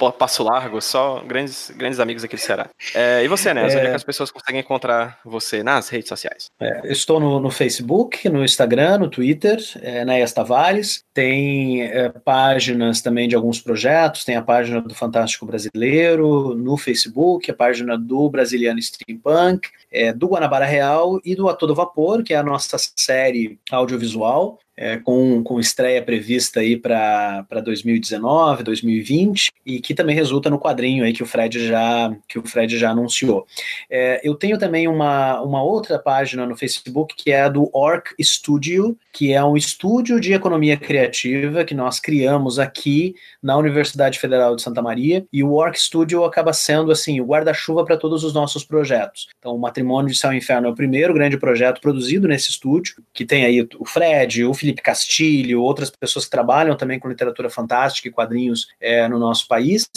o 0.00 0.12
Passo 0.12 0.42
Largo, 0.42 0.80
só 0.80 1.20
grandes, 1.20 1.70
grandes 1.76 2.00
amigos 2.00 2.24
aqui 2.24 2.34
do 2.34 2.40
Ceará. 2.40 2.70
É, 2.94 3.22
e 3.22 3.28
você, 3.28 3.52
né? 3.52 3.60
É... 3.60 3.64
Onde 3.64 3.76
é 3.76 3.80
que 3.80 3.86
as 3.88 4.04
pessoas 4.04 4.30
conseguem 4.30 4.62
encontrar 4.62 5.20
você 5.22 5.62
nas 5.62 5.90
redes 5.90 6.08
sociais? 6.08 6.46
É, 6.58 6.90
estou 6.90 7.20
no, 7.20 7.38
no, 7.38 7.50
Facebook, 7.50 8.26
no 8.30 8.42
Instagram, 8.42 9.00
no 9.00 9.10
Twitter, 9.10 9.58
é, 9.82 10.02
Néas 10.02 10.32
Tavares. 10.32 11.04
Tem 11.12 11.82
é, 11.82 12.08
páginas 12.08 13.02
também 13.02 13.28
de 13.28 13.34
alguns 13.34 13.60
projetos, 13.60 14.24
tem 14.24 14.36
a 14.36 14.42
página 14.42 14.80
do 14.80 14.94
Fantástico 14.94 15.44
Brasileiro 15.44 16.54
no 16.54 16.78
Facebook, 16.78 17.50
a 17.50 17.54
página 17.54 17.98
do 17.98 18.30
Brasiliano 18.30 18.80
Steampunk, 18.80 19.68
é, 19.96 20.12
do 20.12 20.28
Guanabara 20.28 20.66
Real 20.66 21.18
e 21.24 21.34
do 21.34 21.48
A 21.48 21.54
Todo 21.54 21.74
Vapor, 21.74 22.22
que 22.22 22.34
é 22.34 22.36
a 22.36 22.42
nossa 22.42 22.76
série 22.78 23.58
audiovisual 23.70 24.58
é, 24.76 24.98
com, 24.98 25.42
com 25.42 25.58
estreia 25.58 26.02
prevista 26.02 26.60
aí 26.60 26.76
para 26.76 27.44
2019, 27.64 28.62
2020, 28.62 29.50
e 29.64 29.80
que 29.80 29.94
também 29.94 30.14
resulta 30.14 30.50
no 30.50 30.58
quadrinho 30.58 31.04
aí 31.04 31.12
que 31.12 31.22
o 31.22 31.26
Fred 31.26 31.66
já, 31.66 32.14
que 32.28 32.38
o 32.38 32.46
Fred 32.46 32.76
já 32.78 32.90
anunciou. 32.90 33.46
É, 33.90 34.20
eu 34.22 34.34
tenho 34.34 34.58
também 34.58 34.86
uma, 34.86 35.40
uma 35.40 35.62
outra 35.62 35.98
página 35.98 36.46
no 36.46 36.56
Facebook 36.56 37.14
que 37.16 37.32
é 37.32 37.42
a 37.42 37.48
do 37.48 37.70
Orc 37.72 38.14
Studio, 38.22 38.96
que 39.12 39.32
é 39.32 39.42
um 39.42 39.56
estúdio 39.56 40.20
de 40.20 40.34
economia 40.34 40.76
criativa 40.76 41.64
que 41.64 41.74
nós 41.74 41.98
criamos 41.98 42.58
aqui 42.58 43.14
na 43.42 43.56
Universidade 43.56 44.18
Federal 44.18 44.54
de 44.54 44.62
Santa 44.62 44.82
Maria, 44.82 45.24
e 45.32 45.42
o 45.42 45.52
Orc 45.54 45.80
Studio 45.80 46.24
acaba 46.24 46.52
sendo 46.52 46.92
assim 46.92 47.20
o 47.20 47.24
guarda-chuva 47.24 47.84
para 47.84 47.96
todos 47.96 48.24
os 48.24 48.34
nossos 48.34 48.64
projetos. 48.64 49.28
Então, 49.38 49.54
o 49.54 49.58
Matrimônio 49.58 50.10
de 50.10 50.18
Céu 50.18 50.32
e 50.32 50.36
Inferno 50.36 50.68
é 50.68 50.70
o 50.70 50.74
primeiro 50.74 51.14
grande 51.14 51.38
projeto 51.38 51.80
produzido 51.80 52.28
nesse 52.28 52.50
estúdio, 52.50 52.96
que 53.14 53.24
tem 53.24 53.44
aí 53.44 53.66
o 53.78 53.84
Fred, 53.86 54.44
o 54.44 54.52
Felipe 54.66 54.82
Castilho, 54.82 55.62
outras 55.62 55.90
pessoas 55.90 56.24
que 56.24 56.30
trabalham 56.30 56.76
também 56.76 56.98
com 56.98 57.08
literatura 57.08 57.48
fantástica 57.48 58.08
e 58.08 58.10
quadrinhos 58.10 58.66
é, 58.80 59.06
no 59.06 59.18
nosso 59.18 59.46
país. 59.46 59.88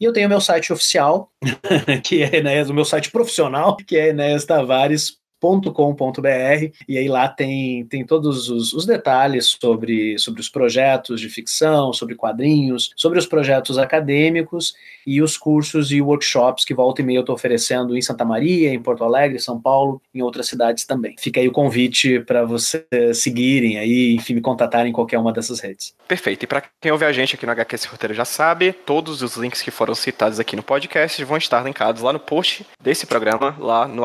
E 0.00 0.04
eu 0.04 0.12
tenho 0.12 0.28
meu 0.28 0.40
site 0.40 0.72
oficial, 0.72 1.30
que 2.02 2.22
é 2.22 2.36
Enéas, 2.36 2.70
o 2.70 2.74
meu 2.74 2.84
site 2.84 3.10
profissional, 3.10 3.76
que 3.76 3.96
é 3.96 4.08
Enéas 4.08 4.46
Tavares 4.46 5.18
com.br 5.40 6.72
e 6.88 6.98
aí 6.98 7.08
lá 7.08 7.28
tem, 7.28 7.84
tem 7.86 8.04
todos 8.04 8.48
os, 8.48 8.72
os, 8.72 8.86
detalhes 8.86 9.56
sobre, 9.60 10.18
sobre 10.18 10.40
os 10.40 10.48
projetos 10.48 11.20
de 11.20 11.28
ficção, 11.28 11.92
sobre 11.92 12.14
quadrinhos, 12.14 12.92
sobre 12.96 13.18
os 13.18 13.26
projetos 13.26 13.78
acadêmicos 13.78 14.74
e 15.06 15.22
os 15.22 15.36
cursos 15.36 15.92
e 15.92 16.00
workshops 16.00 16.64
que 16.64 16.74
volta 16.74 17.02
e 17.02 17.04
meia 17.04 17.18
eu 17.18 17.20
estou 17.20 17.34
oferecendo 17.34 17.96
em 17.96 18.02
Santa 18.02 18.24
Maria, 18.24 18.72
em 18.72 18.80
Porto 18.80 19.04
Alegre, 19.04 19.38
São 19.38 19.60
Paulo, 19.60 20.00
em 20.14 20.22
outras 20.22 20.48
cidades 20.48 20.84
também. 20.84 21.14
Fica 21.18 21.40
aí 21.40 21.48
o 21.48 21.52
convite 21.52 22.20
para 22.20 22.44
vocês 22.44 22.84
seguirem 23.14 23.78
aí, 23.78 24.14
enfim, 24.14 24.34
me 24.34 24.40
contatarem 24.40 24.90
em 24.90 24.92
qualquer 24.92 25.18
uma 25.18 25.32
dessas 25.32 25.60
redes. 25.60 25.94
Perfeito. 26.08 26.44
E 26.44 26.46
para 26.46 26.62
quem 26.80 26.92
ouve 26.92 27.04
a 27.04 27.12
gente 27.12 27.34
aqui 27.34 27.46
no 27.46 27.52
HQ 27.52 27.74
Esse 27.74 27.88
Roteiro 27.88 28.14
já 28.14 28.24
sabe, 28.24 28.72
todos 28.72 29.22
os 29.22 29.36
links 29.36 29.62
que 29.62 29.70
foram 29.70 29.94
citados 29.94 30.40
aqui 30.40 30.56
no 30.56 30.62
podcast 30.62 31.22
vão 31.24 31.36
estar 31.36 31.62
linkados 31.64 32.02
lá 32.02 32.12
no 32.12 32.20
post 32.20 32.66
desse 32.80 33.06
programa, 33.06 33.56
lá 33.58 33.86
no 33.86 34.04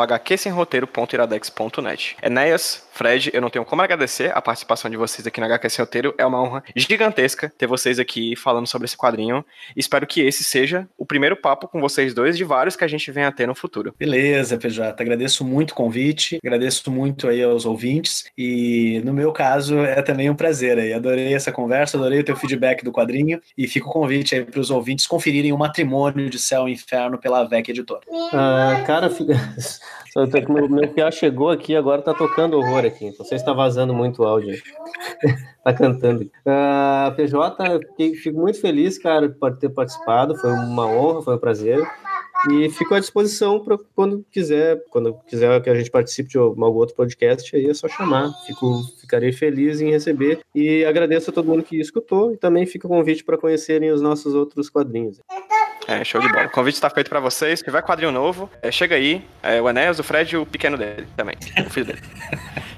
hqsemroteiro.iradex.net. 1.28 2.15
Enéas, 2.22 2.84
Fred, 3.01 3.31
eu 3.33 3.41
não 3.41 3.49
tenho 3.49 3.65
como 3.65 3.81
agradecer 3.81 4.31
a 4.31 4.39
participação 4.39 4.87
de 4.87 4.95
vocês 4.95 5.25
aqui 5.25 5.39
no 5.39 5.47
HQ 5.47 5.69
Sem 5.71 5.83
Roteiro. 5.83 6.13
É 6.19 6.23
uma 6.23 6.39
honra 6.39 6.63
gigantesca 6.75 7.51
ter 7.57 7.65
vocês 7.65 7.97
aqui 7.97 8.35
falando 8.35 8.67
sobre 8.67 8.85
esse 8.85 8.95
quadrinho. 8.95 9.43
Espero 9.75 10.05
que 10.05 10.21
esse 10.21 10.43
seja 10.43 10.87
o 10.95 11.03
primeiro 11.03 11.35
papo 11.35 11.67
com 11.67 11.81
vocês 11.81 12.13
dois 12.13 12.37
de 12.37 12.43
vários 12.43 12.75
que 12.75 12.83
a 12.83 12.87
gente 12.87 13.11
venha 13.11 13.29
a 13.29 13.31
ter 13.31 13.47
no 13.47 13.55
futuro. 13.55 13.91
Beleza, 13.97 14.55
PJ. 14.55 15.01
Agradeço 15.01 15.43
muito 15.43 15.71
o 15.71 15.73
convite, 15.73 16.37
agradeço 16.45 16.91
muito 16.91 17.27
aí 17.27 17.41
aos 17.41 17.65
ouvintes 17.65 18.25
e 18.37 19.01
no 19.03 19.13
meu 19.13 19.31
caso 19.31 19.79
é 19.79 19.99
também 20.03 20.29
um 20.29 20.35
prazer 20.35 20.77
aí. 20.77 20.93
Adorei 20.93 21.33
essa 21.33 21.51
conversa, 21.51 21.97
adorei 21.97 22.19
o 22.19 22.23
teu 22.23 22.35
feedback 22.35 22.83
do 22.83 22.91
quadrinho 22.91 23.41
e 23.57 23.67
fica 23.67 23.87
o 23.87 23.91
convite 23.91 24.35
aí 24.35 24.45
para 24.45 24.59
os 24.59 24.69
ouvintes 24.69 25.07
conferirem 25.07 25.51
o 25.51 25.57
Matrimônio 25.57 26.29
de 26.29 26.37
Céu 26.37 26.69
e 26.69 26.73
Inferno 26.73 27.17
pela 27.17 27.45
VEC 27.45 27.69
Editora. 27.69 28.01
Ah, 28.31 28.83
cara, 28.85 29.09
Só 30.13 30.27
que 30.27 30.51
meu, 30.51 30.67
meu 30.67 30.87
PA 30.89 31.09
chegou 31.09 31.49
aqui 31.49 31.73
agora 31.73 32.01
tá 32.01 32.13
tocando 32.13 32.57
horror 32.57 32.85
aqui. 32.85 32.90
Então 33.01 33.25
você 33.25 33.35
está 33.35 33.53
vazando 33.53 33.93
muito 33.93 34.23
áudio. 34.23 34.61
tá 35.63 35.73
cantando. 35.73 36.23
Uh, 36.23 37.15
PJ, 37.15 37.79
fico 38.21 38.39
muito 38.39 38.59
feliz, 38.59 38.97
cara, 38.97 39.29
por 39.29 39.57
ter 39.57 39.69
participado. 39.69 40.35
Foi 40.35 40.51
uma 40.51 40.85
honra, 40.87 41.21
foi 41.21 41.35
um 41.35 41.39
prazer. 41.39 41.85
E 42.49 42.69
fico 42.69 42.95
à 42.95 42.99
disposição 42.99 43.63
para 43.63 43.77
quando 43.95 44.25
quiser, 44.31 44.83
quando 44.89 45.13
quiser 45.27 45.61
que 45.61 45.69
a 45.69 45.75
gente 45.75 45.91
participe 45.91 46.29
de 46.29 46.37
algum 46.39 46.63
outro 46.63 46.95
podcast, 46.95 47.55
aí 47.55 47.69
é 47.69 47.73
só 47.73 47.87
chamar. 47.87 48.31
Fico, 48.47 48.81
ficarei 48.99 49.31
feliz 49.31 49.79
em 49.79 49.91
receber 49.91 50.39
e 50.55 50.83
agradeço 50.83 51.29
a 51.29 51.33
todo 51.33 51.47
mundo 51.47 51.61
que 51.61 51.79
escutou 51.79 52.33
e 52.33 52.37
também 52.37 52.65
fica 52.65 52.87
o 52.87 52.89
convite 52.89 53.23
para 53.23 53.37
conhecerem 53.37 53.91
os 53.91 54.01
nossos 54.01 54.33
outros 54.33 54.69
quadrinhos. 54.69 55.19
É, 55.91 56.05
show 56.05 56.21
de 56.21 56.29
bola. 56.29 56.45
O 56.45 56.49
convite 56.49 56.75
está 56.75 56.89
feito 56.89 57.09
para 57.09 57.19
vocês. 57.19 57.59
Se 57.59 57.65
tiver 57.65 57.81
quadrinho 57.81 58.13
novo, 58.13 58.49
é, 58.61 58.71
chega 58.71 58.95
aí. 58.95 59.27
É, 59.43 59.61
o 59.61 59.69
Enéas, 59.69 59.99
o 59.99 60.03
Fred 60.03 60.33
e 60.33 60.37
o 60.37 60.45
pequeno 60.45 60.77
dele 60.77 61.05
também, 61.17 61.35
o 61.65 61.69
filho 61.69 61.87
dele. 61.87 61.99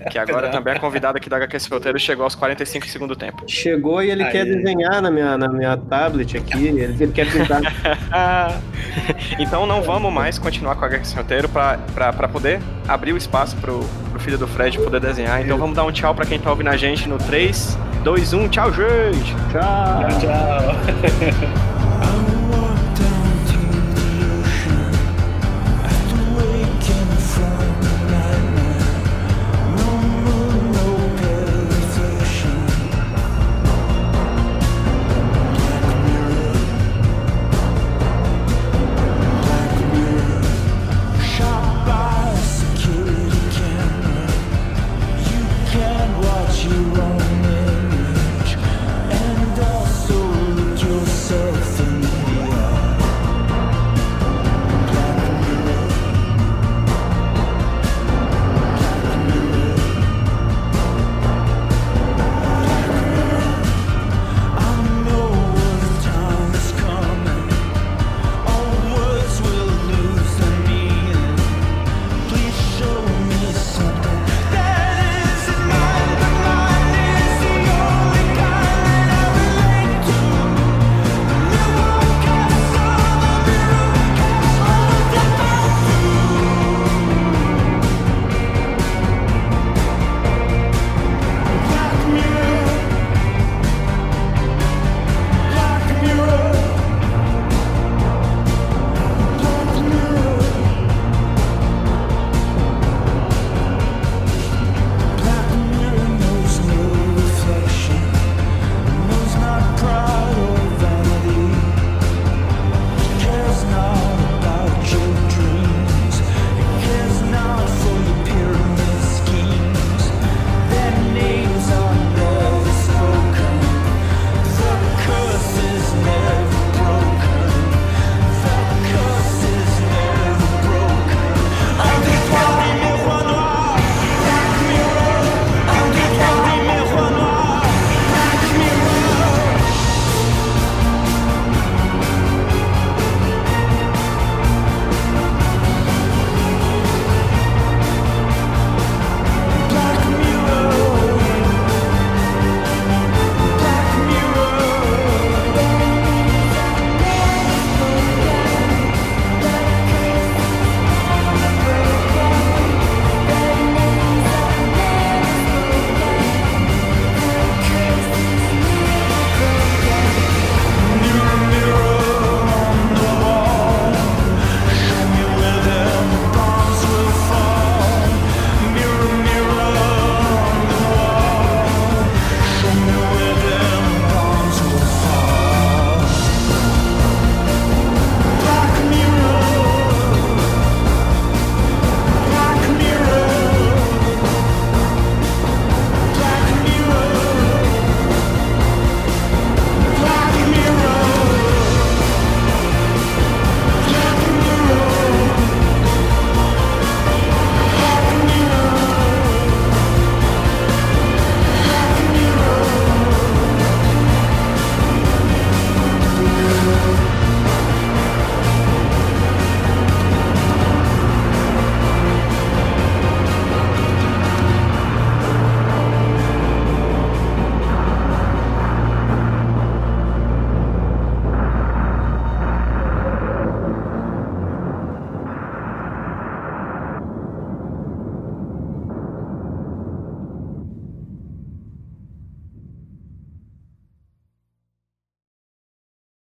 Que 0.10 0.18
agora 0.18 0.50
também 0.50 0.74
é 0.74 0.80
convidado 0.80 1.18
aqui 1.18 1.30
da 1.30 1.38
HQ 1.38 1.58
Roteiro 1.70 2.00
chegou 2.00 2.24
aos 2.24 2.34
45 2.34 2.88
segundos 2.88 3.16
do 3.16 3.20
tempo. 3.20 3.44
Chegou 3.48 4.02
e 4.02 4.10
ele 4.10 4.24
Aí. 4.24 4.32
quer 4.32 4.46
desenhar 4.46 5.02
na 5.02 5.12
minha, 5.12 5.38
na 5.38 5.48
minha 5.48 5.78
tablet 5.78 6.38
aqui, 6.38 6.68
ele, 6.68 6.82
ele 6.82 7.12
quer 7.12 7.32
pintar. 7.32 7.62
então 9.40 9.68
não 9.68 9.82
vamos 9.82 10.12
mais 10.12 10.40
continuar 10.40 10.76
com 10.76 10.84
a 10.84 10.88
HQ 10.88 11.16
Roteiro 11.16 11.48
para 11.48 12.28
poder 12.28 12.60
abrir 12.88 13.14
o 13.14 13.18
espaço 13.18 13.56
pro, 13.58 13.80
pro 14.10 14.20
filho 14.20 14.38
do 14.38 14.48
Fred 14.48 14.80
poder 14.80 15.00
desenhar. 15.00 15.40
Então 15.42 15.58
vamos 15.58 15.76
dar 15.76 15.84
um 15.84 15.92
tchau 15.92 16.16
para 16.16 16.26
quem 16.26 16.40
tá 16.40 16.50
ouvindo 16.50 16.70
a 16.70 16.78
gente 16.78 17.08
no 17.08 17.18
3, 17.18 17.78
2, 18.04 18.34
1. 18.34 18.48
Tchau, 18.50 18.74
gente! 18.74 19.36
Tchau! 19.52 20.10
Tchau, 20.10 20.20
tchau! 20.20 21.64